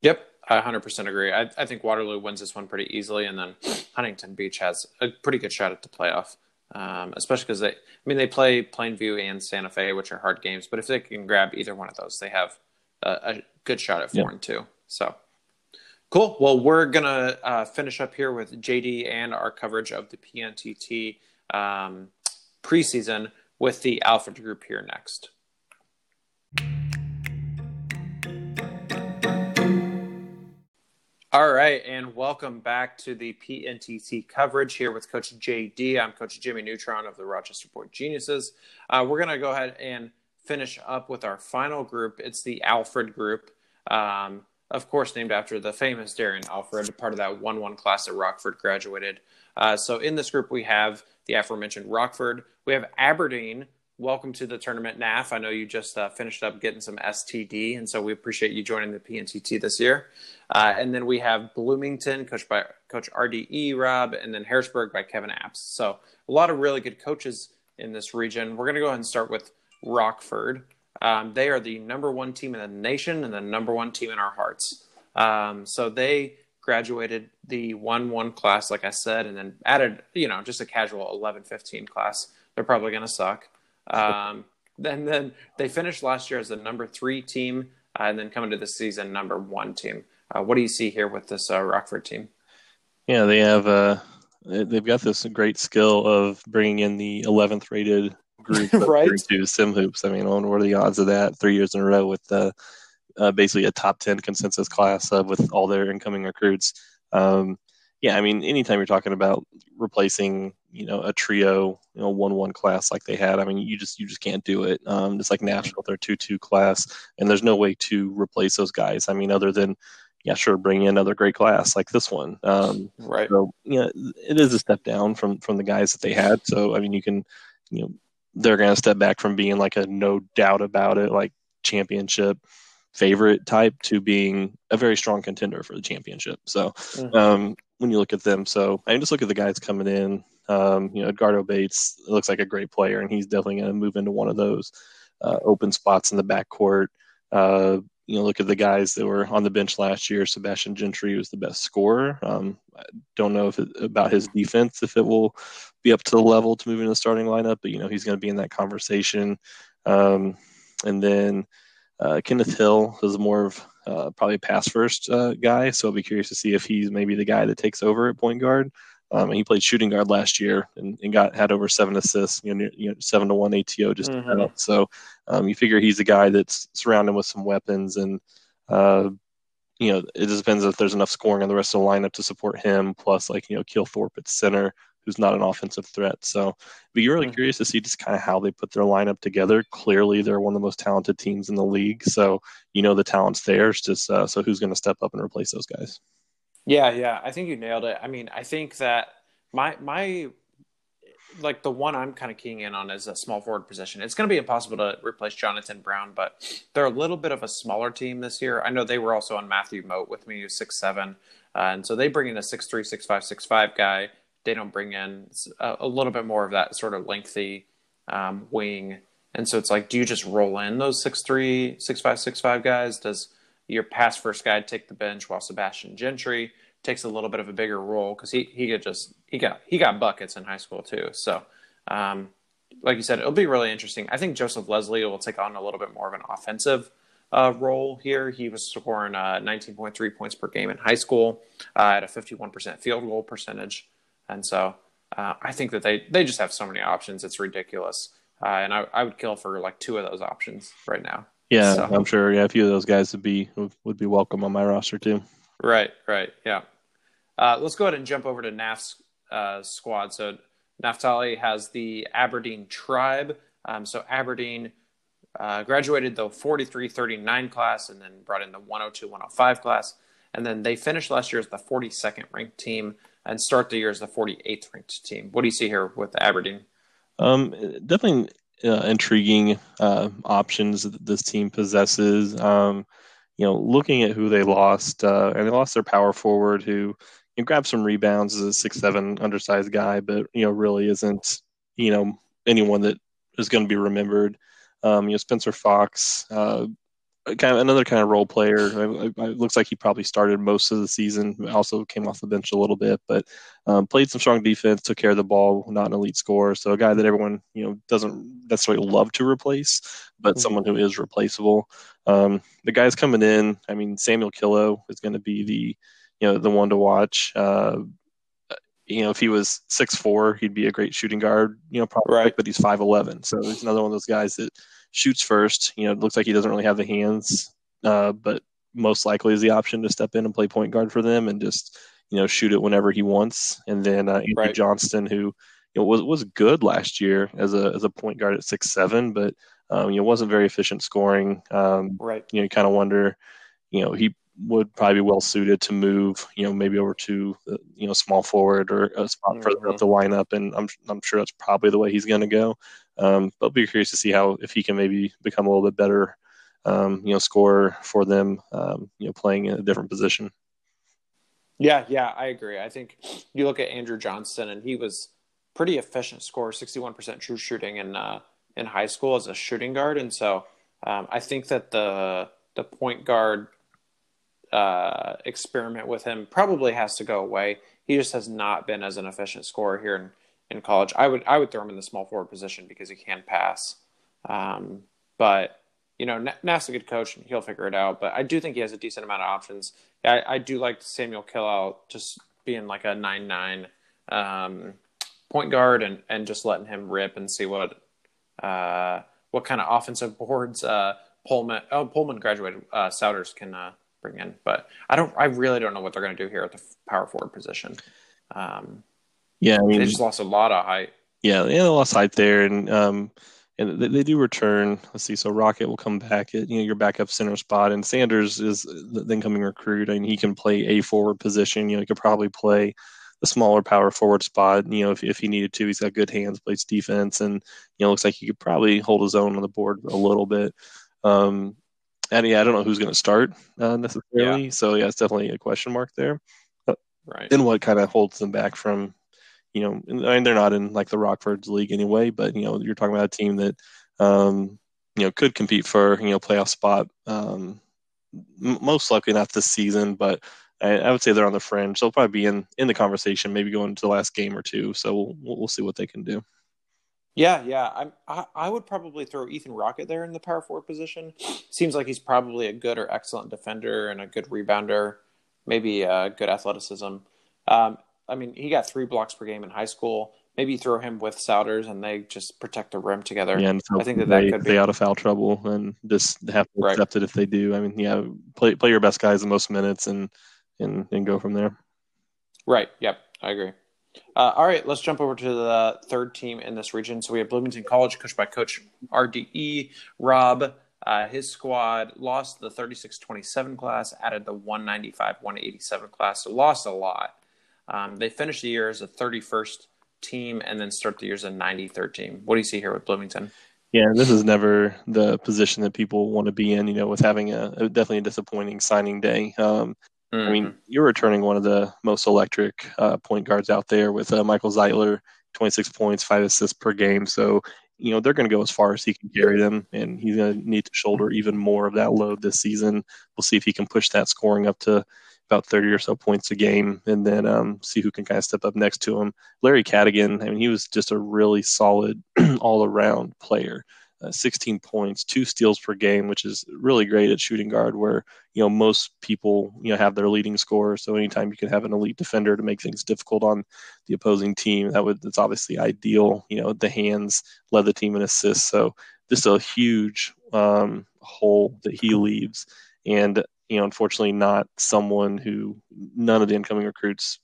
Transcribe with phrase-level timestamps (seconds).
[0.00, 1.32] Yep, I 100% agree.
[1.32, 3.54] I, I think Waterloo wins this one pretty easily, and then
[3.92, 6.36] Huntington Beach has a pretty good shot at the playoff
[6.74, 7.74] um, especially because they, I
[8.06, 10.66] mean, they play Plainview and Santa Fe, which are hard games.
[10.66, 12.58] But if they can grab either one of those, they have
[13.02, 14.66] a, a good shot at four and two.
[14.86, 15.14] So
[16.10, 16.36] cool.
[16.40, 21.18] Well, we're gonna uh, finish up here with JD and our coverage of the PNTT
[21.52, 22.08] um,
[22.62, 25.30] preseason with the Alfred Group here next.
[31.34, 35.98] All right, and welcome back to the PNTT coverage here with Coach JD.
[35.98, 38.52] I'm Coach Jimmy Neutron of the Rochester Boy Geniuses.
[38.90, 40.10] Uh, we're going to go ahead and
[40.44, 42.20] finish up with our final group.
[42.22, 43.50] It's the Alfred group,
[43.90, 48.04] um, of course, named after the famous Darian Alfred, part of that 1 1 class
[48.04, 49.20] that Rockford graduated.
[49.56, 53.64] Uh, so in this group, we have the aforementioned Rockford, we have Aberdeen,
[54.02, 55.32] welcome to the tournament, NAF.
[55.32, 58.64] I know you just uh, finished up getting some STD, and so we appreciate you
[58.64, 60.06] joining the PNTT this year.
[60.50, 65.04] Uh, and then we have Bloomington, coached by Coach RDE Rob, and then Harrisburg by
[65.04, 65.58] Kevin Apps.
[65.58, 68.56] So a lot of really good coaches in this region.
[68.56, 69.52] We're going to go ahead and start with
[69.84, 70.64] Rockford.
[71.00, 74.10] Um, they are the number one team in the nation and the number one team
[74.10, 74.84] in our hearts.
[75.14, 80.26] Um, so they graduated the 1 1 class, like I said, and then added, you
[80.26, 82.28] know, just a casual 11 15 class.
[82.56, 83.48] They're probably going to suck.
[83.88, 84.44] Um,
[84.84, 87.68] and then they finished last year as the number three team,
[87.98, 90.04] uh, and then coming to this season, number one team.
[90.34, 92.28] Uh, what do you see here with this uh, Rockford team?
[93.06, 93.96] Yeah, they have uh,
[94.44, 99.10] they've got this great skill of bringing in the 11th rated group right.
[99.30, 100.04] to sim hoops.
[100.04, 102.52] I mean, what are the odds of that three years in a row with uh,
[103.18, 106.74] uh, basically a top 10 consensus class uh, with all their incoming recruits?
[107.12, 107.58] Um,
[108.00, 112.52] yeah, I mean, anytime you're talking about replacing, you know, a trio, you know, one-one
[112.52, 114.80] class like they had, I mean, you just you just can't do it.
[114.86, 116.86] Um, just like Nashville, their two-two class,
[117.18, 119.08] and there's no way to replace those guys.
[119.08, 119.76] I mean, other than
[120.24, 122.38] yeah, sure, bring in another great class like this one.
[122.42, 123.28] Um, right.
[123.28, 126.40] So yeah, it is a step down from from the guys that they had.
[126.46, 127.24] So I mean, you can,
[127.70, 127.92] you know,
[128.34, 132.38] they're going to step back from being like a no doubt about it, like championship
[132.92, 136.38] favorite type to being a very strong contender for the championship.
[136.46, 137.16] So mm-hmm.
[137.16, 139.86] um, when you look at them, so I mean, just look at the guys coming
[139.86, 140.24] in.
[140.48, 143.74] Um, you know, Edgardo Bates looks like a great player, and he's definitely going to
[143.74, 144.72] move into one of those
[145.20, 146.86] uh, open spots in the backcourt.
[147.30, 150.26] Uh, you know, look at the guys that were on the bench last year.
[150.26, 152.18] Sebastian Gentry was the best scorer.
[152.22, 152.82] Um, I
[153.16, 155.36] don't know if it, about his defense if it will
[155.82, 158.04] be up to the level to move into the starting lineup, but you know he's
[158.04, 159.38] going to be in that conversation.
[159.86, 160.36] Um,
[160.84, 161.46] and then
[162.00, 165.94] uh, Kenneth Hill is more of uh, probably a pass first uh, guy, so I'll
[165.94, 168.72] be curious to see if he's maybe the guy that takes over at point guard.
[169.12, 172.40] Um, and he played shooting guard last year and, and, got had over seven assists,
[172.42, 174.46] you know, you know seven to one ATO just mm-hmm.
[174.54, 174.88] So
[175.28, 178.20] um, you figure he's a guy that's surrounded with some weapons, and
[178.70, 179.10] uh,
[179.78, 182.12] you know it just depends if there's enough scoring on the rest of the lineup
[182.12, 182.94] to support him.
[182.94, 184.74] Plus, like you know, Kilthorpe at center,
[185.04, 186.24] who's not an offensive threat.
[186.24, 186.56] So,
[186.94, 187.34] but you're really mm-hmm.
[187.34, 189.64] curious to see just kind of how they put their lineup together.
[189.70, 192.02] Clearly, they're one of the most talented teams in the league.
[192.04, 192.40] So,
[192.72, 193.70] you know, the talent's there.
[193.70, 196.00] It's just uh, so who's going to step up and replace those guys?
[196.64, 197.98] Yeah, yeah, I think you nailed it.
[198.00, 199.08] I mean, I think that
[199.52, 200.30] my my
[201.40, 204.02] like the one I'm kind of keying in on is a small forward position.
[204.02, 207.42] It's going to be impossible to replace Jonathan Brown, but they're a little bit of
[207.42, 208.60] a smaller team this year.
[208.62, 211.16] I know they were also on Matthew Moat with me, who's six seven,
[211.54, 214.10] uh, and so they bring in a six three, six five, six five guy
[214.44, 217.66] they don't bring in a, a little bit more of that sort of lengthy
[218.08, 218.98] um, wing.
[219.34, 222.40] And so it's like, do you just roll in those six three, six five, six
[222.40, 222.98] five guys?
[222.98, 223.28] Does
[223.68, 227.48] your pass first guy take the bench while Sebastian Gentry takes a little bit of
[227.48, 230.56] a bigger role because he he could just he got he got buckets in high
[230.56, 231.08] school too.
[231.12, 231.42] So
[231.88, 232.30] um,
[232.82, 234.08] like you said, it'll be really interesting.
[234.10, 236.90] I think Joseph Leslie will take on a little bit more of an offensive
[237.32, 238.30] uh, role here.
[238.30, 241.40] He was scoring uh, 19.3 points per game in high school
[241.74, 243.88] uh, at a 51% field goal percentage,
[244.28, 244.74] and so
[245.16, 247.24] uh, I think that they they just have so many options.
[247.24, 248.10] It's ridiculous,
[248.44, 251.26] uh, and I, I would kill for like two of those options right now.
[251.50, 251.88] Yeah, so.
[251.92, 252.32] I'm sure.
[252.32, 253.50] Yeah, a few of those guys would be
[253.84, 255.22] would be welcome on my roster too.
[255.62, 256.62] Right, right, yeah.
[257.38, 259.02] Uh, let's go ahead and jump over to NAF's
[259.62, 260.12] squad.
[260.12, 260.38] So
[260.82, 263.36] Naftali has the Aberdeen Tribe.
[263.64, 264.72] Um, so Aberdeen
[265.38, 269.94] uh, graduated the 43 39 class and then brought in the 102 105 class.
[270.34, 272.96] And then they finished last year as the 42nd ranked team
[273.26, 275.28] and start the year as the 48th ranked team.
[275.32, 276.60] What do you see here with Aberdeen?
[277.18, 277.50] Um,
[277.86, 278.30] definitely
[278.64, 282.38] uh, intriguing uh, options that this team possesses.
[282.40, 282.86] Um,
[283.36, 286.94] you know, looking at who they lost, uh, and they lost their power forward who
[287.36, 290.88] you know, grabbed some rebounds as a six seven undersized guy, but you know, really
[290.88, 291.40] isn't
[291.76, 292.98] you know anyone that
[293.38, 294.36] is going to be remembered.
[294.82, 296.66] Um, you know, Spencer Fox, uh,
[297.24, 298.56] kind of another kind of role player.
[298.56, 301.36] It, it, looks like he probably started most of the season.
[301.50, 303.26] Also came off the bench a little bit, but
[303.66, 305.64] um, played some strong defense, took care of the ball.
[305.68, 309.28] Not an elite scorer, so a guy that everyone you know doesn't necessarily love to
[309.28, 309.80] replace,
[310.20, 310.40] but mm-hmm.
[310.40, 311.68] someone who is replaceable.
[312.06, 313.58] Um, the guys coming in.
[313.68, 315.76] I mean, Samuel Killo is going to be the
[316.20, 317.32] you know the one to watch.
[317.36, 317.78] Uh,
[318.86, 321.60] you know, if he was six four, he'd be a great shooting guard.
[321.70, 322.34] You know, probably, right.
[322.36, 324.50] but he's five eleven, so he's another one of those guys that
[324.92, 325.72] shoots first.
[325.76, 328.42] You know, it looks like he doesn't really have the hands, uh, but
[328.74, 331.40] most likely is the option to step in and play point guard for them and
[331.40, 331.76] just
[332.10, 333.60] you know shoot it whenever he wants.
[333.66, 334.54] And then uh, Andrew right.
[334.54, 335.34] Johnston, who
[335.74, 338.72] you know was was good last year as a as a point guard at six
[338.72, 339.34] seven, but
[339.70, 341.42] um, you know wasn't very efficient scoring.
[341.50, 342.24] Um, right.
[342.32, 343.16] You know, you kind of wonder.
[343.70, 344.14] You know, he
[344.46, 347.36] would probably be well suited to move, you know, maybe over to
[347.74, 349.42] you know small forward or a spot mm-hmm.
[349.42, 352.26] further up the lineup, and I'm I'm sure that's probably the way he's going to
[352.26, 352.56] go.
[352.98, 355.64] Um, but I'll be curious to see how if he can maybe become a little
[355.64, 356.16] bit better,
[356.64, 360.30] um, you know, scorer for them, um, you know, playing in a different position.
[361.58, 362.58] Yeah, yeah, I agree.
[362.58, 362.98] I think
[363.34, 365.08] you look at Andrew Johnson, and he was
[365.54, 368.20] pretty efficient scorer, 61% true shooting in uh,
[368.56, 370.44] in high school as a shooting guard, and so
[370.86, 373.48] um, I think that the the point guard
[374.52, 377.58] uh, experiment with him probably has to go away.
[377.86, 380.10] He just has not been as an efficient scorer here in,
[380.52, 380.92] in college.
[380.96, 383.76] I would I would throw him in the small forward position because he can pass.
[384.28, 384.82] Um,
[385.18, 385.60] but
[385.98, 388.00] you know, Naft's a good coach and he'll figure it out.
[388.00, 389.72] But I do think he has a decent amount of options.
[390.04, 393.66] I, I do like Samuel Killo just being like a nine nine
[394.10, 394.74] um,
[395.30, 397.80] point guard and, and just letting him rip and see what
[398.42, 400.94] uh, what kind of offensive boards uh,
[401.26, 404.34] Pullman oh Pullman graduated uh, Souders can uh, bring in.
[404.44, 405.12] But I don't.
[405.16, 407.76] I really don't know what they're going to do here at the power forward position.
[408.34, 408.82] Um,
[409.42, 410.90] yeah, I mean, they just lost a lot of height.
[411.20, 413.10] Yeah, yeah, they lost height there, and um,
[413.58, 414.78] and they, they, do return.
[414.94, 415.16] Let's see.
[415.16, 418.62] So Rocket will come back at you know your backup center spot, and Sanders is
[418.62, 421.68] the incoming recruit, and he can play a forward position.
[421.68, 422.72] You know, he could probably play
[423.20, 424.72] the smaller power forward spot.
[424.72, 427.42] You know, if if he needed to, he's got good hands, plays defense, and
[427.78, 430.26] you know, looks like he could probably hold his own on the board a little
[430.26, 430.54] bit.
[431.02, 431.56] Um,
[432.12, 434.44] and yeah, I don't know who's going to start uh, necessarily.
[434.44, 434.50] Yeah.
[434.50, 436.20] So yeah, it's definitely a question mark there.
[437.06, 437.32] right.
[437.32, 438.94] And what kind of holds them back from,
[439.54, 442.60] you know, I mean, they're not in like the Rockfords league anyway, but you know,
[442.60, 443.56] you're talking about a team that,
[443.98, 444.58] um,
[444.96, 446.88] you know, could compete for you know playoff spot.
[447.06, 447.60] Um,
[448.42, 450.22] m- most likely not this season, but
[450.60, 451.80] I, I, would say they're on the fringe.
[451.80, 454.74] They'll probably be in in the conversation, maybe going to the last game or two.
[454.74, 456.22] So we'll, we'll see what they can do.
[457.14, 457.70] Yeah, yeah.
[457.74, 461.12] I'm, I I would probably throw Ethan Rocket there in the power forward position.
[461.50, 464.96] Seems like he's probably a good or excellent defender and a good rebounder,
[465.46, 466.96] maybe a good athleticism.
[467.48, 467.78] Um,
[468.08, 470.12] I mean, he got three blocks per game in high school.
[470.36, 473.38] Maybe throw him with Souders and they just protect the rim together.
[473.38, 475.74] Yeah, and so I think that they, that could be out of foul trouble and
[475.86, 476.72] just have to right.
[476.72, 477.54] accept it if they do.
[477.54, 478.02] I mean, yeah,
[478.34, 480.08] play play your best guys the most minutes and
[480.58, 481.58] and and go from there.
[482.46, 482.68] Right.
[482.80, 482.98] Yep.
[483.20, 483.52] I agree.
[484.16, 487.02] Uh, all right, let's jump over to the third team in this region.
[487.02, 490.54] So we have Bloomington College, coached by Coach RDE Rob.
[490.84, 496.66] Uh, his squad lost the 36 27 class, added the 195 187 class, so lost
[496.66, 497.14] a lot.
[497.68, 499.66] Um, they finished the year as a 31st
[500.02, 502.22] team and then start the year as a 93rd team.
[502.24, 503.30] What do you see here with Bloomington?
[503.72, 507.00] Yeah, this is never the position that people want to be in, you know, with
[507.00, 509.34] having a, a definitely a disappointing signing day.
[509.38, 509.76] Um,
[510.12, 510.28] Mm-hmm.
[510.28, 510.56] I mean, mm-hmm.
[510.66, 514.50] you're returning one of the most electric uh, point guards out there with uh, Michael
[514.50, 515.00] Zeitler,
[515.34, 517.06] 26 points, five assists per game.
[517.06, 517.40] So,
[517.78, 520.16] you know, they're going to go as far as he can carry them, and he's
[520.16, 522.84] going to need to shoulder even more of that load this season.
[523.16, 524.84] We'll see if he can push that scoring up to
[525.32, 528.24] about 30 or so points a game, and then um, see who can kind of
[528.24, 529.14] step up next to him.
[529.40, 532.02] Larry Cadogan, I mean, he was just a really solid
[532.40, 533.64] all around player.
[534.02, 538.04] Uh, 16 points, two steals per game, which is really great at shooting guard, where
[538.34, 540.76] you know most people you know have their leading scorer.
[540.76, 543.44] So anytime you can have an elite defender to make things difficult on
[543.86, 546.26] the opposing team, that would that's obviously ideal.
[546.28, 547.22] You know, the hands
[547.52, 548.74] led the team in assists, so
[549.08, 552.44] just a huge um, hole that he leaves.
[552.84, 553.22] And
[553.52, 555.56] you know, unfortunately, not someone who
[555.94, 557.20] none of the incoming recruits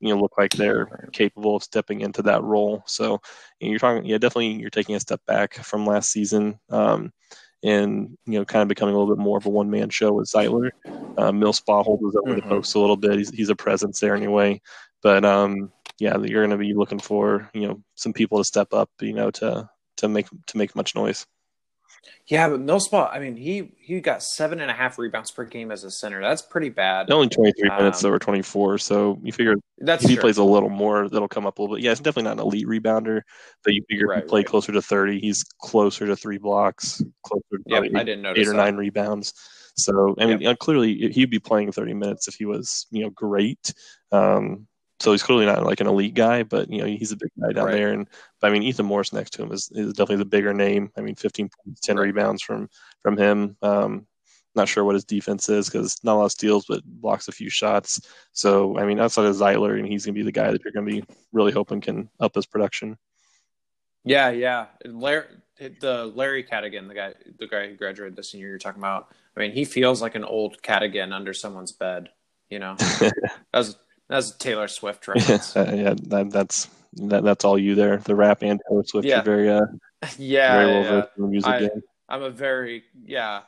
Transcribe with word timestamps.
you 0.00 0.14
know 0.14 0.20
look 0.20 0.32
like 0.38 0.52
they're 0.52 1.08
capable 1.12 1.56
of 1.56 1.62
stepping 1.62 2.00
into 2.00 2.22
that 2.22 2.42
role. 2.42 2.82
So 2.86 3.20
you 3.60 3.68
know, 3.68 3.70
you're 3.70 3.78
talking, 3.78 4.04
yeah, 4.06 4.18
definitely 4.18 4.52
you're 4.52 4.70
taking 4.70 4.94
a 4.94 5.00
step 5.00 5.20
back 5.26 5.54
from 5.54 5.86
last 5.86 6.10
season. 6.10 6.58
Um, 6.70 7.12
and 7.62 8.16
you 8.26 8.38
know, 8.38 8.44
kind 8.44 8.62
of 8.62 8.68
becoming 8.68 8.94
a 8.94 8.98
little 8.98 9.14
bit 9.14 9.22
more 9.22 9.38
of 9.38 9.46
a 9.46 9.50
one 9.50 9.70
man 9.70 9.90
show 9.90 10.12
with 10.12 10.30
Zeitler. 10.30 10.70
Uh, 11.18 11.32
Millspaw 11.32 11.84
holds 11.84 12.16
over 12.16 12.30
mm-hmm. 12.30 12.48
the 12.48 12.54
post 12.54 12.74
a 12.74 12.78
little 12.78 12.96
bit. 12.96 13.18
He's, 13.18 13.30
he's 13.30 13.48
a 13.50 13.56
presence 13.56 14.00
there 14.00 14.14
anyway. 14.14 14.60
But 15.02 15.24
um, 15.24 15.72
yeah, 15.98 16.16
you're 16.18 16.46
going 16.46 16.58
to 16.58 16.64
be 16.64 16.74
looking 16.74 17.00
for 17.00 17.50
you 17.52 17.68
know 17.68 17.82
some 17.96 18.12
people 18.12 18.38
to 18.38 18.44
step 18.44 18.72
up, 18.72 18.90
you 19.00 19.12
know, 19.12 19.30
to 19.32 19.68
to 19.98 20.08
make 20.08 20.28
to 20.46 20.56
make 20.56 20.76
much 20.76 20.94
noise. 20.94 21.26
Yeah, 22.26 22.48
but 22.48 22.60
Millspaw, 22.60 23.12
I 23.12 23.20
mean, 23.20 23.36
he 23.36 23.70
he 23.78 24.00
got 24.00 24.22
seven 24.22 24.60
and 24.60 24.68
a 24.68 24.74
half 24.74 24.98
rebounds 24.98 25.30
per 25.30 25.44
game 25.44 25.70
as 25.70 25.84
a 25.84 25.90
center. 25.90 26.20
That's 26.20 26.42
pretty 26.42 26.70
bad. 26.70 27.10
Only 27.10 27.28
twenty 27.28 27.52
three 27.52 27.68
um, 27.70 27.76
minutes 27.76 28.04
over 28.04 28.18
twenty 28.18 28.42
four, 28.42 28.78
so 28.78 29.18
you 29.22 29.32
figure 29.32 29.54
that's 29.78 30.02
if 30.02 30.10
he 30.10 30.16
true. 30.16 30.22
plays 30.22 30.38
a 30.38 30.44
little 30.44 30.68
more, 30.68 31.08
that'll 31.08 31.28
come 31.28 31.46
up 31.46 31.58
a 31.58 31.62
little 31.62 31.76
bit. 31.76 31.84
Yeah, 31.84 31.92
it's 31.92 32.00
definitely 32.00 32.24
not 32.24 32.40
an 32.40 32.46
elite 32.46 32.66
rebounder, 32.66 33.20
but 33.62 33.74
you 33.74 33.82
figure 33.88 34.08
right, 34.08 34.18
if 34.18 34.24
he 34.24 34.28
play 34.28 34.40
right. 34.40 34.46
closer 34.46 34.72
to 34.72 34.82
thirty, 34.82 35.20
he's 35.20 35.44
closer 35.60 36.06
to 36.06 36.16
three 36.16 36.38
blocks, 36.38 37.00
closer 37.22 37.42
to 37.52 37.62
yep, 37.66 37.84
eight, 37.84 37.96
I 37.96 38.02
didn't 38.02 38.22
notice 38.22 38.40
eight 38.40 38.48
or 38.48 38.52
that. 38.52 38.56
nine 38.56 38.76
rebounds. 38.76 39.32
So 39.76 40.16
I 40.18 40.26
mean, 40.26 40.40
yep. 40.40 40.58
clearly 40.58 41.12
he'd 41.12 41.30
be 41.30 41.38
playing 41.38 41.70
thirty 41.70 41.94
minutes 41.94 42.26
if 42.26 42.34
he 42.34 42.44
was 42.44 42.86
you 42.90 43.02
know 43.02 43.10
great. 43.10 43.72
Um, 44.10 44.66
so 45.00 45.12
he's 45.12 45.22
clearly 45.22 45.46
not 45.46 45.64
like 45.64 45.80
an 45.80 45.86
elite 45.86 46.14
guy, 46.14 46.42
but 46.42 46.70
you 46.70 46.78
know 46.78 46.86
he's 46.86 47.12
a 47.12 47.16
big 47.16 47.30
guy 47.40 47.52
down 47.52 47.66
right. 47.66 47.72
there. 47.72 47.92
And 47.92 48.08
but, 48.40 48.48
I 48.48 48.52
mean 48.52 48.62
Ethan 48.62 48.86
Morris 48.86 49.12
next 49.12 49.30
to 49.34 49.42
him 49.42 49.52
is, 49.52 49.70
is 49.72 49.92
definitely 49.92 50.16
the 50.16 50.24
bigger 50.24 50.54
name. 50.54 50.90
I 50.96 51.00
mean, 51.00 51.14
15 51.14 51.48
points, 51.48 51.80
10 51.82 51.96
right. 51.96 52.04
rebounds 52.04 52.42
from 52.42 52.68
from 53.02 53.16
him. 53.16 53.56
Um, 53.62 54.06
not 54.54 54.68
sure 54.68 54.84
what 54.84 54.94
his 54.94 55.04
defense 55.04 55.48
is 55.50 55.68
because 55.68 56.02
not 56.02 56.14
a 56.14 56.16
lot 56.16 56.24
of 56.24 56.32
steals, 56.32 56.64
but 56.66 56.82
blocks 56.84 57.28
a 57.28 57.32
few 57.32 57.50
shots. 57.50 58.00
So 58.32 58.78
I 58.78 58.86
mean, 58.86 58.98
outside 58.98 59.26
of 59.26 59.36
Zeitler, 59.36 59.78
and 59.78 59.86
he's 59.86 60.06
gonna 60.06 60.14
be 60.14 60.22
the 60.22 60.32
guy 60.32 60.50
that 60.50 60.62
you're 60.64 60.72
gonna 60.72 60.86
be 60.86 61.04
really 61.32 61.52
hoping 61.52 61.80
can 61.80 62.08
up 62.18 62.34
his 62.34 62.46
production. 62.46 62.96
Yeah, 64.04 64.30
yeah. 64.30 64.66
Larry, 64.84 65.26
the 65.58 66.10
Larry 66.14 66.42
Cadogan, 66.42 66.88
the 66.88 66.94
guy, 66.94 67.14
the 67.38 67.46
guy 67.46 67.68
who 67.68 67.74
graduated 67.74 68.16
this 68.16 68.32
year, 68.32 68.48
you're 68.48 68.58
talking 68.58 68.80
about. 68.80 69.08
I 69.36 69.40
mean, 69.40 69.52
he 69.52 69.66
feels 69.66 70.00
like 70.00 70.14
an 70.14 70.24
old 70.24 70.62
cardigan 70.62 71.12
under 71.12 71.34
someone's 71.34 71.72
bed. 71.72 72.08
You 72.48 72.60
know, 72.60 72.76
that 72.78 73.12
was 73.52 73.76
that's 74.08 74.32
Taylor 74.32 74.68
Swift 74.68 75.08
reference. 75.08 75.56
Uh, 75.56 75.72
yeah, 75.74 75.94
that, 76.08 76.30
that's 76.30 76.68
that, 76.94 77.24
that's 77.24 77.44
all 77.44 77.58
you 77.58 77.74
there. 77.74 77.98
The 77.98 78.14
rap 78.14 78.42
and 78.42 78.60
Taylor 78.68 78.84
Swift 78.84 79.06
yeah. 79.06 79.20
are 79.20 79.22
very 79.22 79.50
uh 79.50 79.66
yeah, 80.18 80.56
very 80.56 80.72
well 80.72 80.82
versed 80.82 81.08
in 81.16 81.22
the 81.22 81.28
music 81.28 81.50
I, 81.50 81.60
game. 81.60 81.82
I'm 82.08 82.22
a 82.22 82.30
very 82.30 82.84
yeah. 83.04 83.42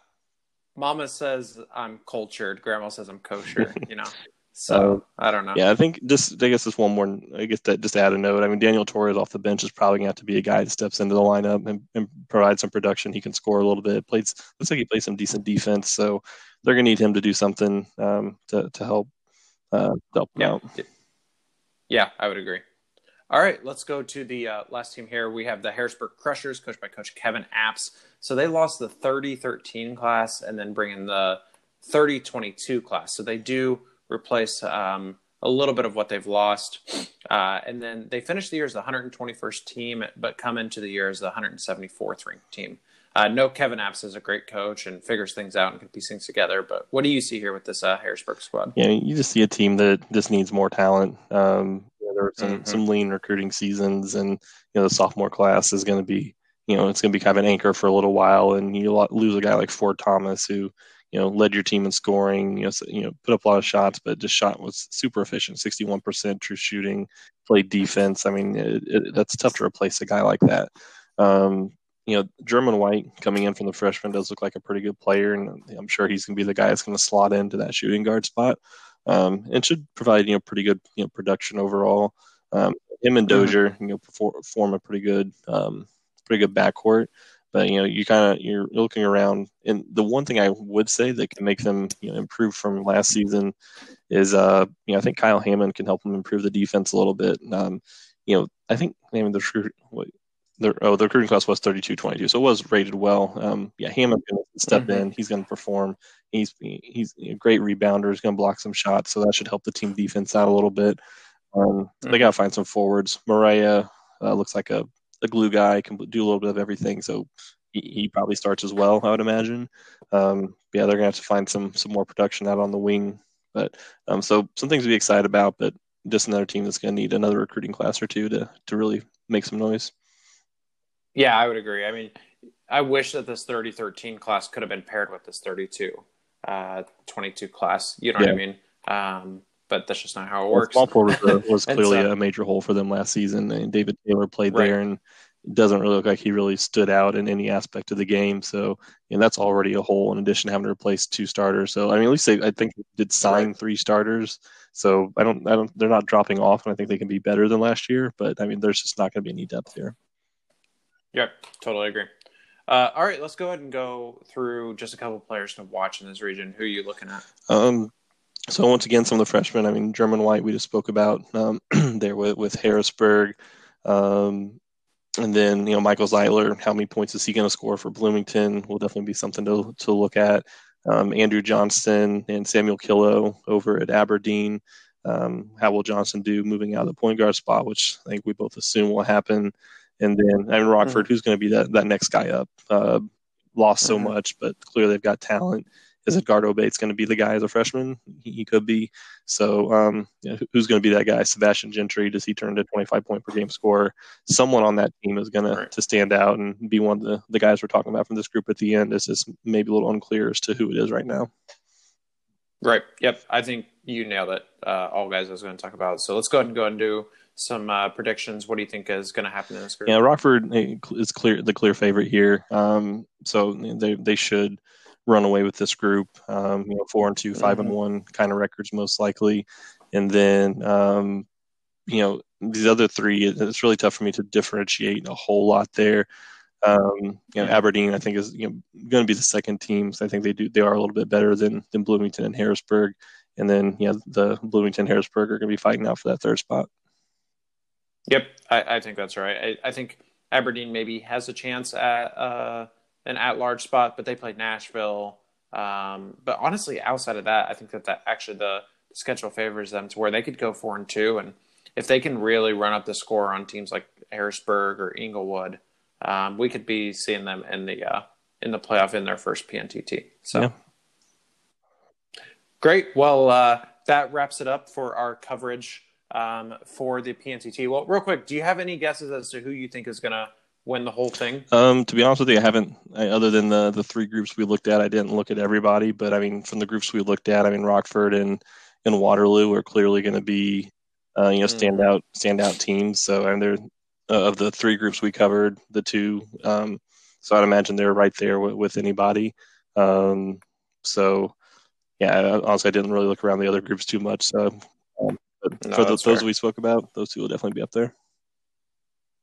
Mama 0.76 1.08
says 1.08 1.58
I'm 1.74 2.00
cultured. 2.08 2.62
Grandma 2.62 2.88
says 2.88 3.08
I'm 3.08 3.18
kosher. 3.18 3.74
You 3.88 3.96
know. 3.96 4.04
So 4.52 5.04
uh, 5.18 5.24
I 5.24 5.30
don't 5.30 5.46
know. 5.46 5.54
Yeah, 5.54 5.70
I 5.70 5.76
think 5.76 6.04
just 6.04 6.42
I 6.42 6.48
guess 6.48 6.64
just 6.64 6.78
one 6.78 6.92
more. 6.92 7.20
I 7.36 7.46
guess 7.46 7.60
that 7.60 7.80
just 7.80 7.96
add 7.96 8.12
a 8.12 8.18
note. 8.18 8.42
I 8.42 8.48
mean, 8.48 8.58
Daniel 8.58 8.84
Torres 8.84 9.16
off 9.16 9.30
the 9.30 9.38
bench 9.38 9.62
is 9.62 9.70
probably 9.70 10.00
going 10.00 10.06
to 10.06 10.08
have 10.08 10.16
to 10.16 10.24
be 10.24 10.36
a 10.36 10.42
guy 10.42 10.64
that 10.64 10.70
steps 10.70 10.98
into 10.98 11.14
the 11.14 11.20
lineup 11.20 11.64
and, 11.68 11.82
and 11.94 12.08
provide 12.28 12.58
some 12.58 12.70
production. 12.70 13.12
He 13.12 13.20
can 13.20 13.32
score 13.32 13.60
a 13.60 13.66
little 13.66 13.84
bit. 13.84 14.08
Plays 14.08 14.34
looks 14.58 14.68
like 14.68 14.78
he 14.78 14.84
plays 14.84 15.04
some 15.04 15.14
decent 15.14 15.44
defense. 15.44 15.92
So 15.92 16.24
they're 16.64 16.74
going 16.74 16.84
to 16.84 16.90
need 16.90 16.98
him 16.98 17.14
to 17.14 17.20
do 17.20 17.32
something 17.32 17.86
um, 17.98 18.36
to 18.48 18.68
to 18.70 18.84
help 18.84 19.06
uh, 19.72 19.94
help 20.14 20.30
yeah. 20.36 20.52
out. 20.52 20.62
Yeah, 21.88 22.10
I 22.18 22.28
would 22.28 22.36
agree. 22.36 22.60
All 23.30 23.40
right, 23.40 23.62
let's 23.62 23.84
go 23.84 24.02
to 24.02 24.24
the 24.24 24.48
uh, 24.48 24.62
last 24.70 24.94
team 24.94 25.06
here. 25.06 25.30
We 25.30 25.44
have 25.44 25.62
the 25.62 25.70
Harrisburg 25.70 26.12
Crushers, 26.16 26.60
coached 26.60 26.80
by 26.80 26.88
Coach 26.88 27.14
Kevin 27.14 27.44
Apps. 27.54 27.90
So 28.20 28.34
they 28.34 28.46
lost 28.46 28.78
the 28.78 28.88
30 28.88 29.36
13 29.36 29.94
class 29.94 30.40
and 30.40 30.58
then 30.58 30.72
bring 30.72 30.92
in 30.92 31.06
the 31.06 31.40
30 31.82 32.20
22 32.20 32.80
class. 32.80 33.12
So 33.12 33.22
they 33.22 33.36
do 33.36 33.80
replace 34.10 34.62
um, 34.62 35.18
a 35.42 35.48
little 35.48 35.74
bit 35.74 35.84
of 35.84 35.94
what 35.94 36.08
they've 36.08 36.26
lost. 36.26 36.80
Uh, 37.30 37.60
and 37.66 37.82
then 37.82 38.08
they 38.10 38.22
finish 38.22 38.48
the 38.48 38.56
year 38.56 38.64
as 38.64 38.72
the 38.72 38.82
121st 38.82 39.64
team, 39.66 40.04
but 40.16 40.38
come 40.38 40.56
into 40.56 40.80
the 40.80 40.88
year 40.88 41.10
as 41.10 41.20
the 41.20 41.30
174th 41.30 42.26
ranked 42.26 42.50
team. 42.50 42.78
Uh, 43.18 43.26
no, 43.26 43.48
Kevin 43.48 43.80
Apps 43.80 44.04
is 44.04 44.14
a 44.14 44.20
great 44.20 44.46
coach 44.46 44.86
and 44.86 45.04
figures 45.04 45.34
things 45.34 45.56
out 45.56 45.72
and 45.72 45.80
can 45.80 45.88
piece 45.88 46.08
things 46.08 46.24
together. 46.24 46.62
But 46.62 46.86
what 46.90 47.02
do 47.02 47.10
you 47.10 47.20
see 47.20 47.40
here 47.40 47.52
with 47.52 47.64
this 47.64 47.82
uh, 47.82 47.98
Harrisburg 47.98 48.40
squad? 48.40 48.72
Yeah, 48.76 48.90
you 48.90 49.16
just 49.16 49.32
see 49.32 49.42
a 49.42 49.48
team 49.48 49.76
that 49.78 50.00
just 50.12 50.30
needs 50.30 50.52
more 50.52 50.70
talent. 50.70 51.18
Um, 51.32 51.84
there 52.14 52.22
were 52.22 52.34
some, 52.36 52.48
mm-hmm. 52.48 52.64
some 52.64 52.86
lean 52.86 53.08
recruiting 53.08 53.50
seasons, 53.50 54.14
and 54.14 54.30
you 54.30 54.38
know 54.76 54.84
the 54.84 54.94
sophomore 54.94 55.30
class 55.30 55.72
is 55.72 55.82
going 55.82 55.98
to 55.98 56.04
be, 56.04 56.36
you 56.68 56.76
know, 56.76 56.88
it's 56.88 57.02
going 57.02 57.12
to 57.12 57.18
be 57.18 57.24
kind 57.24 57.36
of 57.36 57.44
an 57.44 57.50
anchor 57.50 57.74
for 57.74 57.88
a 57.88 57.92
little 57.92 58.12
while, 58.12 58.52
and 58.52 58.76
you 58.76 58.92
lose 59.10 59.34
a 59.34 59.40
guy 59.40 59.54
like 59.54 59.72
Ford 59.72 59.98
Thomas 59.98 60.46
who, 60.46 60.70
you 61.10 61.18
know, 61.18 61.26
led 61.26 61.54
your 61.54 61.64
team 61.64 61.86
in 61.86 61.90
scoring, 61.90 62.56
you 62.56 62.64
know, 62.64 62.70
so, 62.70 62.84
you 62.86 63.02
know, 63.02 63.10
put 63.24 63.34
up 63.34 63.44
a 63.44 63.48
lot 63.48 63.58
of 63.58 63.64
shots, 63.64 63.98
but 63.98 64.20
just 64.20 64.34
shot 64.34 64.60
was 64.60 64.86
super 64.92 65.22
efficient, 65.22 65.58
sixty 65.58 65.84
one 65.84 66.00
percent 66.00 66.40
true 66.40 66.54
shooting, 66.54 67.08
played 67.48 67.68
defense. 67.68 68.26
I 68.26 68.30
mean, 68.30 68.54
it, 68.54 68.84
it, 68.86 69.14
that's 69.16 69.34
tough 69.34 69.54
to 69.54 69.64
replace 69.64 70.00
a 70.00 70.06
guy 70.06 70.22
like 70.22 70.40
that. 70.42 70.68
Um, 71.18 71.72
you 72.08 72.16
know, 72.16 72.28
German 72.42 72.78
White 72.78 73.06
coming 73.20 73.42
in 73.42 73.52
from 73.52 73.66
the 73.66 73.72
freshman 73.74 74.12
does 74.12 74.30
look 74.30 74.40
like 74.40 74.56
a 74.56 74.60
pretty 74.60 74.80
good 74.80 74.98
player, 74.98 75.34
and 75.34 75.62
I'm 75.76 75.86
sure 75.86 76.08
he's 76.08 76.24
going 76.24 76.34
to 76.34 76.40
be 76.40 76.44
the 76.44 76.54
guy 76.54 76.68
that's 76.68 76.80
going 76.80 76.96
to 76.96 77.02
slot 77.02 77.34
into 77.34 77.58
that 77.58 77.74
shooting 77.74 78.02
guard 78.02 78.24
spot 78.24 78.58
um, 79.06 79.44
and 79.52 79.64
should 79.64 79.86
provide 79.94 80.26
you 80.26 80.32
know 80.32 80.40
pretty 80.40 80.62
good 80.62 80.80
you 80.96 81.04
know 81.04 81.08
production 81.08 81.58
overall. 81.58 82.14
Um, 82.50 82.72
him 83.02 83.18
and 83.18 83.28
mm-hmm. 83.28 83.40
Dozier 83.40 83.76
you 83.78 83.88
know 83.88 83.98
perform, 83.98 84.42
form 84.42 84.72
a 84.72 84.78
pretty 84.78 85.00
good 85.04 85.32
um, 85.48 85.86
pretty 86.24 86.40
good 86.40 86.54
backcourt. 86.54 87.08
But 87.52 87.68
you 87.68 87.78
know 87.78 87.84
you 87.84 88.06
kind 88.06 88.32
of 88.32 88.42
you're 88.42 88.68
looking 88.70 89.04
around, 89.04 89.48
and 89.66 89.84
the 89.92 90.04
one 90.04 90.24
thing 90.24 90.40
I 90.40 90.48
would 90.50 90.88
say 90.88 91.10
that 91.12 91.28
can 91.28 91.44
make 91.44 91.62
them 91.62 91.88
you 92.00 92.10
know 92.10 92.18
improve 92.18 92.54
from 92.54 92.84
last 92.84 93.10
season 93.10 93.52
is 94.08 94.32
uh 94.32 94.64
you 94.86 94.94
know 94.94 94.98
I 94.98 95.02
think 95.02 95.18
Kyle 95.18 95.40
Hammond 95.40 95.74
can 95.74 95.84
help 95.84 96.02
them 96.02 96.14
improve 96.14 96.42
the 96.42 96.50
defense 96.50 96.92
a 96.92 96.96
little 96.96 97.14
bit. 97.14 97.38
Um, 97.52 97.82
you 98.24 98.38
know 98.38 98.48
I 98.70 98.76
think 98.76 98.96
I 99.12 99.22
mean 99.22 99.32
the 99.32 99.40
the 100.58 100.74
oh 100.82 100.96
the 100.96 101.04
recruiting 101.04 101.28
class 101.28 101.46
was 101.46 101.60
32-22, 101.60 102.30
so 102.30 102.38
it 102.38 102.42
was 102.42 102.70
rated 102.70 102.94
well. 102.94 103.32
Um, 103.36 103.72
yeah, 103.78 103.90
Hammond's 103.90 104.24
going 104.30 104.42
to 104.42 104.60
step 104.60 104.82
mm-hmm. 104.82 105.02
in. 105.02 105.10
He's 105.12 105.28
going 105.28 105.44
to 105.44 105.48
perform. 105.48 105.96
He's 106.32 106.54
he's 106.60 107.14
a 107.24 107.34
great 107.34 107.60
rebounder. 107.60 108.10
He's 108.10 108.20
going 108.20 108.34
to 108.34 108.38
block 108.38 108.60
some 108.60 108.72
shots, 108.72 109.12
so 109.12 109.24
that 109.24 109.34
should 109.34 109.48
help 109.48 109.64
the 109.64 109.72
team 109.72 109.94
defense 109.94 110.34
out 110.34 110.48
a 110.48 110.52
little 110.52 110.70
bit. 110.70 110.98
Um, 111.54 111.62
mm-hmm. 111.62 112.10
They 112.10 112.18
got 112.18 112.28
to 112.28 112.32
find 112.32 112.52
some 112.52 112.64
forwards. 112.64 113.20
Mariah 113.26 113.84
uh, 114.20 114.34
looks 114.34 114.54
like 114.54 114.70
a, 114.70 114.84
a 115.22 115.28
glue 115.28 115.50
guy, 115.50 115.80
can 115.80 115.96
do 115.96 116.24
a 116.24 116.26
little 116.26 116.40
bit 116.40 116.50
of 116.50 116.58
everything, 116.58 117.02
so 117.02 117.28
he, 117.72 117.80
he 117.80 118.08
probably 118.08 118.34
starts 118.34 118.64
as 118.64 118.72
well. 118.74 119.00
I 119.02 119.10
would 119.10 119.20
imagine. 119.20 119.68
Um, 120.12 120.54
yeah, 120.74 120.82
they're 120.86 120.96
going 120.96 121.00
to 121.00 121.04
have 121.04 121.16
to 121.16 121.22
find 121.22 121.48
some 121.48 121.72
some 121.74 121.92
more 121.92 122.04
production 122.04 122.48
out 122.48 122.58
on 122.58 122.72
the 122.72 122.78
wing. 122.78 123.20
But 123.54 123.76
um, 124.08 124.22
so 124.22 124.48
some 124.56 124.68
things 124.68 124.82
to 124.82 124.88
be 124.88 124.94
excited 124.94 125.24
about, 125.24 125.56
but 125.58 125.74
just 126.08 126.28
another 126.28 126.46
team 126.46 126.64
that's 126.64 126.78
going 126.78 126.94
to 126.94 127.00
need 127.00 127.12
another 127.12 127.38
recruiting 127.38 127.72
class 127.72 128.02
or 128.02 128.06
two 128.06 128.28
to 128.28 128.50
to 128.66 128.76
really 128.76 129.02
make 129.28 129.44
some 129.44 129.58
noise. 129.58 129.92
Yeah, 131.18 131.36
I 131.36 131.48
would 131.48 131.56
agree. 131.56 131.84
I 131.84 131.90
mean, 131.90 132.10
I 132.70 132.80
wish 132.80 133.12
that 133.12 133.26
this 133.26 133.42
3013 133.42 134.18
class 134.18 134.46
could 134.46 134.62
have 134.62 134.70
been 134.70 134.82
paired 134.82 135.10
with 135.10 135.24
this 135.24 135.40
32 135.40 135.90
uh, 136.46 136.84
22 137.06 137.48
class. 137.48 137.96
You 138.00 138.12
know 138.12 138.20
yeah. 138.20 138.26
what 138.26 138.32
I 138.32 138.36
mean? 138.36 138.56
Um, 138.86 139.42
but 139.68 139.86
that's 139.86 140.00
just 140.00 140.14
not 140.14 140.28
how 140.28 140.46
it 140.46 140.52
works. 140.52 140.76
Well, 140.76 140.86
small 140.86 141.04
was 141.50 141.64
clearly 141.66 142.02
so, 142.02 142.12
a 142.12 142.16
major 142.16 142.44
hole 142.44 142.60
for 142.60 142.72
them 142.72 142.88
last 142.88 143.12
season, 143.12 143.50
and 143.50 143.72
David 143.72 143.98
Taylor 144.06 144.28
played 144.28 144.54
right. 144.54 144.66
there, 144.66 144.80
and 144.80 144.92
it 145.44 145.54
doesn't 145.54 145.80
really 145.80 145.96
look 145.96 146.06
like 146.06 146.20
he 146.20 146.30
really 146.30 146.56
stood 146.56 146.88
out 146.88 147.16
in 147.16 147.28
any 147.28 147.50
aspect 147.50 147.90
of 147.90 147.98
the 147.98 148.04
game. 148.04 148.40
So, 148.40 148.78
and 149.10 149.20
that's 149.20 149.38
already 149.38 149.74
a 149.74 149.82
hole 149.82 150.12
in 150.12 150.18
addition 150.18 150.48
to 150.48 150.52
having 150.52 150.64
to 150.64 150.70
replace 150.70 151.06
two 151.06 151.26
starters. 151.26 151.72
So, 151.72 151.90
I 151.90 151.96
mean, 151.96 152.04
at 152.04 152.10
least 152.10 152.26
they, 152.26 152.40
I 152.40 152.52
think, 152.52 152.76
they 152.76 152.84
did 152.96 153.12
sign 153.12 153.48
right. 153.48 153.56
three 153.56 153.76
starters. 153.76 154.38
So, 154.72 155.12
I 155.16 155.24
don't, 155.24 155.46
I 155.48 155.56
don't, 155.56 155.76
they're 155.76 155.88
not 155.88 156.06
dropping 156.06 156.38
off, 156.38 156.64
and 156.64 156.72
I 156.72 156.76
think 156.76 156.88
they 156.88 156.98
can 156.98 157.08
be 157.08 157.18
better 157.18 157.48
than 157.48 157.60
last 157.60 157.90
year. 157.90 158.14
But 158.16 158.40
I 158.40 158.46
mean, 158.46 158.60
there's 158.60 158.80
just 158.80 158.98
not 158.98 159.12
going 159.12 159.24
to 159.24 159.28
be 159.28 159.30
any 159.30 159.46
depth 159.46 159.74
here. 159.74 159.96
Yep, 161.18 161.32
totally 161.60 161.88
agree. 161.88 162.04
Uh, 162.68 162.90
all 162.94 163.04
right, 163.04 163.20
let's 163.20 163.34
go 163.34 163.48
ahead 163.48 163.58
and 163.58 163.72
go 163.72 164.22
through 164.28 164.76
just 164.76 164.94
a 164.94 164.96
couple 164.96 165.18
players 165.18 165.52
to 165.54 165.64
watch 165.64 166.00
in 166.00 166.06
this 166.06 166.22
region. 166.22 166.54
Who 166.56 166.62
are 166.62 166.66
you 166.66 166.84
looking 166.84 167.08
at? 167.08 167.26
Um, 167.48 167.90
so 168.48 168.68
once 168.68 168.86
again, 168.86 169.04
some 169.04 169.18
of 169.18 169.26
the 169.26 169.28
freshmen. 169.28 169.66
I 169.66 169.72
mean, 169.72 169.92
German 169.92 170.22
White 170.22 170.44
we 170.44 170.52
just 170.52 170.66
spoke 170.66 170.88
about 170.88 171.24
um, 171.34 171.60
there 171.98 172.14
with, 172.14 172.36
with 172.36 172.54
Harrisburg, 172.54 173.34
um, 173.84 174.60
and 175.18 175.34
then 175.34 175.66
you 175.66 175.74
know 175.74 175.80
Michael 175.80 176.06
Zeitler. 176.06 176.56
How 176.60 176.72
many 176.72 176.86
points 176.86 177.16
is 177.16 177.24
he 177.24 177.32
going 177.32 177.46
to 177.46 177.50
score 177.50 177.76
for 177.76 177.90
Bloomington? 177.90 178.64
Will 178.68 178.78
definitely 178.78 179.06
be 179.06 179.12
something 179.12 179.44
to 179.44 179.74
to 179.76 179.92
look 179.92 180.16
at. 180.16 180.46
um, 180.86 181.12
Andrew 181.12 181.42
Johnston 181.42 182.24
and 182.28 182.46
Samuel 182.46 182.78
Killo 182.78 183.38
over 183.48 183.82
at 183.82 183.90
Aberdeen. 183.90 184.60
Um, 185.04 185.50
how 185.60 185.72
will 185.72 185.82
Johnson 185.82 186.22
do 186.22 186.44
moving 186.44 186.76
out 186.76 186.82
of 186.82 186.88
the 186.88 186.94
point 186.94 187.18
guard 187.18 187.34
spot, 187.34 187.66
which 187.66 187.98
I 188.06 188.10
think 188.10 188.22
we 188.24 188.34
both 188.34 188.56
assume 188.56 188.90
will 188.90 189.02
happen. 189.02 189.52
And 190.00 190.16
then 190.16 190.52
I 190.52 190.58
mean 190.58 190.68
Rockford, 190.68 191.04
mm-hmm. 191.04 191.12
who's 191.12 191.22
going 191.22 191.36
to 191.36 191.40
be 191.40 191.48
that 191.54 191.72
that 191.72 191.86
next 191.86 192.08
guy 192.08 192.28
up? 192.30 192.48
Uh, 192.70 193.00
lost 193.54 193.84
so 193.84 193.96
mm-hmm. 193.96 194.04
much, 194.04 194.38
but 194.38 194.58
clearly 194.60 194.92
they've 194.92 195.02
got 195.02 195.20
talent. 195.20 195.66
Is 196.06 196.16
Edgardo 196.16 196.54
Bates 196.54 196.78
going 196.78 196.88
to 196.88 196.94
be 196.94 197.04
the 197.04 197.16
guy 197.16 197.34
as 197.34 197.42
a 197.42 197.48
freshman? 197.48 197.98
He, 198.22 198.32
he 198.32 198.44
could 198.44 198.64
be. 198.64 198.90
So, 199.26 199.70
um, 199.70 200.08
you 200.22 200.30
know, 200.30 200.38
who's 200.54 200.66
going 200.66 200.80
to 200.80 200.88
be 200.88 200.94
that 200.94 201.04
guy? 201.04 201.22
Sebastian 201.22 201.70
Gentry? 201.70 202.08
Does 202.08 202.24
he 202.24 202.32
turn 202.32 202.54
to 202.54 202.64
25 202.64 203.04
point 203.04 203.22
per 203.22 203.34
game 203.34 203.50
scorer? 203.50 203.92
Someone 204.26 204.62
on 204.62 204.76
that 204.76 204.90
team 205.04 205.18
is 205.18 205.28
going 205.28 205.44
right. 205.44 205.70
to 205.70 205.82
stand 205.82 206.14
out 206.14 206.38
and 206.38 206.70
be 206.70 206.80
one 206.80 206.98
of 206.98 207.02
the, 207.02 207.22
the 207.28 207.38
guys 207.38 207.62
we're 207.62 207.68
talking 207.68 207.92
about 207.92 208.06
from 208.06 208.16
this 208.16 208.28
group 208.28 208.48
at 208.48 208.56
the 208.56 208.74
end. 208.74 208.94
Is 208.94 209.04
just 209.04 209.28
maybe 209.44 209.70
a 209.70 209.74
little 209.74 209.90
unclear 209.90 210.30
as 210.30 210.40
to 210.40 210.54
who 210.54 210.70
it 210.70 210.78
is 210.78 210.90
right 210.90 211.04
now. 211.04 211.30
Right. 212.62 212.82
Yep. 213.02 213.24
I 213.28 213.42
think 213.42 213.66
you 213.84 214.06
nailed 214.06 214.30
it. 214.30 214.44
Uh, 214.66 214.88
all 214.90 215.10
guys 215.10 215.28
I 215.28 215.32
was 215.32 215.42
going 215.42 215.58
to 215.58 215.62
talk 215.62 215.74
about. 215.74 216.00
So 216.00 216.14
let's 216.14 216.28
go 216.28 216.38
ahead 216.38 216.46
and 216.46 216.56
go 216.56 216.64
and 216.64 216.78
do 216.78 217.06
some 217.38 217.70
uh, 217.70 217.88
predictions. 217.90 218.48
What 218.48 218.56
do 218.56 218.62
you 218.62 218.68
think 218.68 218.90
is 218.90 219.12
going 219.12 219.24
to 219.24 219.30
happen 219.30 219.56
in 219.56 219.62
this 219.62 219.76
group? 219.76 219.88
Yeah, 219.88 219.98
Rockford 219.98 220.52
is 220.52 221.12
clear 221.12 221.40
the 221.40 221.52
clear 221.52 221.72
favorite 221.72 222.08
here. 222.08 222.44
Um, 222.50 223.06
so 223.24 223.52
they 223.52 223.94
they 223.94 224.16
should 224.16 224.60
run 225.06 225.24
away 225.24 225.44
with 225.44 225.56
this 225.56 225.74
group. 225.74 226.08
Um, 226.28 226.64
you 226.68 226.76
know, 226.76 226.84
four 226.90 227.06
and 227.06 227.16
2 227.16 227.34
5 227.34 227.40
mm-hmm. 227.40 227.60
and 227.60 227.70
one 227.70 228.00
kind 228.02 228.32
of 228.32 228.38
records 228.38 228.72
most 228.72 228.98
likely, 228.98 229.46
and 229.92 230.10
then 230.10 230.62
um, 230.64 231.26
you 231.86 232.02
know 232.02 232.20
these 232.40 232.66
other 232.66 232.88
three. 232.88 233.24
It's 233.24 233.62
really 233.62 233.76
tough 233.76 233.94
for 233.94 234.04
me 234.04 234.12
to 234.12 234.22
differentiate 234.22 235.08
a 235.08 235.14
whole 235.14 235.46
lot 235.46 235.72
there. 235.74 236.06
Um, 236.66 237.20
you 237.34 237.44
know, 237.44 237.44
Aberdeen, 237.44 237.94
I 237.94 237.98
think 237.98 238.16
is 238.16 238.34
you 238.34 238.48
know 238.48 238.62
going 238.88 239.04
to 239.04 239.08
be 239.08 239.14
the 239.14 239.22
second 239.22 239.60
team. 239.60 239.92
So 239.92 240.04
I 240.04 240.08
think 240.08 240.24
they 240.24 240.32
do 240.32 240.48
they 240.48 240.60
are 240.60 240.74
a 240.74 240.80
little 240.80 240.94
bit 240.94 241.08
better 241.08 241.36
than 241.36 241.64
than 241.70 241.84
Bloomington 241.84 242.24
and 242.24 242.34
Harrisburg, 242.34 242.94
and 243.36 243.48
then 243.48 243.76
yeah, 243.78 243.92
the 244.08 244.38
Bloomington 244.42 244.88
Harrisburg 244.88 245.30
are 245.30 245.38
going 245.38 245.48
to 245.48 245.52
be 245.52 245.56
fighting 245.56 245.86
out 245.86 246.00
for 246.00 246.08
that 246.08 246.20
third 246.20 246.40
spot. 246.40 246.68
Yep, 248.10 248.26
I, 248.50 248.76
I 248.76 248.80
think 248.80 248.96
that's 248.96 249.16
right. 249.16 249.58
I, 249.64 249.68
I, 249.68 249.72
think 249.72 249.98
Aberdeen 250.32 250.72
maybe 250.72 251.00
has 251.00 251.28
a 251.28 251.32
chance 251.32 251.74
at 251.74 252.16
uh, 252.16 252.66
an 253.04 253.16
at-large 253.16 253.62
spot, 253.62 253.96
but 253.96 254.06
they 254.06 254.14
played 254.14 254.38
Nashville. 254.38 255.18
Um, 255.52 256.16
but 256.24 256.38
honestly, 256.40 256.80
outside 256.80 257.16
of 257.16 257.24
that, 257.24 257.48
I 257.50 257.54
think 257.54 257.70
that 257.72 257.84
that 257.84 258.02
actually 258.06 258.38
the, 258.38 258.60
the 258.88 258.94
schedule 258.94 259.30
favors 259.30 259.70
them 259.70 259.88
to 259.88 259.98
where 259.98 260.10
they 260.10 260.22
could 260.22 260.38
go 260.38 260.52
four 260.52 260.76
and 260.76 260.88
two, 260.88 261.18
and 261.18 261.34
if 261.76 261.86
they 261.86 262.00
can 262.00 262.18
really 262.18 262.52
run 262.52 262.72
up 262.72 262.86
the 262.86 262.94
score 262.94 263.32
on 263.32 263.46
teams 263.46 263.70
like 263.70 263.86
Harrisburg 264.10 264.80
or 264.80 264.94
Englewood, 264.96 265.58
um, 266.02 266.38
we 266.38 266.48
could 266.48 266.66
be 266.66 266.92
seeing 266.92 267.24
them 267.24 267.44
in 267.50 267.66
the 267.66 267.84
uh, 267.84 268.02
in 268.40 268.52
the 268.52 268.58
playoff 268.58 268.94
in 268.94 269.04
their 269.04 269.18
first 269.18 269.48
PNTT. 269.48 270.06
So 270.22 270.40
yeah. 270.40 270.50
great. 272.60 272.88
Well, 272.94 273.28
uh, 273.28 273.60
that 273.86 274.12
wraps 274.12 274.40
it 274.40 274.48
up 274.48 274.68
for 274.68 274.94
our 274.96 275.14
coverage 275.14 275.82
um, 276.10 276.54
for 276.64 277.02
the 277.02 277.14
PNTT. 277.14 277.70
Well, 277.70 277.84
real 277.86 278.00
quick, 278.00 278.26
do 278.26 278.34
you 278.34 278.42
have 278.42 278.58
any 278.58 278.76
guesses 278.76 279.10
as 279.10 279.30
to 279.30 279.40
who 279.40 279.50
you 279.50 279.68
think 279.68 279.88
is 279.88 280.00
going 280.00 280.12
to 280.12 280.28
win 280.64 280.84
the 280.84 280.90
whole 280.90 281.10
thing? 281.10 281.44
Um, 281.52 281.84
to 281.84 281.94
be 281.94 282.02
honest 282.02 282.20
with 282.20 282.30
you, 282.30 282.38
I 282.38 282.42
haven't. 282.42 282.74
I, 282.94 283.08
other 283.08 283.30
than 283.30 283.48
the 283.48 283.70
the 283.70 283.84
three 283.84 284.06
groups 284.06 284.36
we 284.36 284.44
looked 284.44 284.68
at, 284.68 284.80
I 284.80 284.88
didn't 284.88 285.14
look 285.14 285.30
at 285.30 285.38
everybody. 285.38 285.92
But 285.92 286.12
I 286.12 286.18
mean, 286.18 286.42
from 286.42 286.58
the 286.58 286.66
groups 286.66 286.92
we 286.92 287.00
looked 287.00 287.28
at, 287.28 287.46
I 287.46 287.50
mean, 287.50 287.62
Rockford 287.62 288.14
and 288.14 288.42
and 288.84 289.00
Waterloo 289.00 289.52
are 289.54 289.62
clearly 289.62 290.02
going 290.02 290.14
to 290.14 290.20
be, 290.20 290.70
uh, 291.18 291.28
you 291.28 291.40
know, 291.40 291.46
mm. 291.46 291.58
standout 291.58 292.00
standout 292.16 292.58
teams. 292.58 293.00
So 293.00 293.26
and 293.26 293.42
they're 293.42 293.58
uh, 294.10 294.28
of 294.28 294.36
the 294.36 294.50
three 294.50 294.76
groups 294.76 295.02
we 295.02 295.12
covered, 295.12 295.58
the 295.70 295.82
two. 295.82 296.22
Um, 296.44 296.80
so 297.20 297.36
I'd 297.36 297.44
imagine 297.44 297.76
they're 297.76 297.92
right 297.92 298.14
there 298.18 298.40
with, 298.40 298.54
with 298.54 298.76
anybody. 298.78 299.34
Um, 299.76 300.38
so 300.82 301.34
yeah, 301.98 302.40
honestly, 302.44 302.68
I 302.68 302.72
didn't 302.72 302.92
really 302.92 303.06
look 303.06 303.24
around 303.24 303.40
the 303.40 303.48
other 303.48 303.60
groups 303.60 303.84
too 303.84 303.98
much. 303.98 304.24
So 304.24 304.58
no, 305.50 305.76
for 305.76 305.84
the, 305.84 305.90
those 305.90 306.02
fair. 306.02 306.18
we 306.24 306.32
spoke 306.32 306.58
about, 306.58 306.94
those 306.94 307.10
two 307.10 307.20
will 307.20 307.28
definitely 307.28 307.58
be 307.58 307.62
up 307.62 307.72
there. 307.72 307.94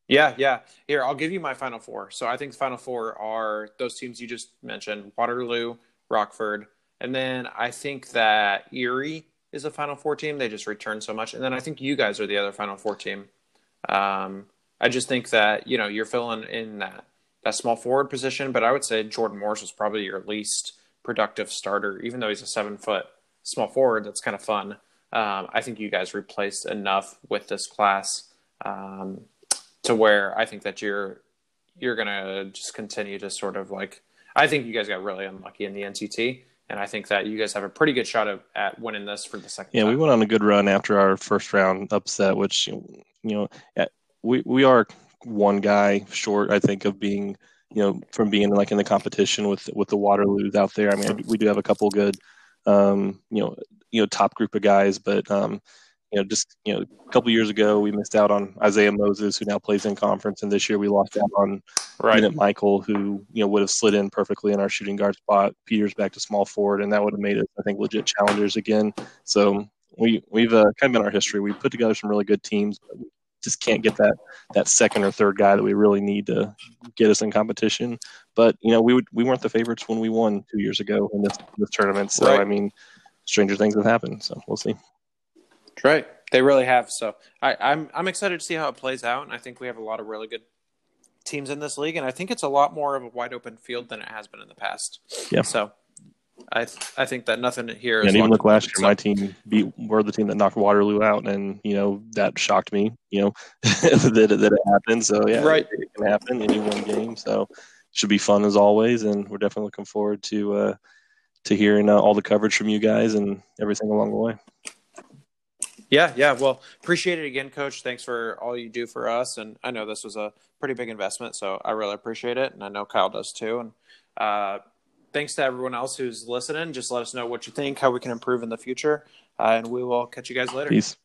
Yeah, 0.07 0.35
yeah. 0.37 0.59
Here, 0.87 1.03
I'll 1.03 1.15
give 1.15 1.31
you 1.31 1.39
my 1.39 1.53
final 1.53 1.79
four. 1.79 2.11
So 2.11 2.27
I 2.27 2.37
think 2.37 2.51
the 2.51 2.57
final 2.57 2.77
four 2.77 3.17
are 3.19 3.69
those 3.79 3.97
teams 3.97 4.21
you 4.21 4.27
just 4.27 4.49
mentioned 4.61 5.11
Waterloo, 5.17 5.77
Rockford. 6.09 6.67
And 7.01 7.13
then 7.13 7.47
I 7.57 7.71
think 7.71 8.11
that 8.11 8.71
Erie 8.71 9.25
is 9.51 9.65
a 9.65 9.71
final 9.71 9.95
four 9.95 10.15
team. 10.15 10.37
They 10.37 10.49
just 10.49 10.67
returned 10.67 11.03
so 11.03 11.13
much. 11.13 11.33
And 11.33 11.43
then 11.43 11.53
I 11.53 11.59
think 11.59 11.81
you 11.81 11.95
guys 11.95 12.19
are 12.19 12.27
the 12.27 12.37
other 12.37 12.51
final 12.51 12.77
four 12.77 12.95
team. 12.95 13.25
Um, 13.89 14.45
I 14.79 14.89
just 14.89 15.07
think 15.07 15.31
that, 15.31 15.67
you 15.67 15.77
know, 15.77 15.87
you're 15.87 16.05
filling 16.05 16.43
in 16.43 16.79
that, 16.79 17.05
that 17.43 17.55
small 17.55 17.75
forward 17.75 18.09
position, 18.09 18.51
but 18.51 18.63
I 18.63 18.71
would 18.71 18.83
say 18.83 19.03
Jordan 19.03 19.39
Morris 19.39 19.61
was 19.61 19.71
probably 19.71 20.03
your 20.03 20.19
least 20.21 20.73
productive 21.03 21.51
starter, 21.51 21.99
even 22.01 22.19
though 22.19 22.29
he's 22.29 22.41
a 22.41 22.47
seven 22.47 22.77
foot 22.77 23.05
small 23.43 23.67
forward. 23.67 24.05
That's 24.05 24.21
kind 24.21 24.35
of 24.35 24.41
fun. 24.41 24.77
Um, 25.15 25.47
I 25.53 25.61
think 25.61 25.79
you 25.79 25.89
guys 25.89 26.13
replaced 26.13 26.67
enough 26.67 27.17
with 27.29 27.47
this 27.47 27.65
class. 27.65 28.29
Um, 28.63 29.21
to 29.85 29.95
where 29.95 30.37
I 30.37 30.45
think 30.45 30.63
that 30.63 30.81
you're 30.81 31.21
you're 31.77 31.95
gonna 31.95 32.45
just 32.45 32.73
continue 32.73 33.17
to 33.19 33.29
sort 33.29 33.55
of 33.55 33.71
like 33.71 34.03
I 34.35 34.47
think 34.47 34.65
you 34.65 34.73
guys 34.73 34.87
got 34.87 35.03
really 35.03 35.25
unlucky 35.25 35.65
in 35.65 35.73
the 35.73 35.81
NTT, 35.83 36.43
and 36.69 36.79
I 36.79 36.85
think 36.85 37.07
that 37.07 37.25
you 37.25 37.37
guys 37.37 37.53
have 37.53 37.63
a 37.63 37.69
pretty 37.69 37.93
good 37.93 38.07
shot 38.07 38.27
of, 38.27 38.41
at 38.55 38.79
winning 38.79 39.05
this 39.05 39.23
for 39.23 39.37
the 39.37 39.47
second. 39.47 39.71
Yeah, 39.73 39.83
time. 39.83 39.91
we 39.91 39.95
went 39.95 40.11
on 40.11 40.21
a 40.21 40.25
good 40.25 40.43
run 40.43 40.67
after 40.67 40.99
our 40.99 41.15
first 41.15 41.53
round 41.53 41.93
upset, 41.93 42.35
which 42.35 42.67
you 42.67 42.83
know 43.23 43.47
we 44.23 44.43
we 44.45 44.63
are 44.63 44.85
one 45.23 45.61
guy 45.61 46.05
short, 46.11 46.51
I 46.51 46.59
think, 46.59 46.85
of 46.85 46.99
being 46.99 47.37
you 47.71 47.81
know 47.81 48.01
from 48.11 48.29
being 48.29 48.49
like 48.49 48.71
in 48.71 48.77
the 48.77 48.83
competition 48.83 49.47
with 49.47 49.69
with 49.73 49.89
the 49.89 49.97
Waterloos 49.97 50.55
out 50.55 50.73
there. 50.73 50.91
I 50.91 50.95
mean, 50.95 51.23
we 51.27 51.37
do 51.37 51.47
have 51.47 51.57
a 51.57 51.63
couple 51.63 51.89
good 51.89 52.17
um, 52.65 53.21
you 53.29 53.43
know 53.43 53.55
you 53.95 54.01
know 54.01 54.07
top 54.07 54.35
group 54.35 54.53
of 54.55 54.61
guys, 54.61 54.99
but 54.99 55.29
um, 55.31 55.61
you 56.11 56.19
know, 56.19 56.23
just 56.23 56.55
you 56.65 56.73
know, 56.73 56.85
a 57.07 57.11
couple 57.11 57.29
years 57.31 57.49
ago 57.49 57.79
we 57.79 57.91
missed 57.91 58.15
out 58.15 58.31
on 58.31 58.55
Isaiah 58.61 58.91
Moses, 58.91 59.37
who 59.37 59.45
now 59.45 59.59
plays 59.59 59.85
in 59.85 59.95
conference, 59.95 60.43
and 60.43 60.51
this 60.51 60.69
year 60.69 60.77
we 60.77 60.87
lost 60.87 61.17
out 61.17 61.29
on 61.37 61.61
right. 62.01 62.15
Bennett 62.15 62.35
Michael, 62.35 62.81
who 62.81 63.25
you 63.31 63.43
know 63.43 63.47
would 63.47 63.61
have 63.61 63.69
slid 63.69 63.93
in 63.93 64.09
perfectly 64.09 64.53
in 64.53 64.59
our 64.59 64.69
shooting 64.69 64.95
guard 64.95 65.15
spot. 65.15 65.53
Peters 65.65 65.93
back 65.93 66.11
to 66.13 66.19
small 66.19 66.45
forward, 66.45 66.81
and 66.81 66.91
that 66.91 67.03
would 67.03 67.13
have 67.13 67.19
made 67.19 67.37
us, 67.37 67.45
I 67.59 67.63
think, 67.63 67.79
legit 67.79 68.05
challengers 68.05 68.55
again. 68.55 68.93
So 69.23 69.67
we 69.97 70.23
we've 70.29 70.53
uh, 70.53 70.71
kind 70.79 70.89
of 70.89 70.91
been 70.93 71.05
our 71.05 71.11
history. 71.11 71.39
We 71.39 71.53
put 71.53 71.71
together 71.71 71.95
some 71.95 72.09
really 72.09 72.25
good 72.25 72.43
teams, 72.43 72.79
but 72.79 72.97
we 72.97 73.05
just 73.43 73.61
can't 73.61 73.83
get 73.83 73.95
that 73.97 74.15
that 74.53 74.67
second 74.67 75.03
or 75.03 75.11
third 75.11 75.37
guy 75.37 75.55
that 75.55 75.63
we 75.63 75.73
really 75.73 76.01
need 76.01 76.27
to 76.27 76.55
get 76.95 77.09
us 77.09 77.21
in 77.21 77.31
competition. 77.31 77.97
But 78.35 78.55
you 78.61 78.71
know, 78.71 78.81
we 78.81 78.93
would 78.93 79.07
we 79.13 79.23
weren't 79.23 79.41
the 79.41 79.49
favorites 79.49 79.87
when 79.87 79.99
we 79.99 80.09
won 80.09 80.43
two 80.51 80.61
years 80.61 80.79
ago 80.79 81.09
in 81.13 81.21
this 81.21 81.37
this 81.57 81.69
tournament. 81.71 82.11
So 82.11 82.27
right. 82.27 82.39
I 82.39 82.45
mean, 82.45 82.71
stranger 83.25 83.55
things 83.55 83.75
have 83.75 83.85
happened. 83.85 84.23
So 84.23 84.39
we'll 84.47 84.57
see. 84.57 84.75
Right. 85.83 86.07
They 86.31 86.41
really 86.41 86.65
have. 86.65 86.89
So 86.89 87.15
I, 87.41 87.55
I'm 87.59 87.89
I'm 87.93 88.07
excited 88.07 88.39
to 88.39 88.45
see 88.45 88.55
how 88.55 88.69
it 88.69 88.75
plays 88.75 89.03
out, 89.03 89.23
and 89.23 89.33
I 89.33 89.37
think 89.37 89.59
we 89.59 89.67
have 89.67 89.77
a 89.77 89.83
lot 89.83 89.99
of 89.99 90.07
really 90.07 90.27
good 90.27 90.41
teams 91.23 91.49
in 91.49 91.59
this 91.59 91.77
league, 91.77 91.95
and 91.95 92.05
I 92.05 92.11
think 92.11 92.31
it's 92.31 92.43
a 92.43 92.47
lot 92.47 92.73
more 92.73 92.95
of 92.95 93.03
a 93.03 93.07
wide 93.07 93.33
open 93.33 93.57
field 93.57 93.89
than 93.89 94.01
it 94.01 94.07
has 94.07 94.27
been 94.27 94.41
in 94.41 94.47
the 94.47 94.55
past. 94.55 94.99
Yeah. 95.31 95.43
So 95.43 95.71
I 96.51 96.65
th- 96.65 96.91
I 96.97 97.05
think 97.05 97.25
that 97.25 97.39
nothing 97.39 97.67
here. 97.67 98.01
Yeah, 98.01 98.09
and 98.09 98.17
even 98.17 98.29
look 98.29 98.45
last 98.45 98.67
year, 98.67 98.87
my 98.87 98.93
team 98.93 99.35
beat 99.47 99.71
were 99.77 100.03
the 100.03 100.11
team 100.11 100.27
that 100.27 100.35
knocked 100.35 100.55
Waterloo 100.55 101.01
out, 101.01 101.27
and 101.27 101.59
you 101.63 101.73
know 101.73 102.03
that 102.13 102.37
shocked 102.37 102.71
me. 102.71 102.91
You 103.09 103.21
know 103.21 103.33
that 103.61 104.27
that 104.29 104.53
it 104.53 104.71
happened. 104.71 105.05
So 105.05 105.27
yeah, 105.27 105.41
right, 105.41 105.65
it, 105.71 105.81
it 105.81 105.93
can 105.95 106.05
happen 106.05 106.41
any 106.41 106.59
one 106.59 106.83
game. 106.83 107.15
So 107.15 107.43
it 107.43 107.57
should 107.93 108.09
be 108.09 108.17
fun 108.17 108.45
as 108.45 108.55
always, 108.55 109.03
and 109.03 109.27
we're 109.29 109.37
definitely 109.37 109.65
looking 109.65 109.85
forward 109.85 110.23
to 110.23 110.53
uh, 110.53 110.75
to 111.45 111.55
hearing 111.55 111.89
uh, 111.89 111.97
all 111.97 112.13
the 112.13 112.21
coverage 112.21 112.55
from 112.55 112.69
you 112.69 112.79
guys 112.79 113.13
and 113.15 113.41
everything 113.61 113.89
along 113.89 114.11
the 114.11 114.17
way. 114.17 114.35
Yeah, 115.89 116.11
yeah. 116.15 116.33
Well, 116.33 116.61
appreciate 116.81 117.19
it 117.19 117.25
again, 117.25 117.49
Coach. 117.49 117.83
Thanks 117.83 118.03
for 118.03 118.37
all 118.41 118.57
you 118.57 118.69
do 118.69 118.87
for 118.87 119.07
us. 119.07 119.37
And 119.37 119.57
I 119.63 119.71
know 119.71 119.85
this 119.85 120.03
was 120.03 120.15
a 120.15 120.33
pretty 120.59 120.73
big 120.73 120.89
investment, 120.89 121.35
so 121.35 121.61
I 121.63 121.71
really 121.71 121.93
appreciate 121.93 122.37
it. 122.37 122.53
And 122.53 122.63
I 122.63 122.69
know 122.69 122.85
Kyle 122.85 123.09
does 123.09 123.31
too. 123.31 123.59
And 123.59 123.71
uh, 124.17 124.59
thanks 125.13 125.35
to 125.35 125.43
everyone 125.43 125.75
else 125.75 125.95
who's 125.95 126.27
listening. 126.27 126.73
Just 126.73 126.91
let 126.91 127.03
us 127.03 127.13
know 127.13 127.27
what 127.27 127.45
you 127.45 127.53
think, 127.53 127.79
how 127.79 127.91
we 127.91 127.99
can 127.99 128.11
improve 128.11 128.41
in 128.41 128.49
the 128.49 128.57
future. 128.57 129.05
Uh, 129.39 129.53
and 129.57 129.67
we 129.67 129.83
will 129.83 130.07
catch 130.07 130.29
you 130.29 130.35
guys 130.35 130.51
later. 130.53 130.69
Peace. 130.69 130.97